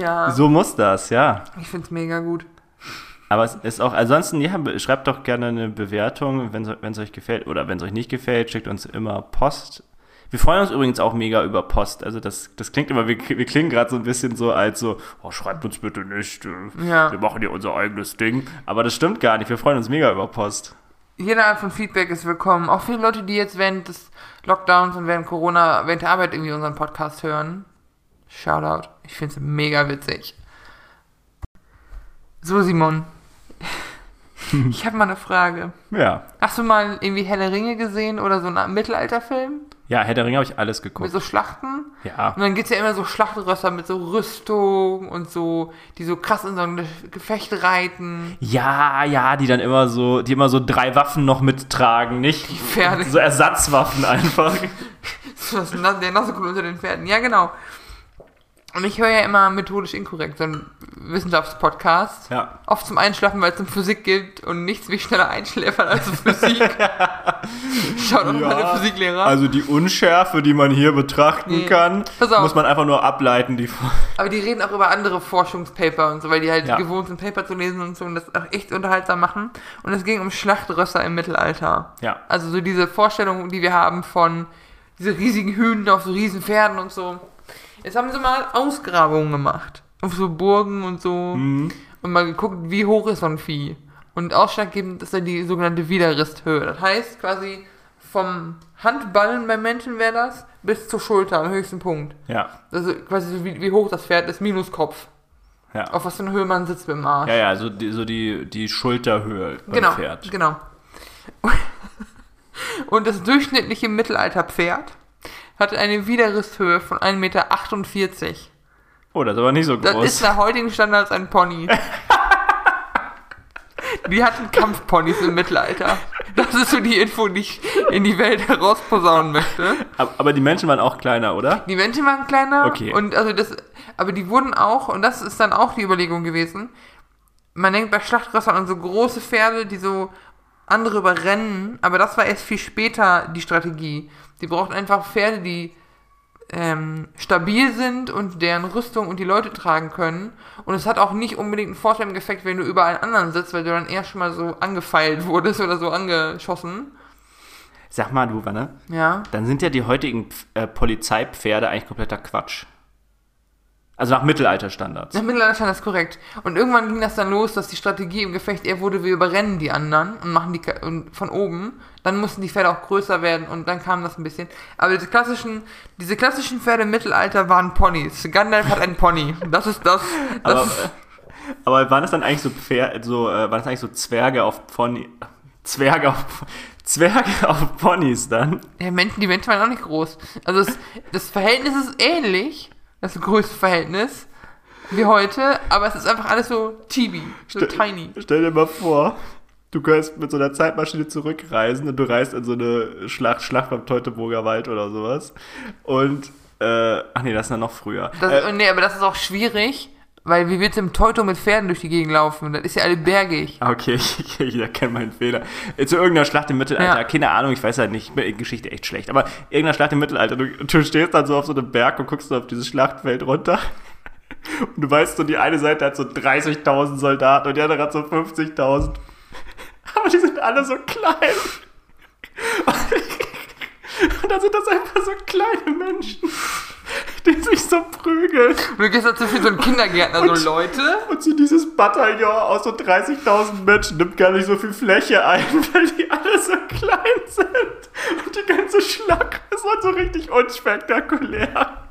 ja, 0.00 0.30
So 0.30 0.48
muss 0.48 0.76
das, 0.76 1.10
ja. 1.10 1.42
ich 1.60 1.66
find's 1.66 1.90
mega 1.90 2.20
gut. 2.20 2.46
Aber 3.28 3.42
es 3.42 3.56
ist 3.56 3.80
auch, 3.80 3.94
ansonsten, 3.94 4.40
ja, 4.40 4.56
schreibt 4.78 5.08
doch 5.08 5.24
gerne 5.24 5.46
eine 5.46 5.68
Bewertung, 5.70 6.52
wenn 6.52 6.92
es 6.92 6.98
euch 7.00 7.10
gefällt. 7.10 7.48
Oder 7.48 7.66
wenn 7.66 7.78
es 7.78 7.82
euch 7.82 7.90
nicht 7.90 8.10
gefällt, 8.10 8.52
schickt 8.52 8.68
uns 8.68 8.86
immer 8.86 9.22
Post. 9.22 9.82
Wir 10.30 10.38
freuen 10.38 10.60
uns 10.60 10.70
übrigens 10.70 11.00
auch 11.00 11.14
mega 11.14 11.42
über 11.42 11.66
Post. 11.66 12.04
Also 12.04 12.20
das, 12.20 12.50
das 12.54 12.70
klingt 12.70 12.92
immer, 12.92 13.08
wir, 13.08 13.18
wir 13.28 13.44
klingen 13.44 13.70
gerade 13.70 13.90
so 13.90 13.96
ein 13.96 14.04
bisschen 14.04 14.36
so 14.36 14.52
als 14.52 14.78
so, 14.78 14.98
oh, 15.24 15.32
schreibt 15.32 15.64
uns 15.64 15.78
bitte 15.78 16.04
nicht, 16.04 16.44
äh, 16.44 16.50
Ja. 16.88 17.10
wir 17.10 17.18
machen 17.18 17.40
hier 17.40 17.50
unser 17.50 17.74
eigenes 17.74 18.16
Ding. 18.16 18.46
Aber 18.66 18.84
das 18.84 18.94
stimmt 18.94 19.18
gar 19.18 19.36
nicht, 19.38 19.50
wir 19.50 19.58
freuen 19.58 19.78
uns 19.78 19.88
mega 19.88 20.12
über 20.12 20.28
Post. 20.28 20.76
Jede 21.16 21.44
Art 21.44 21.60
von 21.60 21.70
Feedback 21.70 22.10
ist 22.10 22.24
willkommen. 22.24 22.68
Auch 22.68 22.82
viele 22.82 22.98
Leute, 22.98 23.22
die 23.22 23.36
jetzt 23.36 23.56
während 23.56 23.86
des 23.86 24.10
Lockdowns 24.44 24.96
und 24.96 25.06
während 25.06 25.26
Corona, 25.26 25.86
während 25.86 26.02
der 26.02 26.10
Arbeit 26.10 26.34
irgendwie 26.34 26.50
unseren 26.50 26.74
Podcast 26.74 27.22
hören. 27.22 27.64
Shoutout. 28.28 28.88
Ich 29.04 29.14
find's 29.14 29.38
mega 29.38 29.88
witzig. 29.88 30.34
So, 32.42 32.62
Simon. 32.62 33.04
Ich 34.68 34.84
habe 34.84 34.96
mal 34.96 35.04
eine 35.04 35.16
Frage. 35.16 35.72
Ja. 35.90 36.22
Hast 36.40 36.58
du 36.58 36.62
mal 36.62 36.98
irgendwie 37.00 37.24
Helle 37.24 37.50
Ringe 37.50 37.76
gesehen 37.76 38.20
oder 38.20 38.40
so 38.40 38.46
einen 38.46 38.74
Mittelalterfilm 38.74 39.62
Ja, 39.88 40.02
Herr 40.02 40.14
der 40.14 40.24
Ringe 40.24 40.38
habe 40.38 40.46
ich 40.46 40.58
alles 40.58 40.78
mit 40.78 40.94
geguckt. 40.94 41.10
so 41.10 41.20
Schlachten? 41.20 41.84
Ja. 42.04 42.30
Und 42.30 42.40
dann 42.40 42.54
gibt's 42.54 42.70
ja 42.70 42.78
immer 42.78 42.94
so 42.94 43.04
Schlachtrösser 43.04 43.70
mit 43.70 43.86
so 43.86 43.96
Rüstung 43.96 45.08
und 45.10 45.30
so, 45.30 45.72
die 45.98 46.04
so 46.04 46.16
krass 46.16 46.44
in 46.44 46.54
so 46.54 46.62
ein 46.62 46.86
Gefecht 47.10 47.62
reiten. 47.62 48.36
Ja, 48.40 49.04
ja, 49.04 49.36
die 49.36 49.46
dann 49.46 49.60
immer 49.60 49.88
so, 49.88 50.22
die 50.22 50.32
immer 50.32 50.48
so 50.48 50.58
drei 50.58 50.94
Waffen 50.94 51.26
noch 51.26 51.42
mittragen, 51.42 52.20
nicht? 52.20 52.50
Die 52.50 52.56
Pferde. 52.56 53.04
So 53.04 53.18
Ersatzwaffen 53.18 54.04
einfach. 54.04 54.54
So 55.36 55.58
das, 55.58 55.72
der 56.00 56.10
Nassekul 56.10 56.48
unter 56.48 56.62
den 56.62 56.78
Pferden. 56.78 57.06
Ja, 57.06 57.18
genau. 57.18 57.50
Und 58.74 58.84
ich 58.84 58.98
höre 58.98 59.08
ja 59.08 59.20
immer 59.20 59.50
methodisch 59.50 59.94
inkorrekt, 59.94 60.38
so 60.38 60.44
einen 60.44 60.66
Wissenschaftspodcast. 60.96 62.30
Ja. 62.30 62.58
Oft 62.66 62.86
zum 62.86 62.98
Einschlafen, 62.98 63.40
weil 63.40 63.52
es 63.52 63.60
um 63.60 63.66
Physik 63.66 64.02
geht 64.04 64.42
und 64.44 64.64
nichts 64.64 64.88
wie 64.88 64.98
schneller 64.98 65.28
einschläfern 65.28 65.86
als 65.88 66.08
Physik. 66.10 66.60
Schaut 67.98 68.26
auch 68.26 68.32
meine 68.32 68.66
Physiklehrer. 68.78 69.24
Also 69.24 69.48
die 69.48 69.62
Unschärfe, 69.62 70.42
die 70.42 70.54
man 70.54 70.70
hier 70.70 70.92
betrachten 70.92 71.50
Nee. 71.58 71.66
kann, 71.66 72.04
muss 72.40 72.54
man 72.54 72.66
einfach 72.66 72.84
nur 72.84 73.02
ableiten. 73.04 73.56
Die 73.56 73.68
Aber 74.16 74.28
die 74.28 74.38
reden 74.40 74.62
auch 74.62 74.72
über 74.72 74.90
andere 74.90 75.20
Forschungspaper 75.20 76.12
und 76.12 76.22
so, 76.22 76.30
weil 76.30 76.40
die 76.40 76.50
halt 76.50 76.66
Ja. 76.66 76.76
gewohnt 76.76 77.08
sind, 77.08 77.20
Paper 77.20 77.46
zu 77.46 77.54
lesen 77.54 77.80
und 77.80 77.96
so 77.96 78.04
und 78.04 78.14
das 78.14 78.34
auch 78.34 78.46
echt 78.52 78.72
unterhaltsam 78.72 79.20
machen. 79.20 79.50
Und 79.82 79.92
es 79.92 80.04
ging 80.04 80.20
um 80.20 80.30
Schlachtrösser 80.30 81.02
im 81.04 81.14
Mittelalter. 81.14 81.92
ja. 82.00 82.16
Also 82.28 82.50
so 82.50 82.60
diese 82.60 82.86
Vorstellung, 82.88 83.48
die 83.48 83.62
wir 83.62 83.72
haben 83.72 84.02
von 84.02 84.46
diese 84.98 85.16
riesigen 85.16 85.54
Hühnen 85.54 85.88
auf 85.88 86.02
so 86.04 86.12
riesen 86.12 86.42
Pferden 86.42 86.78
und 86.78 86.90
so. 86.92 87.20
Jetzt 87.82 87.96
haben 87.96 88.10
sie 88.12 88.18
mal 88.18 88.46
Ausgrabungen 88.52 89.32
gemacht. 89.32 89.82
Auf 90.00 90.14
so 90.14 90.28
Burgen 90.28 90.84
und 90.84 91.00
so. 91.00 91.34
Mhm. 91.36 91.70
Und 92.02 92.12
mal 92.12 92.26
geguckt, 92.26 92.70
wie 92.70 92.84
hoch 92.84 93.06
ist 93.06 93.20
so 93.20 93.26
ein 93.26 93.38
Vieh. 93.38 93.76
Und 94.14 94.34
ausschlaggebend 94.34 95.02
ist 95.02 95.14
dann 95.14 95.24
die 95.24 95.42
sogenannte 95.44 95.88
Widerristhöhe. 95.88 96.60
Das 96.60 96.80
heißt 96.80 97.20
quasi 97.20 97.66
vom 97.98 98.56
Handballen 98.82 99.46
beim 99.46 99.62
Menschen 99.62 99.98
wäre 99.98 100.12
das 100.12 100.46
bis 100.62 100.88
zur 100.88 101.00
Schulter 101.00 101.40
am 101.40 101.50
höchsten 101.50 101.80
Punkt. 101.80 102.14
Ja. 102.28 102.48
Also 102.70 102.94
quasi 102.94 103.38
so 103.38 103.44
wie, 103.44 103.60
wie 103.60 103.72
hoch 103.72 103.88
das 103.88 104.06
Pferd 104.06 104.28
ist, 104.28 104.40
minus 104.40 104.70
Kopf. 104.70 105.08
Ja. 105.72 105.84
Auf 105.90 106.04
was 106.04 106.16
für 106.16 106.22
eine 106.22 106.30
Höhe 106.30 106.44
man 106.44 106.66
sitzt 106.66 106.86
mit 106.86 106.96
dem 106.96 107.06
Arsch. 107.06 107.28
Ja, 107.28 107.36
ja, 107.36 107.56
so 107.56 107.68
die, 107.68 107.90
so 107.90 108.04
die, 108.04 108.46
die 108.46 108.68
Schulterhöhe 108.68 109.58
beim 109.66 109.74
genau, 109.74 109.92
Pferd. 109.92 110.30
genau. 110.30 110.56
Und 112.86 113.06
das 113.08 113.22
durchschnittliche 113.24 113.88
Mittelalterpferd 113.88 114.92
hatte 115.58 115.78
eine 115.78 116.06
Widerrisshöhe 116.06 116.80
von 116.80 116.98
1,48 116.98 117.16
Meter. 117.16 117.46
Oh, 119.12 119.22
das 119.24 119.34
ist 119.34 119.38
aber 119.38 119.52
nicht 119.52 119.66
so 119.66 119.76
Das 119.76 119.92
groß. 119.92 120.04
ist 120.04 120.22
nach 120.22 120.36
heutigen 120.36 120.70
Standards 120.70 121.10
ein 121.12 121.30
Pony. 121.30 121.68
Die 124.10 124.24
hatten 124.24 124.50
Kampfponys 124.50 125.20
im 125.20 125.34
Mittelalter. 125.34 125.98
Das 126.36 126.52
ist 126.54 126.70
so 126.70 126.80
die 126.80 126.98
Info, 127.00 127.28
die 127.28 127.40
ich 127.40 127.60
in 127.90 128.02
die 128.04 128.18
Welt 128.18 128.48
herausposaunen 128.48 129.32
möchte. 129.32 129.76
Ab- 129.96 130.14
aber 130.18 130.32
die 130.32 130.40
Menschen 130.40 130.68
waren 130.68 130.80
auch 130.80 130.98
kleiner, 130.98 131.36
oder? 131.36 131.64
Die 131.68 131.76
Menschen 131.76 132.04
waren 132.04 132.26
kleiner. 132.26 132.66
Okay. 132.66 132.92
Und 132.92 133.14
also 133.14 133.32
das, 133.32 133.54
aber 133.96 134.12
die 134.12 134.28
wurden 134.28 134.52
auch, 134.52 134.88
und 134.88 135.00
das 135.02 135.22
ist 135.22 135.38
dann 135.38 135.52
auch 135.52 135.74
die 135.74 135.82
Überlegung 135.82 136.24
gewesen, 136.24 136.70
man 137.54 137.72
denkt 137.72 137.92
bei 137.92 138.00
Schlachtrössern 138.00 138.56
an 138.56 138.66
so 138.66 138.76
große 138.76 139.20
Pferde, 139.20 139.64
die 139.64 139.76
so 139.76 140.10
andere 140.66 140.98
überrennen, 140.98 141.78
aber 141.82 141.98
das 141.98 142.16
war 142.16 142.24
erst 142.24 142.44
viel 142.44 142.58
später 142.58 143.28
die 143.34 143.40
Strategie. 143.42 144.10
Die 144.40 144.46
brauchten 144.46 144.72
einfach 144.74 145.06
Pferde, 145.06 145.40
die 145.40 145.72
ähm, 146.50 147.08
stabil 147.16 147.72
sind 147.72 148.10
und 148.10 148.40
deren 148.42 148.64
Rüstung 148.64 149.08
und 149.08 149.18
die 149.18 149.24
Leute 149.24 149.52
tragen 149.52 149.90
können. 149.90 150.32
Und 150.64 150.74
es 150.74 150.86
hat 150.86 150.98
auch 150.98 151.12
nicht 151.12 151.36
unbedingt 151.36 151.68
einen 151.68 151.76
Vorstellungseffekt, 151.76 152.44
wenn 152.44 152.58
du 152.58 152.62
über 152.64 152.84
einen 152.84 152.98
anderen 152.98 153.32
sitzt, 153.32 153.52
weil 153.54 153.64
du 153.64 153.70
dann 153.70 153.86
eher 153.86 154.04
schon 154.04 154.18
mal 154.18 154.32
so 154.32 154.56
angefeilt 154.60 155.26
wurdest 155.26 155.60
oder 155.60 155.78
so 155.78 155.90
angeschossen. 155.90 156.92
Sag 157.90 158.12
mal, 158.12 158.26
du, 158.26 158.44
Wanne, 158.44 158.70
Ja. 158.88 159.22
dann 159.30 159.46
sind 159.46 159.62
ja 159.62 159.70
die 159.70 159.84
heutigen 159.84 160.28
äh, 160.54 160.66
Polizeipferde 160.66 161.68
eigentlich 161.68 161.86
kompletter 161.86 162.18
Quatsch. 162.18 162.66
Also 163.96 164.12
nach 164.14 164.24
Mittelalterstandards. 164.24 165.16
Stand 165.16 165.30
das 165.60 165.82
korrekt. 165.82 166.18
Und 166.42 166.56
irgendwann 166.56 166.88
ging 166.88 167.00
das 167.00 167.14
dann 167.14 167.30
los, 167.30 167.52
dass 167.52 167.68
die 167.68 167.76
Strategie 167.76 168.22
im 168.22 168.32
Gefecht 168.32 168.66
eher 168.66 168.80
wurde, 168.80 169.04
wir 169.04 169.12
überrennen 169.12 169.60
die 169.60 169.70
anderen 169.70 170.14
und 170.16 170.32
machen 170.32 170.52
die 170.52 170.60
und 170.82 171.14
von 171.14 171.28
oben. 171.28 171.80
Dann 172.02 172.16
mussten 172.16 172.42
die 172.42 172.48
Pferde 172.48 172.70
auch 172.70 172.82
größer 172.82 173.22
werden 173.22 173.46
und 173.46 173.68
dann 173.68 173.80
kam 173.80 174.02
das 174.02 174.18
ein 174.18 174.24
bisschen. 174.24 174.48
Aber 174.78 174.94
diese 174.94 175.06
klassischen, 175.06 175.62
diese 175.96 176.16
klassischen 176.16 176.60
Pferde 176.60 176.82
im 176.82 176.90
Mittelalter 176.90 177.48
waren 177.48 177.72
Ponys. 177.74 178.26
Gandalf 178.32 178.68
hat 178.68 178.80
einen 178.80 178.96
Pony. 178.96 179.36
Das 179.48 179.66
ist 179.68 179.86
das. 179.86 180.02
das 180.42 180.52
Aber, 180.52 180.62
ist, 180.64 180.90
aber 181.64 181.90
waren 181.90 182.02
das 182.02 182.10
dann 182.10 182.24
eigentlich 182.24 182.42
so 182.42 182.50
Pferde, 182.50 183.04
so, 183.04 183.28
äh, 183.28 183.32
waren 183.32 183.52
das 183.52 183.66
eigentlich 183.68 183.80
so 183.80 183.88
Zwerge 183.88 184.42
auf 184.42 184.66
Pony, 184.66 185.08
Zwerge 185.62 186.08
auf, 186.10 186.44
Zwerge 186.82 187.48
auf 187.48 187.76
Ponys 187.78 188.28
dann? 188.28 188.60
ja, 188.80 188.90
Menschen, 188.90 189.20
die 189.20 189.28
Menschen 189.28 189.48
waren 189.48 189.62
auch 189.62 189.68
nicht 189.68 189.82
groß. 189.82 190.18
Also 190.44 190.60
es, 190.60 190.78
das 191.12 191.30
Verhältnis 191.30 191.74
ist 191.76 192.02
ähnlich, 192.02 192.70
das 193.04 193.20
größte 193.20 193.54
Verhältnis 193.54 194.26
wie 194.90 195.04
heute, 195.04 195.60
aber 195.68 195.86
es 195.88 195.94
ist 195.94 196.06
einfach 196.08 196.24
alles 196.26 196.48
so 196.48 196.74
chibi, 196.88 197.22
so 197.48 197.58
Ste- 197.58 197.68
tiny. 197.68 198.10
Stell 198.18 198.42
dir 198.42 198.50
mal 198.50 198.66
vor, 198.66 199.16
du 199.70 199.82
kannst 199.82 200.16
mit 200.16 200.30
so 200.30 200.38
einer 200.38 200.52
Zeitmaschine 200.54 201.06
zurückreisen 201.06 201.86
und 201.86 201.96
du 201.96 202.04
reist 202.04 202.32
in 202.32 202.44
so 202.44 202.52
eine 202.52 203.08
Schlacht, 203.08 203.42
Schlacht 203.42 203.70
beim 203.70 203.84
Teutoburger 203.84 204.44
Wald 204.44 204.68
oder 204.68 204.90
sowas. 204.90 205.34
Und, 205.82 206.30
äh, 206.60 207.02
ach 207.12 207.22
nee, 207.22 207.34
das 207.34 207.46
ist 207.46 207.50
dann 207.50 207.60
noch 207.60 207.72
früher. 207.72 208.10
Das, 208.20 208.32
äh, 208.44 208.52
nee, 208.52 208.68
aber 208.68 208.80
das 208.80 208.94
ist 208.96 209.02
auch 209.02 209.16
schwierig, 209.16 209.90
weil 210.24 210.48
wie 210.48 210.58
willst 210.58 210.76
du 210.76 210.80
im 210.80 210.92
Teuto 210.92 211.22
mit 211.22 211.36
Pferden 211.36 211.68
durch 211.68 211.80
die 211.80 211.88
Gegend 211.88 212.12
laufen? 212.12 212.52
Das 212.54 212.62
ist 212.62 212.76
ja 212.76 212.82
alle 212.82 212.96
bergig. 212.96 213.58
Ah, 213.60 213.70
Okay, 213.70 213.94
ich, 213.94 214.18
ich, 214.40 214.40
ich 214.40 214.56
erkenne 214.58 214.92
meinen 214.92 215.12
Fehler. 215.12 215.42
Äh, 215.76 215.86
Zu 215.86 215.96
irgendeiner 215.96 216.24
Schlacht 216.24 216.50
im 216.50 216.58
Mittelalter, 216.58 216.96
Ja. 216.98 217.04
keine 217.04 217.30
Ahnung, 217.30 217.52
ich 217.52 217.62
weiß 217.62 217.78
halt 217.78 217.90
nicht, 217.90 218.08
ich 218.08 218.14
bin 218.14 218.24
in 218.24 218.36
Geschichte 218.38 218.70
echt 218.72 218.86
schlecht, 218.86 219.10
aber 219.10 219.24
irgendeiner 219.50 219.74
Schlacht 219.74 219.92
im 219.92 219.98
Mittelalter, 220.00 220.36
du, 220.36 220.46
du 220.46 220.84
stehst 220.84 221.14
dann 221.14 221.26
so 221.26 221.36
auf 221.36 221.46
so 221.46 221.52
einem 221.54 221.70
Berg 221.70 221.98
und 221.98 222.06
guckst 222.06 222.28
so 222.28 222.36
auf 222.38 222.46
dieses 222.46 222.66
Schlachtfeld 222.68 223.22
runter 223.22 223.58
und 224.76 224.82
du 224.84 224.90
weißt 224.90 225.16
so, 225.16 225.24
die 225.24 225.36
eine 225.36 225.58
Seite 225.58 225.84
hat 225.84 225.96
so 225.96 226.02
30.000 226.04 226.96
Soldaten 226.98 227.48
und 227.48 227.56
die 227.56 227.62
andere 227.62 227.82
hat 227.82 227.92
so 227.92 228.00
50.000. 228.00 228.94
Aber 229.96 230.08
die 230.10 230.18
sind 230.18 230.38
alle 230.40 230.64
so 230.64 230.76
klein. 230.86 231.34
Und 232.66 232.74
dann 234.28 234.40
sind 234.40 234.54
das 234.54 234.66
einfach 234.68 235.02
so 235.04 235.12
kleine 235.26 235.76
Menschen, 235.78 236.30
die 237.26 237.40
sich 237.40 237.62
so 237.62 237.82
prügeln. 238.02 238.54
Und 238.72 238.78
du 238.78 238.90
gehst 238.90 239.06
dazu 239.06 239.26
für 239.26 239.40
so 239.40 239.48
einen 239.48 239.58
Kindergärtner, 239.60 240.22
Und- 240.22 240.36
so 240.36 240.44
Leute. 240.44 240.98
Und 241.08 241.22
so 241.22 241.34
dieses 241.34 241.74
Bataillon 241.76 242.30
aus 242.30 242.64
so 242.64 242.70
30.000 242.70 243.64
Menschen 243.64 243.96
nimmt 243.98 244.16
gar 244.16 244.30
nicht 244.30 244.46
so 244.46 244.56
viel 244.56 244.72
Fläche 244.72 245.24
ein, 245.24 245.44
weil 245.72 245.86
die 245.90 246.10
alle 246.10 246.38
so 246.38 246.52
klein 246.68 247.22
sind. 247.26 248.24
Und 248.26 248.36
die 248.36 248.46
ganze 248.46 248.80
Schlacht 248.82 249.40
ist 249.54 249.64
halt 249.64 249.82
so 249.82 249.90
richtig 249.90 250.30
unspektakulär. 250.30 251.83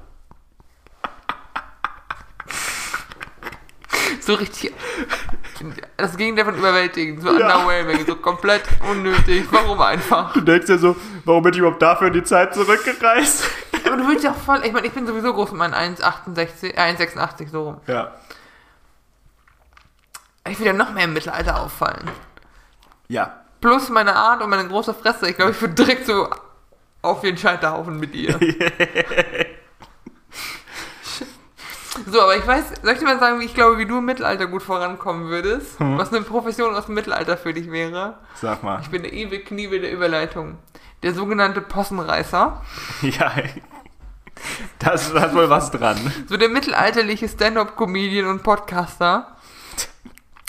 So 4.25 4.35
richtig. 4.35 4.73
Das 5.97 6.15
Gegenteil 6.17 6.45
von 6.45 6.55
überwältigend, 6.57 7.21
so 7.21 7.27
Ja. 7.37 7.55
underwhelming, 7.57 8.05
so 8.05 8.15
komplett 8.15 8.63
unnötig. 8.89 9.45
Warum 9.51 9.79
einfach? 9.81 10.33
Du 10.33 10.41
denkst 10.41 10.67
dir 10.67 10.77
so, 10.77 10.95
warum 11.25 11.43
bin 11.43 11.53
ich 11.53 11.59
überhaupt 11.59 11.81
dafür 11.81 12.07
in 12.07 12.13
die 12.13 12.23
Zeit 12.23 12.53
zurückgereist? 12.53 13.43
Aber 13.85 13.97
du 13.97 14.07
willst 14.07 14.23
ja 14.23 14.33
voll. 14.33 14.61
Ich 14.63 14.71
meine, 14.71 14.87
ich 14.87 14.93
bin 14.93 15.05
sowieso 15.05 15.33
groß 15.33 15.51
mit 15.51 15.59
meinen 15.59 15.73
1,68, 15.73 16.73
äh, 16.73 16.77
1,86 16.77 17.49
so 17.49 17.63
rum. 17.63 17.81
Ja. 17.87 18.11
Ich 20.49 20.59
will 20.59 20.67
ja 20.67 20.73
noch 20.73 20.91
mehr 20.93 21.03
im 21.05 21.13
Mittelalter 21.13 21.61
auffallen. 21.61 22.09
Ja. 23.07 23.41
Plus 23.61 23.89
meine 23.89 24.15
Art 24.15 24.41
und 24.41 24.49
meine 24.49 24.67
große 24.67 24.93
Fresse. 24.93 25.29
Ich 25.29 25.35
glaube, 25.35 25.51
ich 25.51 25.61
würde 25.61 25.73
direkt 25.73 26.05
so 26.05 26.29
auf 27.01 27.21
den 27.21 27.37
Scheiterhaufen 27.37 27.97
mit 27.99 28.13
ihr. 28.15 28.37
so, 32.11 32.21
aber 32.21 32.35
ich 32.35 32.45
weiß, 32.45 32.63
soll 32.81 32.93
ich 32.93 32.99
dir 32.99 33.05
mal 33.05 33.19
sagen, 33.19 33.41
ich 33.41 33.53
glaube, 33.53 33.77
wie 33.77 33.85
du 33.85 33.99
im 33.99 34.05
Mittelalter 34.05 34.47
gut 34.47 34.63
vorankommen 34.63 35.29
würdest? 35.29 35.79
Was 35.79 36.11
eine 36.11 36.21
Profession 36.23 36.75
aus 36.75 36.87
dem 36.87 36.95
Mittelalter 36.95 37.37
für 37.37 37.53
dich 37.53 37.71
wäre? 37.71 38.17
Sag 38.35 38.63
mal. 38.63 38.79
Ich 38.81 38.89
bin 38.89 39.03
der 39.03 39.13
ewig 39.13 39.45
Kniebel 39.45 39.81
der 39.81 39.91
Überleitung. 39.91 40.57
Der 41.03 41.13
sogenannte 41.13 41.61
Possenreißer. 41.61 42.61
Ja. 43.01 43.31
Das 44.79 45.13
hat 45.13 45.35
wohl 45.35 45.49
was 45.49 45.69
dran. 45.71 45.97
So 46.27 46.37
der 46.37 46.49
mittelalterliche 46.49 47.29
Stand-Up-Comedian 47.29 48.25
und 48.25 48.43
Podcaster. 48.43 49.27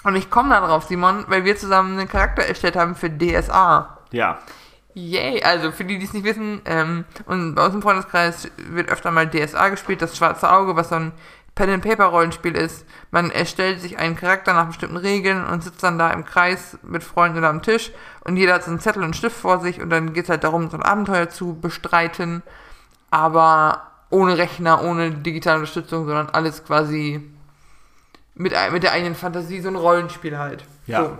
Und 0.04 0.16
ich 0.16 0.30
komme 0.30 0.50
da 0.50 0.66
drauf, 0.66 0.84
Simon, 0.84 1.24
weil 1.28 1.44
wir 1.44 1.56
zusammen 1.56 1.98
einen 1.98 2.08
Charakter 2.08 2.42
erstellt 2.42 2.76
haben 2.76 2.94
für 2.94 3.10
DSA. 3.10 3.98
Ja. 4.10 4.38
Yay! 4.94 5.42
Also 5.42 5.72
für 5.72 5.84
die, 5.84 5.98
die 5.98 6.04
es 6.04 6.12
nicht 6.12 6.24
wissen, 6.24 6.62
ähm, 6.64 7.04
und 7.26 7.54
bei 7.54 7.66
uns 7.66 7.74
im 7.74 7.82
Freundeskreis 7.82 8.48
wird 8.56 8.88
öfter 8.88 9.10
mal 9.10 9.28
DSA 9.28 9.68
gespielt, 9.68 10.00
das 10.00 10.16
schwarze 10.16 10.50
Auge, 10.50 10.76
was 10.76 10.90
so 10.90 10.94
ein 10.94 11.12
Pen-and-Paper-Rollenspiel 11.54 12.56
ist. 12.56 12.84
Man 13.10 13.30
erstellt 13.30 13.80
sich 13.80 13.98
einen 13.98 14.16
Charakter 14.16 14.54
nach 14.54 14.66
bestimmten 14.66 14.96
Regeln 14.96 15.44
und 15.44 15.62
sitzt 15.62 15.82
dann 15.82 15.98
da 15.98 16.10
im 16.10 16.24
Kreis 16.24 16.78
mit 16.82 17.04
Freunden 17.04 17.38
oder 17.38 17.48
am 17.48 17.62
Tisch 17.62 17.92
und 18.24 18.36
jeder 18.36 18.54
hat 18.54 18.64
so 18.64 18.70
einen 18.70 18.80
Zettel 18.80 19.00
und 19.00 19.06
einen 19.06 19.14
Stift 19.14 19.36
vor 19.36 19.60
sich 19.60 19.80
und 19.80 19.90
dann 19.90 20.12
geht 20.12 20.24
es 20.24 20.30
halt 20.30 20.44
darum, 20.44 20.70
so 20.70 20.76
ein 20.76 20.82
Abenteuer 20.82 21.28
zu 21.28 21.54
bestreiten, 21.60 22.42
aber 23.10 23.82
ohne 24.10 24.38
Rechner, 24.38 24.82
ohne 24.82 25.10
digitale 25.10 25.58
Unterstützung, 25.58 26.06
sondern 26.06 26.30
alles 26.30 26.64
quasi 26.64 27.20
mit, 28.34 28.52
mit 28.72 28.82
der 28.82 28.92
eigenen 28.92 29.14
Fantasie, 29.14 29.60
so 29.60 29.68
ein 29.68 29.76
Rollenspiel 29.76 30.38
halt. 30.38 30.64
Ja. 30.86 31.04
So. 31.04 31.18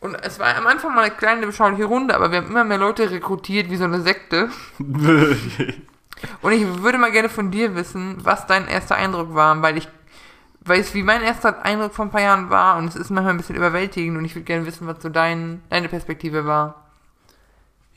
Und 0.00 0.14
es 0.22 0.38
war 0.38 0.56
am 0.56 0.66
Anfang 0.66 0.94
mal 0.94 1.04
eine 1.04 1.14
kleine 1.14 1.46
beschauliche 1.46 1.84
Runde, 1.84 2.14
aber 2.14 2.30
wir 2.30 2.38
haben 2.38 2.48
immer 2.48 2.64
mehr 2.64 2.78
Leute 2.78 3.10
rekrutiert 3.10 3.70
wie 3.70 3.76
so 3.76 3.84
eine 3.84 4.00
Sekte. 4.00 4.48
Und 6.42 6.52
ich 6.52 6.82
würde 6.82 6.98
mal 6.98 7.12
gerne 7.12 7.28
von 7.28 7.50
dir 7.50 7.74
wissen, 7.74 8.16
was 8.22 8.46
dein 8.46 8.66
erster 8.68 8.96
Eindruck 8.96 9.34
war, 9.34 9.60
weil 9.62 9.76
ich 9.76 9.88
weiß, 10.60 10.94
wie 10.94 11.02
mein 11.02 11.22
erster 11.22 11.64
Eindruck 11.64 11.94
vor 11.94 12.04
ein 12.04 12.10
paar 12.10 12.20
Jahren 12.20 12.50
war 12.50 12.76
und 12.76 12.88
es 12.88 12.96
ist 12.96 13.10
manchmal 13.10 13.34
ein 13.34 13.38
bisschen 13.38 13.56
überwältigend 13.56 14.18
und 14.18 14.24
ich 14.24 14.34
würde 14.34 14.44
gerne 14.44 14.66
wissen, 14.66 14.86
was 14.86 15.02
so 15.02 15.08
dein, 15.08 15.62
deine 15.70 15.88
Perspektive 15.88 16.44
war. 16.44 16.87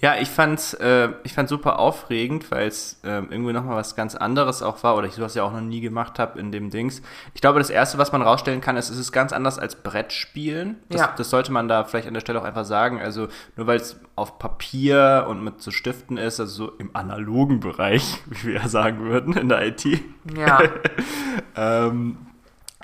Ja, 0.01 0.15
ich 0.19 0.29
fand's, 0.29 0.73
äh, 0.73 1.09
ich 1.23 1.33
fand's 1.33 1.49
super 1.51 1.77
aufregend, 1.77 2.49
weil 2.49 2.67
es 2.67 2.99
ähm, 3.03 3.27
irgendwie 3.29 3.53
nochmal 3.53 3.75
was 3.75 3.95
ganz 3.95 4.15
anderes 4.15 4.63
auch 4.63 4.81
war, 4.83 4.95
oder 4.97 5.05
ich 5.07 5.13
sowas 5.13 5.35
ja 5.35 5.43
auch 5.43 5.51
noch 5.53 5.61
nie 5.61 5.79
gemacht 5.79 6.17
habe 6.17 6.39
in 6.39 6.51
dem 6.51 6.71
Dings. 6.71 7.03
Ich 7.35 7.41
glaube, 7.41 7.59
das 7.59 7.69
Erste, 7.69 7.99
was 7.99 8.11
man 8.11 8.23
rausstellen 8.23 8.61
kann, 8.61 8.77
ist, 8.77 8.89
es 8.89 8.97
ist 8.97 9.11
ganz 9.11 9.31
anders 9.31 9.59
als 9.59 9.75
Brettspielen. 9.75 10.77
Das, 10.89 11.01
Ja. 11.01 11.13
das 11.15 11.29
sollte 11.29 11.51
man 11.51 11.67
da 11.67 11.83
vielleicht 11.83 12.07
an 12.07 12.15
der 12.15 12.21
Stelle 12.21 12.41
auch 12.41 12.45
einfach 12.45 12.65
sagen. 12.65 12.99
Also 12.99 13.27
nur 13.55 13.67
weil 13.67 13.77
es 13.77 13.99
auf 14.15 14.39
Papier 14.39 15.27
und 15.29 15.43
mit 15.43 15.61
so 15.61 15.69
Stiften 15.69 16.17
ist, 16.17 16.39
also 16.39 16.65
so 16.67 16.71
im 16.79 16.95
analogen 16.95 17.59
Bereich, 17.59 18.17
wie 18.25 18.47
wir 18.49 18.61
ja 18.61 18.67
sagen 18.67 19.01
würden 19.01 19.37
in 19.37 19.49
der 19.49 19.67
IT, 19.67 19.85
Ja, 20.35 20.61
ähm, 21.55 22.17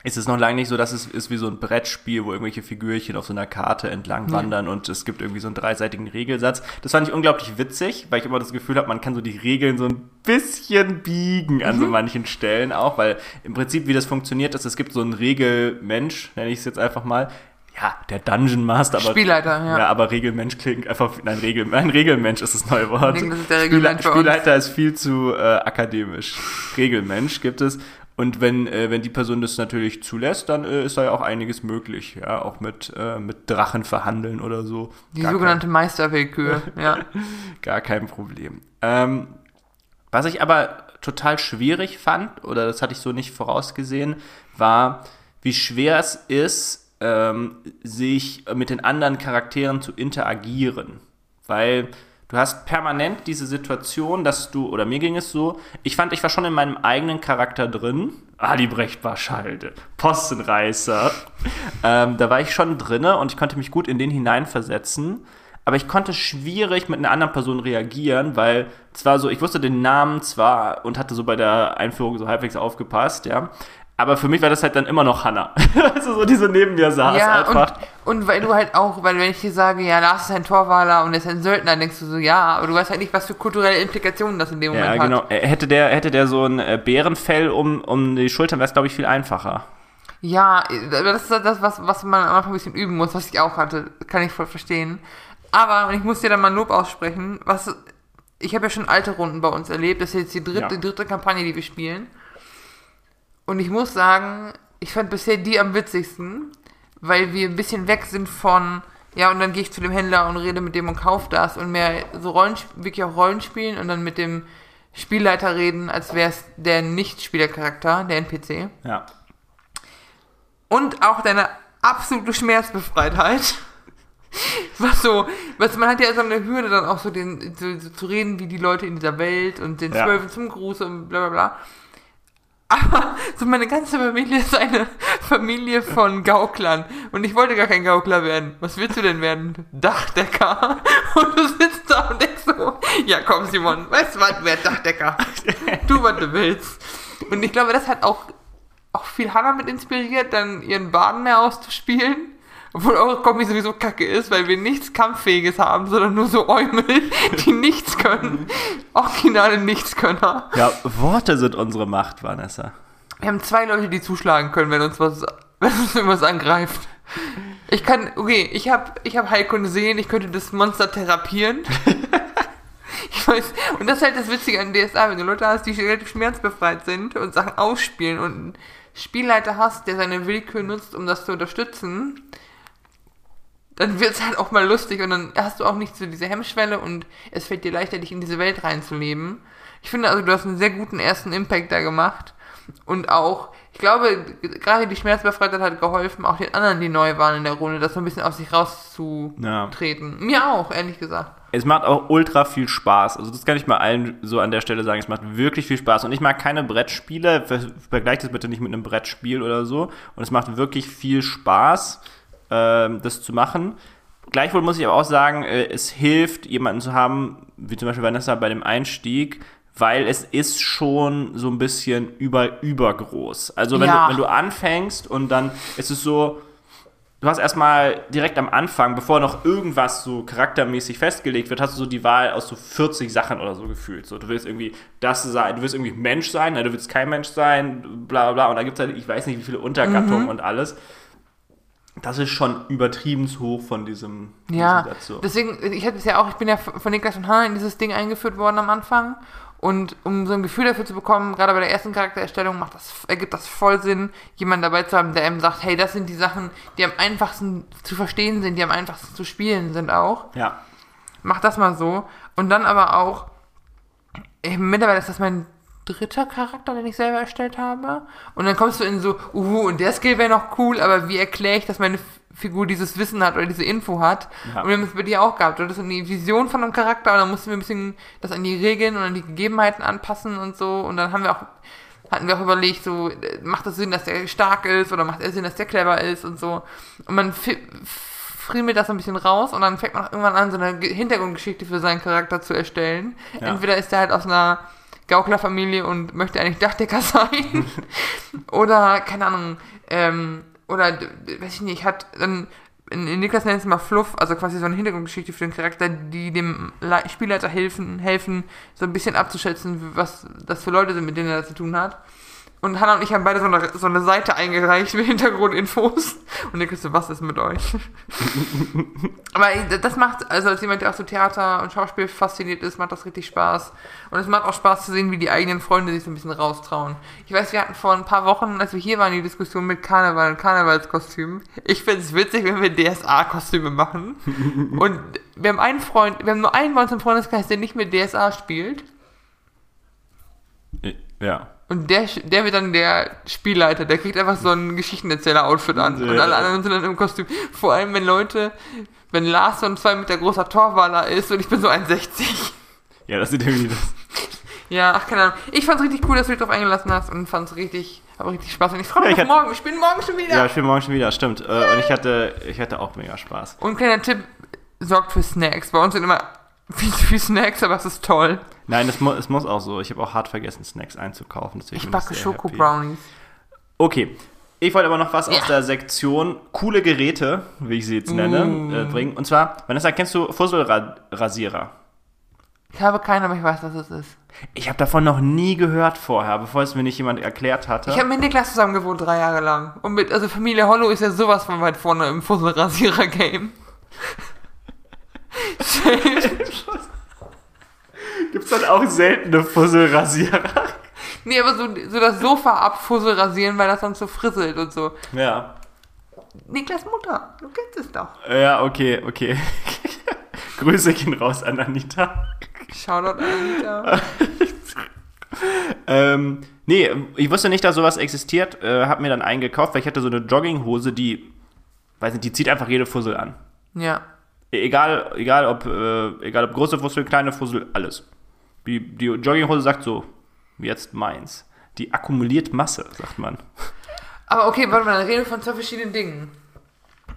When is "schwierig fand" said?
41.37-42.43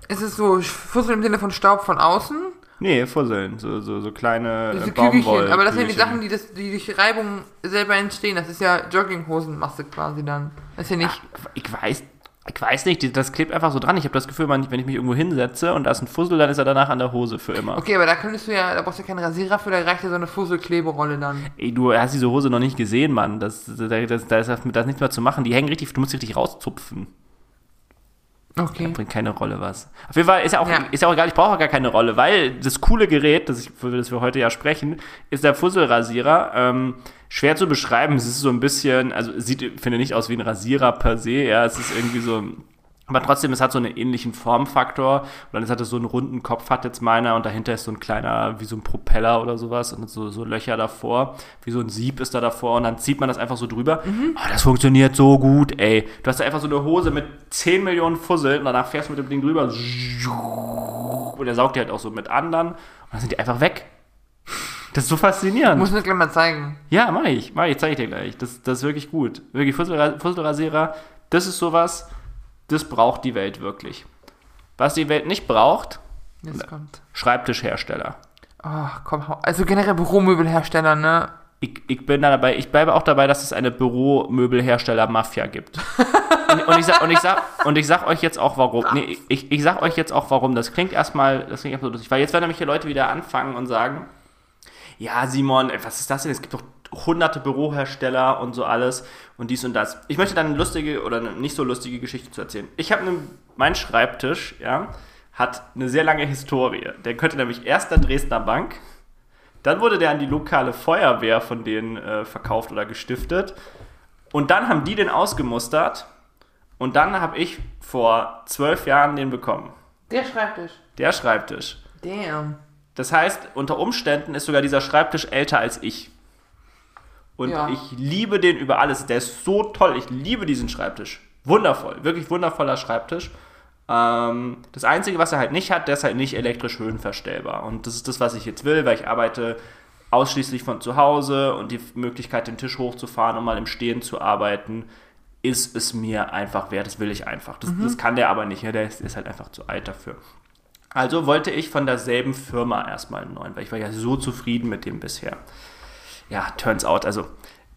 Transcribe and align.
Ist 0.09 0.23
es 0.23 0.37
so 0.37 0.61
Fussel 0.61 1.15
im 1.15 1.23
Sinne 1.23 1.39
von 1.39 1.51
Staub 1.51 1.83
von 1.83 1.99
außen? 1.99 2.37
Nee, 2.79 3.05
Fusseln, 3.07 3.59
so, 3.59 3.81
so, 3.81 4.01
so 4.01 4.11
kleine 4.11 4.71
Diese 4.73 4.87
äh, 4.87 4.91
Kügelchen. 4.91 5.23
Baumwoll. 5.23 5.53
Aber 5.53 5.65
das 5.65 5.75
sind 5.75 5.91
die. 5.91 5.95
Sachen, 5.95 6.21
die, 6.21 6.29
das, 6.29 6.53
die 6.55 6.71
durch 6.71 6.97
Reibung 6.97 7.43
selber 7.63 7.95
entstehen. 7.97 8.37
Das 8.37 8.49
ist 8.49 8.61
ja 8.61 8.89
Jogginghosenmasse 8.89 9.85
quasi 9.85 10.25
dann. 10.25 10.51
Das 10.77 10.87
ist 10.87 10.91
ja 10.91 10.97
nicht. 10.97 11.23
Ich 11.55 11.71
weiß, 11.71 12.03
ich 12.55 12.61
weiß 12.61 12.85
nicht, 12.87 13.17
das 13.17 13.33
klebt 13.33 13.53
einfach 13.53 13.73
so 13.73 13.79
dran. 13.79 13.97
Ich 13.97 14.05
habe 14.05 14.13
das 14.13 14.27
Gefühl, 14.27 14.49
wenn 14.49 14.63
ich 14.63 14.71
mich 14.71 14.95
irgendwo 14.95 15.15
hinsetze 15.15 15.73
und 15.75 15.85
da 15.85 15.93
ist 15.93 16.03
ein 16.03 16.09
Fussel, 16.09 16.39
dann 16.39 16.51
ist 16.51 16.59
er 16.59 16.65
danach 16.65 16.89
an 16.89 16.99
der 16.99 17.13
Hose 17.13 17.39
für 17.39 17.53
immer. 17.53 17.79
Okay, 17.79 17.95
aber 17.95 18.07
da 18.07 18.17
könntest 18.17 18.49
du 18.49 18.53
ja, 18.53 18.75
da 18.75 18.83
brauchst 18.83 18.99
du 18.99 19.03
ja 19.03 19.07
keinen 19.07 19.21
Rasierer 19.21 19.59
für, 19.59 19.71
da 19.71 19.81
reicht 19.81 20.03
ja 20.03 20.09
so 20.09 20.15
eine 20.15 20.27
Fusselkleberolle 20.27 21.19
dann. 21.19 21.47
Ey, 21.57 21.73
du 21.73 21.93
hast 21.93 22.13
diese 22.13 22.31
Hose 22.31 22.51
noch 22.51 22.59
nicht 22.59 22.77
gesehen, 22.77 23.13
Mann. 23.13 23.41
Das, 23.41 23.65
da 23.67 23.97
ist 23.97 24.11
das 24.11 24.27
da 24.27 24.39
ist 24.39 24.65
nichts 24.65 25.01
mehr 25.01 25.11
zu 25.11 25.21
machen. 25.21 25.45
Die 25.45 25.55
hängen 25.55 25.69
richtig, 25.69 25.93
du 25.93 26.01
musst 26.01 26.13
richtig 26.13 26.37
rauszupfen. 26.37 27.07
Okay. 28.63 28.89
Bringt 28.89 29.11
keine 29.11 29.31
Rolle 29.31 29.61
was. 29.61 29.89
Auf 30.09 30.17
jeden 30.17 30.29
Fall 30.29 30.43
ist 30.45 30.53
ja 30.53 30.61
auch, 30.61 30.69
Ja. 30.69 30.85
ist 30.91 31.01
ja 31.03 31.09
auch 31.09 31.13
egal, 31.13 31.29
ich 31.29 31.35
brauche 31.35 31.55
auch 31.55 31.59
gar 31.59 31.69
keine 31.69 31.89
Rolle, 31.89 32.17
weil 32.17 32.53
das 32.61 32.81
coole 32.81 33.09
Gerät, 33.09 33.49
das, 33.49 33.61
ich, 33.61 33.71
für 33.71 33.91
das 33.91 34.11
wir 34.11 34.21
heute 34.21 34.39
ja 34.39 34.51
sprechen, 34.51 34.97
ist 35.31 35.45
der 35.45 35.55
Fusselrasierer. 35.55 36.53
Ähm, 36.55 36.95
schwer 37.29 37.57
zu 37.57 37.67
beschreiben. 37.69 38.17
Es 38.17 38.27
ist 38.27 38.41
so 38.41 38.49
ein 38.51 38.61
bisschen, 38.61 39.13
also 39.13 39.33
sieht, 39.39 39.81
finde 39.81 39.99
nicht 39.99 40.15
aus 40.15 40.29
wie 40.29 40.35
ein 40.35 40.41
Rasierer 40.41 40.93
per 40.93 41.17
se. 41.17 41.31
Ja, 41.31 41.65
es 41.65 41.79
ist 41.79 41.95
irgendwie 41.97 42.21
so. 42.21 42.43
Aber 43.11 43.27
trotzdem, 43.27 43.53
es 43.53 43.61
hat 43.61 43.73
so 43.73 43.79
einen 43.79 43.97
ähnlichen 43.97 44.33
Formfaktor. 44.33 45.21
Und 45.21 45.29
dann 45.53 45.69
hat 45.69 45.81
es 45.81 45.91
so 45.91 45.97
einen 45.97 46.05
runden 46.05 46.43
Kopf, 46.43 46.71
hat 46.71 46.85
jetzt 46.85 47.03
meiner, 47.03 47.35
und 47.35 47.45
dahinter 47.45 47.75
ist 47.75 47.85
so 47.85 47.91
ein 47.91 48.01
kleiner, 48.01 48.59
wie 48.61 48.65
so 48.65 48.77
ein 48.77 48.83
Propeller 48.83 49.43
oder 49.43 49.59
sowas, 49.59 49.93
und 49.93 50.09
so, 50.09 50.31
so 50.31 50.45
Löcher 50.45 50.77
davor, 50.77 51.37
wie 51.65 51.71
so 51.71 51.81
ein 51.81 51.89
Sieb 51.89 52.21
ist 52.21 52.35
da 52.35 52.41
davor, 52.41 52.77
und 52.77 52.85
dann 52.85 52.99
zieht 52.99 53.21
man 53.21 53.29
das 53.29 53.39
einfach 53.39 53.57
so 53.57 53.67
drüber. 53.67 54.03
Oh, 54.07 54.49
das 54.51 54.63
funktioniert 54.63 55.17
so 55.17 55.39
gut, 55.39 55.79
ey. 55.81 56.09
Du 56.23 56.29
hast 56.29 56.41
da 56.41 56.45
einfach 56.45 56.61
so 56.61 56.67
eine 56.67 56.83
Hose 56.83 57.11
mit 57.11 57.27
10 57.51 57.85
Millionen 57.85 58.17
Fusseln, 58.17 58.61
und 58.61 58.65
danach 58.65 58.87
fährst 58.87 59.09
du 59.09 59.13
mit 59.13 59.19
dem 59.19 59.29
Ding 59.29 59.43
drüber, 59.43 59.65
und 59.65 61.47
der 61.47 61.55
saugt 61.55 61.77
die 61.77 61.81
halt 61.81 61.91
auch 61.91 61.99
so 61.99 62.11
mit 62.11 62.31
anderen, 62.31 62.69
und 62.69 62.77
dann 63.13 63.21
sind 63.21 63.33
die 63.33 63.39
einfach 63.39 63.61
weg. 63.61 63.87
Das 64.93 65.05
ist 65.05 65.11
so 65.11 65.17
faszinierend. 65.17 65.79
Muss 65.79 65.93
mir 65.93 66.03
gleich 66.03 66.17
mal 66.17 66.31
zeigen. 66.31 66.77
Ja, 66.91 67.13
mach 67.13 67.25
ich. 67.25 67.55
Mach 67.55 67.67
ich, 67.67 67.79
zeig 67.79 67.93
ich 67.93 67.97
dir 67.97 68.09
gleich. 68.09 68.37
Das, 68.37 68.63
das 68.63 68.79
ist 68.79 68.85
wirklich 68.85 69.11
gut. 69.11 69.43
Wirklich, 69.53 69.75
Fusselra 69.77 70.19
Fusselrasierer, 70.19 70.95
das 71.31 71.47
ist 71.47 71.59
sowas, 71.59 72.11
das 72.73 72.85
braucht 72.85 73.25
die 73.25 73.35
Welt 73.35 73.61
wirklich. 73.61 74.05
Was 74.79 74.95
die 74.95 75.09
Welt 75.09 75.27
nicht 75.27 75.47
braucht, 75.47 76.01
Jetzt 76.43 76.67
kommt. 76.67 77.03
Schreibtischhersteller. 77.13 78.17
Oh, 78.65 78.89
komm, 79.05 79.25
also 79.43 79.65
generell 79.65 79.95
Büromöbelhersteller, 79.95 80.95
ne? 80.97 81.29
Ich, 81.61 81.83
ich 81.89 82.07
bin 82.07 82.23
da 82.23 82.31
dabei, 82.31 82.57
ich 82.57 82.71
bleibe 82.71 82.95
auch 82.95 83.03
dabei, 83.03 83.27
dass 83.27 83.43
es 83.43 83.53
eine 83.53 83.71
Büromöbelhersteller-Mafia 83.71 85.47
gibt. 85.47 85.79
und, 86.53 86.67
und, 86.67 86.79
ich 86.79 86.87
sag, 86.87 87.03
und, 87.03 87.11
ich 87.11 87.19
sag, 87.19 87.43
und 87.67 87.77
ich 87.77 87.87
sag 87.87 88.07
euch 88.07 88.23
jetzt 88.23 88.39
auch 88.39 88.57
warum. 88.57 88.87
Nee, 88.95 89.19
ich, 89.29 89.53
ich 89.53 89.63
sag 89.63 89.83
euch 89.83 89.97
jetzt 89.97 90.13
auch 90.13 90.31
warum. 90.31 90.55
Das 90.55 90.73
klingt 90.73 90.93
erstmal, 90.93 91.47
das 91.47 91.61
klingt 91.61 91.75
erstmal 91.75 91.93
lustig, 91.93 92.11
weil 92.11 92.21
jetzt 92.21 92.33
werden 92.33 92.45
nämlich 92.45 92.59
hier 92.59 92.67
Leute 92.67 92.89
wieder 92.89 93.09
anfangen 93.11 93.57
und 93.57 93.67
sagen, 93.67 94.07
ja, 94.99 95.27
Simon, 95.27 95.71
was 95.83 96.01
ist 96.01 96.11
das 96.11 96.23
denn? 96.23 96.33
Es 96.33 96.41
gibt 96.41 96.55
doch 96.55 96.63
hunderte 96.93 97.41
Bürohersteller 97.41 98.41
und 98.41 98.55
so 98.55 98.65
alles 98.65 99.07
und 99.37 99.51
dies 99.51 99.65
und 99.65 99.75
das. 99.75 100.01
Ich 100.09 100.19
möchte 100.19 100.35
dann 100.35 100.47
eine 100.47 100.57
lustige 100.57 101.03
oder 101.03 101.19
eine 101.19 101.33
nicht 101.33 101.55
so 101.55 101.65
lustige 101.65 102.01
Geschichte 102.01 102.31
zu 102.31 102.41
erzählen. 102.41 102.69
Ich 102.77 102.93
habe 102.93 103.03
einen, 103.03 103.39
mein 103.57 103.75
Schreibtisch, 103.75 104.55
ja, 104.61 104.89
hat 105.33 105.63
eine 105.75 105.89
sehr 105.89 106.05
lange 106.05 106.27
Historie. 106.27 106.91
Der 107.05 107.17
könnte 107.17 107.37
nämlich 107.37 107.67
erst 107.67 107.91
der 107.91 107.99
Dresdner 107.99 108.41
Bank, 108.41 108.77
dann 109.63 109.81
wurde 109.81 109.99
der 109.99 110.11
an 110.11 110.19
die 110.19 110.27
lokale 110.27 110.73
Feuerwehr 110.73 111.41
von 111.41 111.65
denen 111.65 111.97
äh, 111.97 112.25
verkauft 112.25 112.73
oder 112.73 112.87
gestiftet 112.87 113.55
und 114.33 114.51
dann 114.51 114.69
haben 114.69 114.85
die 114.85 114.95
den 114.95 115.09
ausgemustert 115.09 116.07
und 116.79 116.97
dann 116.97 117.21
habe 117.21 117.37
ich 117.37 117.59
vor 117.81 118.43
zwölf 118.47 118.87
Jahren 118.87 119.17
den 119.17 119.31
bekommen. 119.31 119.73
Der 120.11 120.25
Schreibtisch. 120.25 120.73
Der 120.99 121.13
Schreibtisch. 121.13 121.79
Damn. 122.03 122.57
Das 122.95 123.13
heißt, 123.13 123.51
unter 123.55 123.79
Umständen 123.79 124.35
ist 124.35 124.47
sogar 124.47 124.63
dieser 124.63 124.81
Schreibtisch 124.81 125.27
älter 125.31 125.59
als 125.59 125.83
ich. 125.83 126.11
Und 127.41 127.49
Ja. 127.49 127.71
ich 127.71 127.93
liebe 127.97 128.39
den 128.39 128.59
über 128.59 128.81
alles. 128.81 129.07
Der 129.07 129.17
ist 129.17 129.47
so 129.47 129.63
toll. 129.63 129.97
Ich 129.97 130.11
liebe 130.11 130.45
diesen 130.45 130.69
Schreibtisch. 130.69 131.23
Wundervoll. 131.45 131.97
Wirklich 132.03 132.29
wundervoller 132.31 132.77
Schreibtisch. 132.77 133.31
Ähm, 133.89 134.59
das 134.73 134.85
Einzige, 134.85 135.17
was 135.17 135.33
er 135.33 135.39
halt 135.39 135.51
nicht 135.51 135.71
hat, 135.71 135.89
der 135.89 135.95
ist 135.95 136.05
halt 136.05 136.17
nicht 136.17 136.35
elektrisch 136.35 136.79
höhenverstellbar. 136.79 137.63
Und 137.65 137.87
das 137.87 137.95
ist 137.95 138.07
das, 138.09 138.21
was 138.21 138.35
ich 138.35 138.45
jetzt 138.45 138.67
will, 138.67 138.85
weil 138.85 138.95
ich 138.97 139.09
arbeite 139.09 139.57
ausschließlich 140.11 140.65
von 140.65 140.83
zu 140.83 140.97
Hause 140.97 141.55
und 141.55 141.73
die 141.73 141.81
Möglichkeit, 141.95 142.47
den 142.47 142.59
Tisch 142.59 142.77
hochzufahren, 142.77 143.39
um 143.39 143.45
mal 143.47 143.57
im 143.57 143.67
Stehen 143.67 144.03
zu 144.03 144.21
arbeiten, 144.21 144.85
ist 145.41 145.75
es 145.75 145.95
mir 145.95 146.35
einfach 146.35 146.71
wert. 146.71 146.87
Das 146.89 147.01
will 147.01 147.11
ich 147.11 147.27
einfach. 147.27 147.57
Das, 147.57 147.73
das 147.81 147.97
kann 147.97 148.17
der 148.17 148.29
aber 148.29 148.45
nicht. 148.45 148.63
Ja, 148.63 148.71
der 148.71 148.87
ist, 148.87 149.01
ist 149.01 149.17
halt 149.17 149.27
einfach 149.27 149.51
zu 149.51 149.67
alt 149.67 149.89
dafür. 149.89 150.17
Also 150.91 151.25
wollte 151.25 151.51
ich 151.51 151.71
von 151.71 151.87
derselben 151.87 152.35
Firma 152.35 152.87
erstmal 152.87 153.23
einen 153.23 153.33
neuen, 153.33 153.57
weil 153.57 153.63
ich 153.63 153.73
war 153.73 153.79
ja 153.79 153.93
so 153.93 154.17
zufrieden 154.17 154.69
mit 154.69 154.85
dem 154.85 155.01
bisher. 155.01 155.39
Ja, 156.31 156.47
turns 156.57 156.85
out, 156.85 157.05
also 157.05 157.27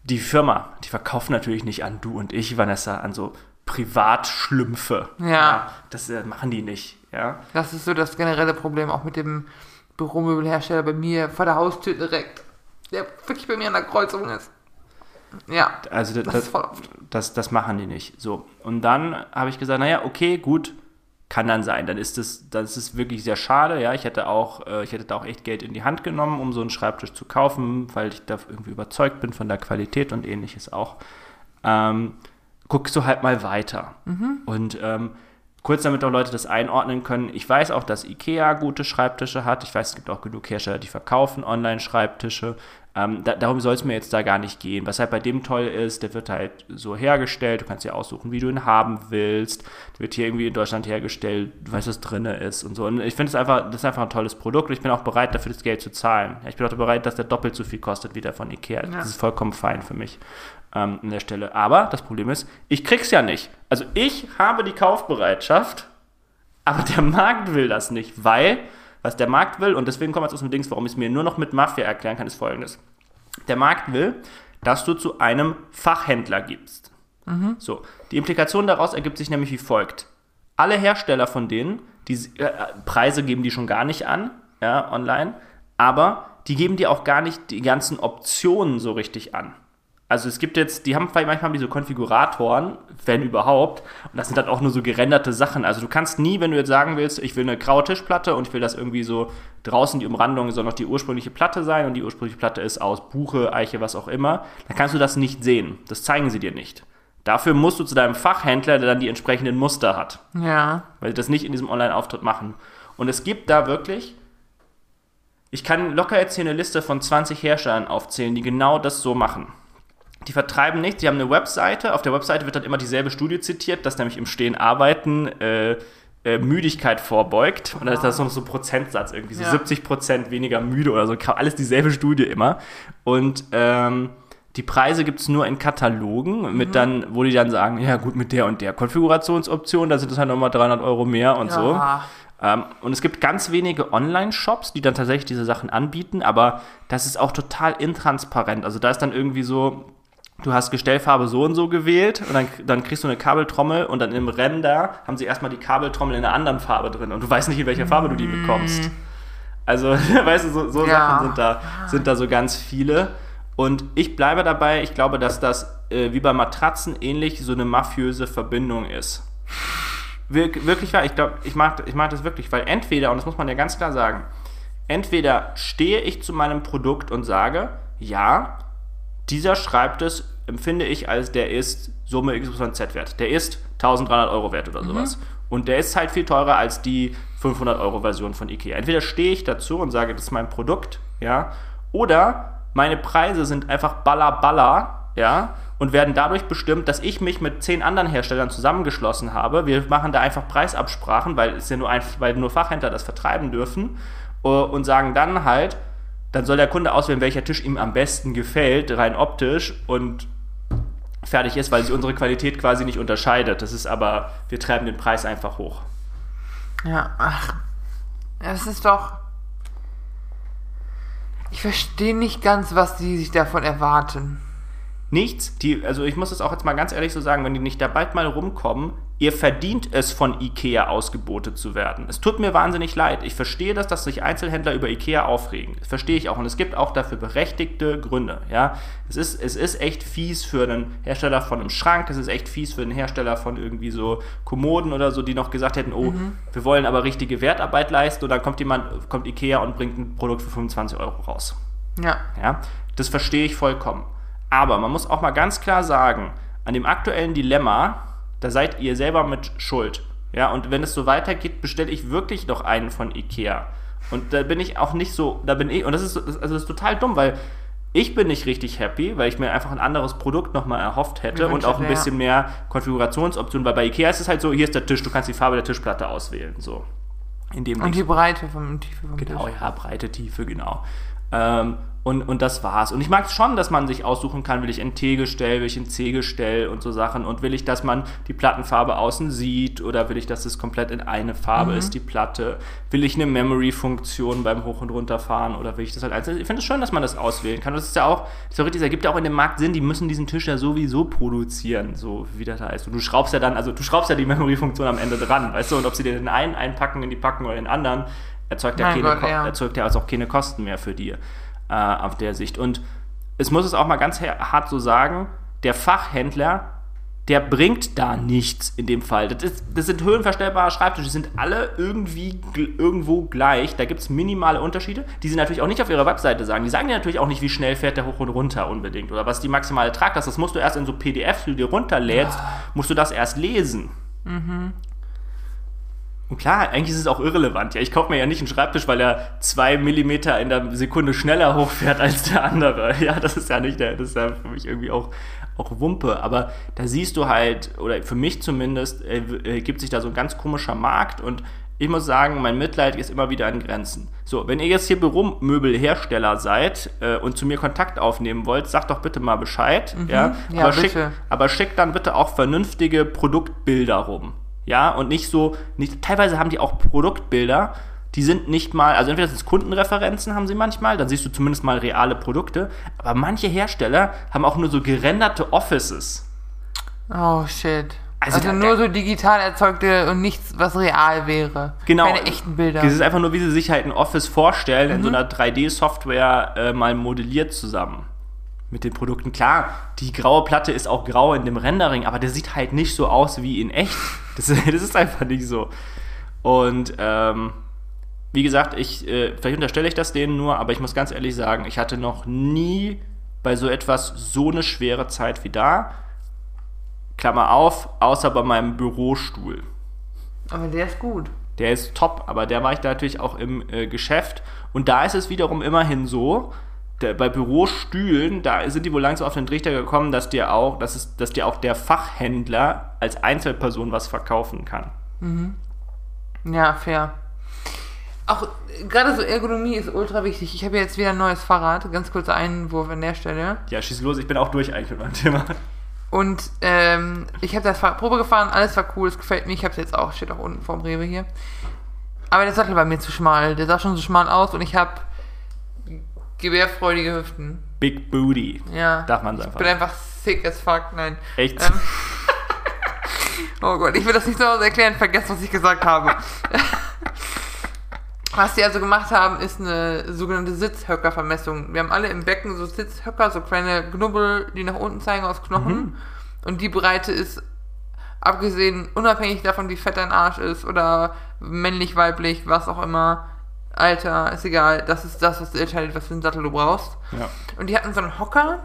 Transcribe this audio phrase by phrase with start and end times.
[0.04, 3.32] die Firma, die verkauft natürlich nicht an du und ich, Vanessa, an so
[3.66, 5.08] Privatschlümpfe.
[5.18, 5.70] Ja.
[5.90, 7.40] das äh, machen die nicht, ja.
[7.52, 9.46] Das ist so das generelle Problem auch mit dem
[9.96, 12.42] Büromöbelhersteller bei mir vor der Haustür direkt.
[12.92, 14.50] Der wirklich bei mir an der Kreuzung ist.
[15.48, 16.88] Ja, Also das, das das, ist voll oft.
[17.10, 18.20] das, das machen die nicht.
[18.20, 18.46] So.
[18.62, 20.74] Und dann habe ich gesagt, naja, okay, gut,
[21.28, 21.86] kann dann sein.
[21.86, 23.80] Dann ist es, das ist wirklich sehr schade.
[23.80, 26.40] Ja, ich hätte auch, äh, ich hätte da auch echt Geld in die Hand genommen,
[26.40, 30.12] um so einen Schreibtisch zu kaufen, weil ich da irgendwie überzeugt bin von der Qualität
[30.12, 30.96] und ähnliches auch.
[31.64, 32.14] Ähm,
[32.68, 33.94] guckst du halt mal weiter.
[34.46, 35.10] Und ähm,
[35.62, 39.64] kurz damit auch Leute das einordnen können, ich weiß auch, dass IKEA gute Schreibtische hat.
[39.64, 42.56] Ich weiß, es gibt auch genug Hersteller, die verkaufen Online-Schreibtische.
[42.96, 44.86] Ähm, da, darum soll es mir jetzt da gar nicht gehen.
[44.86, 47.62] Was halt bei dem toll ist, der wird halt so hergestellt.
[47.62, 49.64] Du kannst dir aussuchen, wie du ihn haben willst.
[49.94, 51.52] Der wird hier irgendwie in Deutschland hergestellt.
[51.62, 52.86] Du weißt, was drin ist und so.
[52.86, 55.02] Und ich finde es einfach, das ist einfach ein tolles Produkt und ich bin auch
[55.02, 56.36] bereit, dafür das Geld zu zahlen.
[56.42, 58.82] Ja, ich bin auch bereit, dass der doppelt so viel kostet wie der von IKEA.
[58.82, 60.18] Das ist vollkommen fein für mich
[60.74, 61.54] ähm, an der Stelle.
[61.54, 63.50] Aber das Problem ist, ich krieg's ja nicht.
[63.68, 65.88] Also ich habe die Kaufbereitschaft,
[66.64, 68.58] aber der Markt will das nicht, weil,
[69.04, 70.98] was der Markt will, und deswegen kommen wir jetzt aus dem Dings, warum ich es
[70.98, 72.78] mir nur noch mit Mafia erklären kann, ist folgendes.
[73.48, 74.14] Der Markt will,
[74.62, 76.90] dass du zu einem Fachhändler gibst.
[77.58, 80.06] So, die Implikation daraus ergibt sich nämlich wie folgt.
[80.56, 82.50] Alle Hersteller von denen, die äh,
[82.86, 84.30] Preise geben die schon gar nicht an,
[84.62, 85.34] ja, online,
[85.76, 89.54] aber die geben dir auch gar nicht die ganzen Optionen so richtig an.
[90.14, 94.28] Also es gibt jetzt, die haben manchmal haben die so Konfiguratoren, wenn überhaupt, und das
[94.28, 95.64] sind dann auch nur so gerenderte Sachen.
[95.64, 98.46] Also du kannst nie, wenn du jetzt sagen willst, ich will eine graue Tischplatte und
[98.46, 99.32] ich will das irgendwie so
[99.64, 103.08] draußen die Umrandung soll noch die ursprüngliche Platte sein und die ursprüngliche Platte ist aus
[103.10, 105.78] Buche, Eiche, was auch immer, dann kannst du das nicht sehen.
[105.88, 106.84] Das zeigen sie dir nicht.
[107.24, 110.84] Dafür musst du zu deinem Fachhändler, der dann die entsprechenden Muster hat Ja.
[111.00, 112.54] weil sie das nicht in diesem Online-Auftritt machen.
[112.96, 114.14] Und es gibt da wirklich,
[115.50, 119.16] ich kann locker jetzt hier eine Liste von 20 Herstellern aufzählen, die genau das so
[119.16, 119.48] machen.
[120.26, 123.40] Die vertreiben nichts, die haben eine Webseite, auf der Webseite wird dann immer dieselbe Studie
[123.40, 125.76] zitiert, dass nämlich im Stehen arbeiten äh,
[126.24, 127.76] äh, Müdigkeit vorbeugt.
[127.78, 129.50] Und da ist das noch so ein Prozentsatz, irgendwie so Ja.
[129.50, 131.14] 70 Prozent weniger müde oder so.
[131.26, 132.58] Alles dieselbe Studie immer.
[133.04, 134.10] Und ähm,
[134.56, 138.16] die Preise gibt es nur in Katalogen, mit dann, wo die dann sagen, ja gut,
[138.16, 141.72] mit der und der Konfigurationsoption, da sind es halt nochmal 300 Euro mehr und so.
[141.72, 142.04] Ja.
[142.40, 147.04] Ähm, und es gibt ganz wenige Online-Shops, die dann tatsächlich diese Sachen anbieten, aber das
[147.04, 148.64] ist auch total intransparent.
[148.64, 149.86] Also da ist dann irgendwie so,
[150.42, 154.00] du hast Gestellfarbe so und so gewählt und dann, dann kriegst du eine Kabeltrommel und
[154.00, 157.30] dann im Render haben sie erstmal die Kabeltrommel in einer anderen Farbe drin und du
[157.30, 158.90] weißt nicht, in welcher Farbe du die bekommst.
[159.66, 159.90] Also,
[160.24, 160.92] weißt du, so, so Ja.
[160.92, 163.12] Sachen sind da, sind da so ganz viele.
[163.56, 167.64] Und ich bleibe dabei, ich glaube, dass das äh, wie bei Matratzen ähnlich so eine
[167.64, 169.22] mafiöse Verbindung ist.
[170.28, 173.26] Wir, wirklich wahr, ich glaube, ich mag, ich mag das wirklich, weil entweder, und das
[173.26, 174.24] muss man ja ganz klar sagen,
[174.88, 177.68] entweder stehe ich zu meinem Produkt und sage,
[178.00, 178.58] ja,
[179.30, 183.18] dieser Schreibtisch empfinde ich als der ist Summe XYZ wert.
[183.18, 185.18] Der ist 1300 Euro wert oder sowas.
[185.48, 188.76] Und der ist halt viel teurer als die 500 Euro Version von Ikea.
[188.76, 191.52] Entweder stehe ich dazu und sage, das ist mein Produkt, ja,
[191.92, 197.40] oder meine Preise sind einfach baller baller, ja, und werden dadurch bestimmt, dass ich mich
[197.40, 199.66] mit zehn anderen Herstellern zusammengeschlossen habe.
[199.66, 203.50] Wir machen da einfach Preisabsprachen, weil es ja nur ein, weil nur Fachhändler das vertreiben
[203.50, 203.98] dürfen
[204.44, 205.76] äh, und sagen dann halt,
[206.34, 210.26] dann soll der Kunde auswählen, welcher Tisch ihm am besten gefällt, rein optisch und
[211.22, 213.62] fertig ist, weil sich unsere Qualität quasi nicht unterscheidet.
[213.62, 215.82] Das ist aber, wir treiben den Preis einfach hoch.
[216.84, 217.54] Ja, ach.
[218.40, 219.12] Es ist doch.
[221.52, 224.40] Ich verstehe nicht ganz, was die sich davon erwarten.
[225.14, 227.60] Nichts, die, also ich muss es auch jetzt mal ganz ehrlich so sagen, wenn die
[227.60, 232.06] nicht da bald mal rumkommen, ihr verdient es von Ikea ausgebotet zu werden.
[232.08, 233.22] Es tut mir wahnsinnig leid.
[233.22, 235.76] Ich verstehe das, dass sich Einzelhändler über Ikea aufregen.
[235.78, 238.40] Das verstehe ich auch und es gibt auch dafür berechtigte Gründe.
[238.50, 238.76] Ja,
[239.08, 242.48] es ist, es ist echt fies für einen Hersteller von einem Schrank, es ist echt
[242.48, 246.12] fies für einen Hersteller von irgendwie so Kommoden oder so, die noch gesagt hätten, oh,
[246.52, 250.16] wir wollen aber richtige Wertarbeit leisten und dann kommt jemand, kommt Ikea und bringt ein
[250.16, 251.56] Produkt für 25 Euro raus.
[252.02, 252.16] Ja.
[252.42, 252.62] Ja,
[252.96, 254.06] das verstehe ich vollkommen.
[254.54, 256.32] Aber man muss auch mal ganz klar sagen,
[256.64, 258.04] an dem aktuellen Dilemma,
[258.38, 260.02] da seid ihr selber mit Schuld.
[260.32, 263.66] Ja, und wenn es so weitergeht, bestelle ich wirklich noch einen von Ikea.
[264.12, 266.62] Und da bin ich auch nicht so, da bin ich, und das ist, also das
[266.62, 267.36] ist total dumm, weil
[267.92, 271.48] ich bin nicht richtig happy, weil ich mir einfach ein anderes Produkt nochmal erhofft hätte
[271.48, 274.74] und auch ein bisschen mehr Konfigurationsoptionen, weil bei Ikea ist es halt so, hier ist
[274.74, 276.84] der Tisch, du kannst die Farbe der Tischplatte auswählen, so.
[277.52, 279.54] In dem Und die Breite vom Tiefe vom Genau, Tisch.
[279.60, 280.84] ja, breite Tiefe, genau.
[281.32, 282.92] Ähm, und, und das war's.
[282.92, 285.66] Und ich mag es schon, dass man sich aussuchen kann, will ich in T-Gestell, will
[285.66, 287.24] ich in C-Gestell und so Sachen.
[287.24, 290.90] Und will ich, dass man die Plattenfarbe außen sieht oder will ich, dass es komplett
[290.90, 292.58] in eine Farbe ist, die Platte.
[292.90, 296.38] Will ich eine Memory-Funktion beim Hoch- und Runterfahren oder will ich das halt einzeln?
[296.38, 297.72] Ich finde es schön, dass man das auswählen kann.
[297.72, 300.26] Das ist ja auch, theoretisch ergibt ja auch in dem Markt Sinn, die müssen diesen
[300.26, 302.86] Tisch ja sowieso produzieren, so wie das heißt.
[302.86, 305.72] Und du schraubst ja dann, also du schraubst ja die Memory-Funktion am Ende dran, weißt
[305.72, 305.78] du?
[305.78, 308.04] Und ob sie dir den einen einpacken in die Packung oder den anderen,
[308.50, 309.46] erzeugt ja keine, Gott, ja.
[309.46, 311.14] erzeugt ja also auch keine Kosten mehr für die
[311.74, 312.58] äh, auf der Sicht.
[312.58, 312.80] Und
[313.36, 315.26] es muss es auch mal ganz hart so sagen,
[315.64, 316.70] der Fachhändler,
[317.26, 319.28] der bringt da nichts in dem Fall.
[319.28, 323.76] Das, ist, das sind höhenverstellbare Schreibtische, die sind alle irgendwie irgendwo gleich.
[323.76, 326.64] Da gibt es minimale Unterschiede, die sie natürlich auch nicht auf ihrer Webseite sagen.
[326.64, 329.26] Die sagen dir natürlich auch nicht, wie schnell fährt der hoch und runter unbedingt oder
[329.26, 330.34] was die maximale Traglast ist.
[330.34, 332.38] Das musst du erst in so PDFs, die du dir runterlädst,
[332.74, 333.90] musst du das erst lesen.
[336.34, 337.76] Und klar, eigentlich ist es auch irrelevant.
[337.76, 341.14] Ja, ich kaufe mir ja nicht einen Schreibtisch, weil er zwei Millimeter in der Sekunde
[341.14, 342.92] schneller hochfährt als der andere.
[342.98, 345.10] Ja, das ist ja nicht der, das ist ja für mich irgendwie auch,
[345.56, 346.20] auch Wumpe.
[346.24, 350.08] Aber da siehst du halt, oder für mich zumindest, äh, äh, gibt sich da so
[350.08, 351.44] ein ganz komischer Markt und
[351.78, 354.08] ich muss sagen, mein Mitleid ist immer wieder an Grenzen.
[354.24, 358.90] So, wenn ihr jetzt hier Büromöbelhersteller seid äh, und zu mir Kontakt aufnehmen wollt, sagt
[358.90, 359.94] doch bitte mal Bescheid.
[360.08, 361.12] Ja, Ja, aber, schickt, bitte.
[361.28, 364.32] aber schickt dann bitte auch vernünftige Produktbilder rum.
[364.66, 367.74] Ja, und nicht so, nicht, teilweise haben die auch Produktbilder,
[368.14, 371.30] die sind nicht mal, also entweder sind es Kundenreferenzen, haben sie manchmal, dann siehst du
[371.32, 376.28] zumindest mal reale Produkte, aber manche Hersteller haben auch nur so gerenderte Offices.
[377.12, 377.96] Oh shit.
[378.20, 381.74] Also Also, nur so digital erzeugte und nichts, was real wäre.
[381.84, 382.06] Genau.
[382.06, 382.82] Keine echten Bilder.
[382.82, 385.14] Es ist einfach nur, wie sie sich halt ein Office vorstellen, in so Mhm.
[385.16, 388.06] einer 3D-Software äh, mal modelliert zusammen.
[388.70, 389.30] Mit den Produkten.
[389.30, 392.96] Klar, die graue Platte ist auch grau in dem Rendering, aber der sieht halt nicht
[392.96, 393.96] so aus wie in echt.
[394.36, 395.70] Das, das ist einfach nicht so.
[396.42, 397.52] Und ähm,
[398.32, 401.36] wie gesagt, ich, äh, vielleicht unterstelle ich das denen nur, aber ich muss ganz ehrlich
[401.36, 403.00] sagen, ich hatte noch nie
[403.44, 405.92] bei so etwas so eine schwere Zeit wie da.
[407.16, 409.62] Klammer auf, außer bei meinem Bürostuhl.
[410.50, 411.30] Aber der ist gut.
[411.58, 414.42] Der ist top, aber der war ich da natürlich auch im äh, Geschäft.
[414.72, 416.52] Und da ist es wiederum immerhin so,
[417.12, 420.96] bei Bürostühlen, da sind die wohl langsam auf den Trichter gekommen, dass dir auch, dass
[420.96, 424.90] es, dass dir auch der Fachhändler als Einzelperson was verkaufen kann.
[426.44, 427.14] Ja, fair.
[428.26, 430.54] Auch äh, gerade so Ergonomie ist ultra wichtig.
[430.54, 431.90] Ich habe jetzt wieder ein neues Fahrrad.
[431.92, 433.58] Ganz kurzer Einwurf an der Stelle.
[433.68, 435.44] Ja, schieß los, ich bin auch durch eigentlich mit meinem Thema.
[436.10, 439.52] Und ähm, ich habe das Fahrrad Probe gefahren, alles war cool, es gefällt mir.
[439.52, 441.24] Ich habe es jetzt auch, steht auch unten vorm Rewe hier.
[442.30, 443.56] Aber der Sattel war mir zu schmal.
[443.56, 444.92] Der sah schon so schmal aus und ich habe
[446.38, 447.62] gewehrfreudige Hüften.
[447.80, 448.62] Big Booty.
[448.72, 449.02] Ja.
[449.02, 449.58] Darf man Ich einfach.
[449.58, 450.92] bin einfach sick as fuck.
[450.94, 451.18] Nein.
[451.36, 451.60] Echt?
[451.60, 451.80] Ähm,
[453.62, 456.16] oh Gott, ich will das nicht so erklären, vergesst, was ich gesagt habe.
[458.36, 461.72] Was die also gemacht haben, ist eine sogenannte Sitzhöckervermessung.
[461.72, 465.40] Wir haben alle im Becken so Sitzhöcker, so kleine Knubbel, die nach unten zeigen aus
[465.40, 465.96] Knochen.
[466.44, 467.40] Und die Breite ist,
[468.20, 473.28] abgesehen, unabhängig davon, wie fett dein Arsch ist oder männlich, weiblich, was auch immer,
[473.74, 474.84] Alter, ist egal.
[474.86, 476.96] Das ist das, was entscheidet, was für einen Sattel du brauchst.
[477.12, 477.28] Ja.
[477.58, 478.60] Und die hatten so einen Hocker,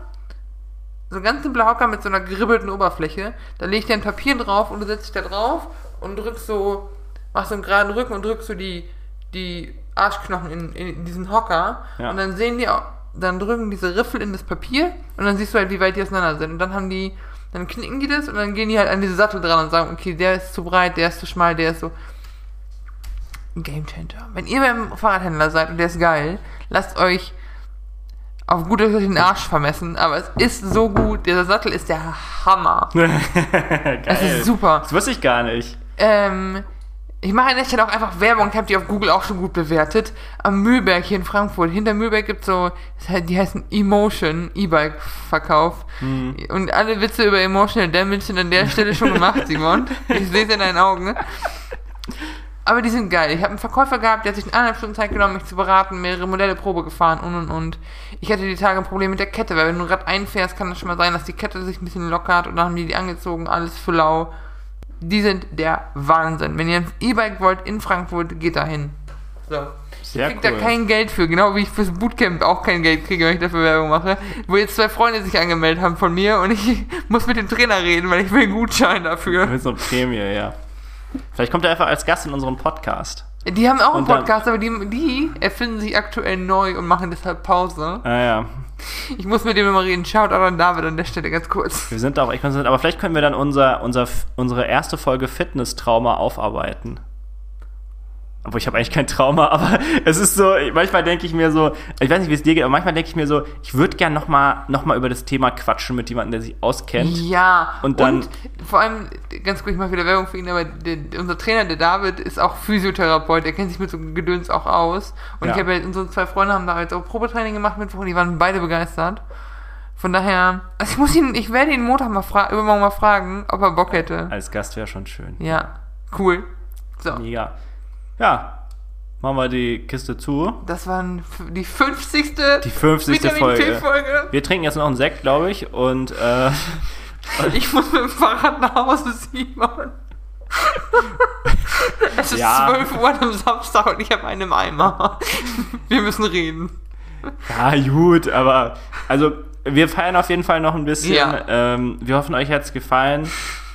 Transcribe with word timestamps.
so 1.09 1.17
ein 1.17 1.23
ganz 1.23 1.41
simpler 1.43 1.65
Hocker 1.65 1.87
mit 1.87 2.03
so 2.03 2.09
einer 2.09 2.19
geribbelten 2.19 2.69
Oberfläche. 2.69 3.33
Da 3.57 3.65
legt 3.65 3.89
dir 3.89 3.93
ein 3.93 4.01
Papier 4.01 4.37
drauf 4.37 4.69
und 4.71 4.79
du 4.81 4.85
setzt 4.85 5.05
dich 5.05 5.11
da 5.23 5.27
drauf 5.27 5.67
und 6.01 6.15
drückst 6.17 6.45
so, 6.45 6.89
machst 7.33 7.49
so 7.49 7.55
einen 7.55 7.63
geraden 7.63 7.91
Rücken 7.93 8.13
und 8.13 8.23
drückst 8.23 8.47
so 8.47 8.53
die, 8.53 8.87
die 9.33 9.73
Arschknochen 9.95 10.51
in, 10.51 10.73
in 10.73 11.05
diesen 11.05 11.31
Hocker. 11.31 11.83
Ja. 11.97 12.11
Und 12.11 12.17
dann 12.17 12.35
sehen 12.37 12.57
die, 12.59 12.69
auch- 12.69 12.83
dann 13.15 13.39
drücken 13.39 13.71
diese 13.71 13.95
Riffel 13.95 14.21
in 14.21 14.31
das 14.31 14.43
Papier 14.43 14.93
und 15.17 15.25
dann 15.25 15.35
siehst 15.37 15.53
du 15.53 15.57
halt, 15.57 15.71
wie 15.71 15.79
weit 15.79 15.95
die 15.95 16.03
auseinander 16.03 16.37
sind. 16.37 16.51
Und 16.51 16.59
dann 16.59 16.73
haben 16.75 16.91
die, 16.91 17.17
dann 17.51 17.65
knicken 17.65 17.99
die 17.99 18.07
das 18.07 18.29
und 18.29 18.35
dann 18.35 18.53
gehen 18.53 18.69
die 18.69 18.77
halt 18.77 18.89
an 18.89 19.01
diese 19.01 19.15
Sattel 19.15 19.41
dran 19.41 19.65
und 19.65 19.71
sagen, 19.71 19.91
okay, 19.91 20.13
der 20.13 20.35
ist 20.35 20.53
zu 20.53 20.63
breit, 20.63 20.95
der 20.97 21.09
ist 21.09 21.19
zu 21.19 21.25
schmal, 21.25 21.55
der 21.55 21.71
ist 21.71 21.79
so. 21.79 21.91
Ein 23.55 23.63
Game 23.63 23.85
Changer. 23.85 24.29
Wenn 24.33 24.47
ihr 24.47 24.61
beim 24.61 24.95
Fahrradhändler 24.95 25.49
seid 25.49 25.69
und 25.69 25.77
der 25.77 25.87
ist 25.87 25.99
geil, 25.99 26.39
lasst 26.69 26.97
euch 26.97 27.33
auf 28.49 28.67
gut 28.67 28.81
Deutsch 28.81 28.93
den 28.93 29.17
Arsch 29.17 29.47
vermessen, 29.47 29.95
aber 29.95 30.17
es 30.17 30.31
ist 30.37 30.73
so 30.73 30.89
gut. 30.89 31.25
Dieser 31.25 31.45
Sattel 31.45 31.71
ist 31.71 31.87
der 31.89 31.99
Hammer. 32.45 32.89
Geil. 32.93 34.01
Es 34.05 34.21
ist 34.21 34.45
super. 34.45 34.79
Das 34.79 34.91
wusste 34.91 35.11
ich 35.11 35.21
gar 35.21 35.43
nicht. 35.43 35.77
Ähm, 35.97 36.63
ich 37.21 37.31
mache 37.33 37.49
an 37.49 37.57
der 37.57 37.65
Stelle 37.65 37.85
auch 37.85 37.91
einfach 37.91 38.19
Werbung. 38.19 38.49
Ich 38.49 38.55
habe 38.55 38.65
die 38.65 38.75
auf 38.75 38.87
Google 38.87 39.11
auch 39.11 39.23
schon 39.23 39.37
gut 39.37 39.53
bewertet. 39.53 40.13
Am 40.41 40.63
Mühlberg 40.63 41.03
hier 41.03 41.17
in 41.17 41.25
Frankfurt. 41.25 41.69
Hinter 41.69 41.93
Mühlberg 41.93 42.25
gibt 42.25 42.39
es 42.41 42.45
so, 42.47 42.71
das 43.07 43.25
die 43.25 43.37
heißen 43.37 43.65
Emotion, 43.69 44.49
E-Bike-Verkauf. 44.55 45.85
Und 46.49 46.73
alle 46.73 47.01
Witze 47.01 47.25
über 47.25 47.39
Emotional 47.41 47.89
Damage 47.89 48.21
sind 48.21 48.39
an 48.39 48.49
der 48.49 48.67
Stelle 48.67 48.95
schon 48.95 49.13
gemacht, 49.13 49.41
Simon. 49.47 49.85
Ich 50.07 50.29
sehe 50.29 50.45
es 50.45 50.53
in 50.53 50.59
deinen 50.59 50.77
Augen. 50.77 51.13
Aber 52.69 52.83
die 52.83 52.91
sind 52.91 53.09
geil. 53.09 53.31
Ich 53.31 53.37
habe 53.37 53.49
einen 53.49 53.57
Verkäufer 53.57 53.97
gehabt, 53.97 54.25
der 54.25 54.31
hat 54.31 54.35
sich 54.35 54.45
eine 54.45 54.53
eineinhalb 54.53 54.77
Stunden 54.77 54.93
Zeit 54.93 55.11
genommen, 55.11 55.33
mich 55.33 55.45
zu 55.45 55.55
beraten, 55.55 55.99
mehrere 56.01 56.27
Modelle 56.27 56.53
Probe 56.53 56.83
gefahren 56.83 57.19
und 57.19 57.33
und 57.33 57.49
und. 57.49 57.79
Ich 58.21 58.31
hatte 58.31 58.43
die 58.43 58.55
Tage 58.55 58.77
ein 58.77 58.85
Problem 58.85 59.09
mit 59.09 59.19
der 59.19 59.25
Kette, 59.25 59.55
weil 59.55 59.69
wenn 59.69 59.79
du 59.79 59.85
ein 59.85 59.89
Rad 59.89 60.07
einfährst, 60.07 60.55
kann 60.55 60.69
das 60.69 60.77
schon 60.77 60.87
mal 60.87 60.95
sein, 60.95 61.13
dass 61.13 61.23
die 61.23 61.33
Kette 61.33 61.63
sich 61.63 61.81
ein 61.81 61.85
bisschen 61.85 62.07
lockert 62.11 62.45
und 62.45 62.57
dann 62.57 62.67
haben 62.67 62.75
die 62.75 62.85
die 62.85 62.95
angezogen, 62.95 63.47
alles 63.47 63.75
für 63.75 63.91
lau. 63.91 64.31
Die 64.99 65.23
sind 65.23 65.47
der 65.49 65.87
Wahnsinn. 65.95 66.59
Wenn 66.59 66.69
ihr 66.69 66.77
ein 66.77 66.91
E-Bike 66.99 67.39
wollt 67.39 67.65
in 67.65 67.81
Frankfurt, 67.81 68.39
geht 68.39 68.55
da 68.55 68.65
hin. 68.67 68.91
So. 69.49 69.65
Sehr 70.03 70.27
ich 70.29 70.39
krieg 70.39 70.51
cool. 70.51 70.59
da 70.59 70.63
kein 70.63 70.85
Geld 70.85 71.09
für, 71.09 71.27
genau 71.27 71.55
wie 71.55 71.61
ich 71.61 71.69
fürs 71.69 71.89
Bootcamp 71.89 72.43
auch 72.43 72.61
kein 72.61 72.83
Geld 72.83 73.07
kriege, 73.07 73.25
wenn 73.25 73.33
ich 73.33 73.39
dafür 73.39 73.63
Werbung 73.63 73.89
mache. 73.89 74.19
Wo 74.45 74.57
jetzt 74.57 74.75
zwei 74.75 74.89
Freunde 74.89 75.23
sich 75.23 75.39
angemeldet 75.39 75.83
haben 75.83 75.97
von 75.97 76.13
mir 76.13 76.37
und 76.37 76.51
ich 76.51 76.85
muss 77.07 77.25
mit 77.25 77.35
dem 77.35 77.49
Trainer 77.49 77.81
reden, 77.81 78.11
weil 78.11 78.25
ich 78.25 78.31
will 78.31 78.43
einen 78.43 78.53
Gutschein 78.53 79.03
dafür. 79.03 79.47
Mit 79.47 79.63
so 79.63 79.69
einer 79.69 79.79
Prämie, 79.79 80.17
ja. 80.17 80.53
Vielleicht 81.33 81.51
kommt 81.51 81.65
er 81.65 81.71
einfach 81.71 81.87
als 81.87 82.05
Gast 82.05 82.25
in 82.25 82.33
unseren 82.33 82.57
Podcast. 82.57 83.25
Die 83.47 83.69
haben 83.69 83.79
auch 83.79 83.95
einen 83.95 84.05
Podcast, 84.05 84.47
aber 84.47 84.57
die, 84.57 84.69
die 84.89 85.31
erfinden 85.39 85.79
sich 85.79 85.97
aktuell 85.97 86.37
neu 86.37 86.77
und 86.77 86.87
machen 86.87 87.09
deshalb 87.09 87.43
Pause. 87.43 88.01
Ah 88.03 88.19
ja. 88.19 88.45
Ich 89.17 89.25
muss 89.25 89.43
mit 89.43 89.57
dem 89.57 89.67
immer 89.67 89.83
reden. 89.83 90.05
Shoutout 90.05 90.35
an 90.35 90.57
David 90.57 90.85
an 90.85 90.97
der 90.97 91.05
Stelle 91.05 91.29
ganz 91.29 91.49
kurz. 91.49 91.89
Wir 91.91 91.99
sind 91.99 92.19
auch 92.19 92.31
echt 92.31 92.41
konzentriert. 92.41 92.67
Aber 92.67 92.79
vielleicht 92.79 92.99
können 92.99 93.15
wir 93.15 93.21
dann 93.21 93.33
unser, 93.33 93.81
unser, 93.81 94.07
unsere 94.35 94.65
erste 94.65 94.97
Folge 94.97 95.27
Fitness-Trauma 95.27 96.15
aufarbeiten. 96.15 96.99
Obwohl 98.49 98.57
ich 98.57 98.65
habe 98.65 98.77
eigentlich 98.77 98.89
kein 98.89 99.05
Trauma, 99.05 99.47
aber 99.51 99.77
es 100.05 100.17
ist 100.17 100.33
so, 100.33 100.55
manchmal 100.73 101.03
denke 101.03 101.23
ich 101.27 101.33
mir 101.35 101.51
so, 101.51 101.71
ich 101.99 102.09
weiß 102.09 102.17
nicht, 102.21 102.29
wie 102.29 102.33
es 102.33 102.41
dir 102.41 102.55
geht, 102.55 102.63
aber 102.63 102.71
manchmal 102.71 102.95
denke 102.95 103.07
ich 103.07 103.15
mir 103.15 103.27
so, 103.27 103.43
ich 103.61 103.75
würde 103.75 103.95
gern 103.95 104.11
nochmal 104.11 104.63
noch 104.69 104.85
mal 104.85 104.97
über 104.97 105.07
das 105.07 105.23
Thema 105.23 105.51
quatschen 105.51 105.95
mit 105.95 106.09
jemandem, 106.09 106.31
der 106.31 106.41
sich 106.41 106.55
auskennt. 106.59 107.15
Ja, 107.15 107.75
Und 107.83 107.99
dann- 107.99 108.25
vor 108.65 108.79
allem, 108.79 109.07
ganz 109.43 109.61
kurz, 109.63 109.73
ich 109.73 109.77
mache 109.79 109.91
wieder 109.91 110.03
Werbung 110.03 110.25
für 110.25 110.39
ihn, 110.39 110.49
aber 110.49 110.63
der, 110.65 110.97
unser 111.19 111.37
Trainer, 111.37 111.65
der 111.65 111.77
David, 111.77 112.19
ist 112.19 112.39
auch 112.39 112.55
Physiotherapeut, 112.55 113.45
der 113.45 113.53
kennt 113.53 113.69
sich 113.69 113.77
mit 113.79 113.91
so 113.91 113.99
Gedöns 113.99 114.49
auch 114.49 114.65
aus. 114.65 115.13
Und 115.39 115.49
Ja. 115.49 115.53
ich 115.53 115.59
habe 115.59 115.75
ja, 115.75 115.85
unsere 115.85 116.09
zwei 116.09 116.25
Freunde 116.25 116.55
haben 116.55 116.65
da 116.65 116.81
jetzt 116.81 116.93
auch 116.95 117.05
Probetraining 117.05 117.53
gemacht 117.53 117.77
mit 117.77 117.93
und 117.93 118.05
die 118.07 118.15
waren 118.15 118.39
beide 118.39 118.59
begeistert. 118.59 119.21
Von 119.95 120.11
daher, 120.11 120.61
also 120.79 120.93
ich 120.93 120.97
muss 120.97 121.15
ihn, 121.15 121.35
ich 121.35 121.51
werde 121.53 121.71
ihn 121.71 121.83
Montag 121.83 122.09
mal 122.09 122.23
fragen, 122.23 122.53
übermorgen 122.53 122.81
mal 122.81 122.89
fragen, 122.89 123.45
ob 123.47 123.61
er 123.61 123.71
Bock 123.71 123.93
hätte. 123.93 124.27
Als 124.31 124.49
Gast 124.49 124.75
wäre 124.75 124.87
schon 124.87 125.05
schön. 125.05 125.35
Ja, 125.37 125.75
cool. 126.17 126.45
So. 127.03 127.15
Mega. 127.19 127.51
Ja, 128.19 128.67
machen 129.21 129.37
wir 129.37 129.47
die 129.49 129.79
Kiste 129.87 130.17
zu. 130.17 130.53
Das 130.65 130.85
war 130.87 131.03
die 131.49 131.63
50. 131.63 132.35
Die 132.63 132.69
50. 132.69 133.15
Vitamin 133.15 133.39
Folge. 133.39 133.63
T-Folge. 133.63 134.27
Wir 134.31 134.43
trinken 134.43 134.63
jetzt 134.65 134.75
noch 134.75 134.85
einen 134.85 134.95
Sekt, 134.95 135.21
glaube 135.21 135.49
ich, 135.49 135.71
und 135.73 136.11
äh, 136.11 136.51
Ich 137.53 137.71
muss 137.73 137.91
mit 137.91 138.01
dem 138.01 138.09
Fahrrad 138.09 138.59
nach 138.61 138.75
Hause, 138.75 139.13
Simon. 139.13 139.91
es 142.17 142.31
ist 142.31 142.39
Ja. 142.39 142.67
12 142.69 143.01
Uhr 143.01 143.21
am 143.21 143.33
Samstag 143.33 143.85
und 143.87 143.99
ich 144.01 144.11
habe 144.11 144.25
einen 144.25 144.41
im 144.41 144.53
Eimer. 144.53 145.19
Wir 145.87 146.01
müssen 146.01 146.25
reden. 146.25 146.69
Ja, 147.49 147.75
gut, 147.75 148.29
aber 148.29 148.77
also 149.07 149.31
wir 149.65 149.89
feiern 149.89 150.15
auf 150.15 150.29
jeden 150.29 150.43
Fall 150.43 150.59
noch 150.61 150.73
ein 150.73 150.85
bisschen. 150.85 151.13
Ja. 151.13 151.45
Ähm, 151.47 151.97
wir 152.01 152.15
hoffen, 152.17 152.33
euch 152.33 152.49
hat 152.49 152.63
es 152.63 152.73
gefallen. 152.73 153.29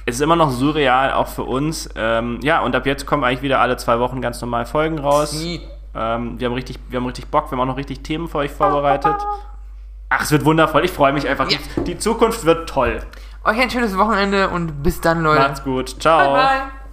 Es 0.07 0.17
ist 0.17 0.21
immer 0.21 0.37
noch 0.37 0.51
surreal, 0.51 1.13
auch 1.13 1.29
für 1.29 1.45
uns. 1.45 1.89
Ähm, 1.97 2.41
ja, 2.43 2.61
und 2.61 2.77
ab 2.77 2.87
jetzt 2.87 3.07
kommen 3.07 3.25
eigentlich 3.25 3.43
wieder 3.43 3.61
alle 3.61 3.77
zwei 3.77 3.99
Wochen 3.99 4.21
ganz 4.21 4.41
normal 4.41 4.67
Folgen 4.67 4.99
raus. 4.99 5.35
Ähm, 5.97 6.39
wir, 6.41 6.47
haben 6.49 6.55
richtig, 6.55 6.79
wir 6.89 6.99
haben 6.99 7.07
richtig 7.07 7.29
Bock, 7.29 7.51
wir 7.51 7.53
haben 7.53 7.61
auch 7.61 7.73
noch 7.73 7.77
richtig 7.79 8.03
Themen 8.03 8.29
für 8.29 8.39
euch 8.39 8.51
vorbereitet. 8.51 9.17
Ach, 10.11 10.23
es 10.23 10.31
wird 10.31 10.45
wundervoll, 10.45 10.85
ich 10.85 10.93
freue 10.93 11.13
mich 11.13 11.27
einfach. 11.29 11.51
Ja. 11.51 11.59
Die 11.83 11.99
Zukunft 11.99 12.45
wird 12.45 12.69
toll. 12.69 13.01
Euch 13.45 13.61
ein 13.61 13.71
schönes 13.71 13.97
Wochenende 13.97 14.49
und 14.49 14.83
bis 14.83 15.01
dann, 15.01 15.23
Leute. 15.23 15.41
Macht's 15.41 15.65
gut. 15.65 16.01
Ciao. 16.01 16.35
Bye, 16.35 16.43
bye. 16.43 16.84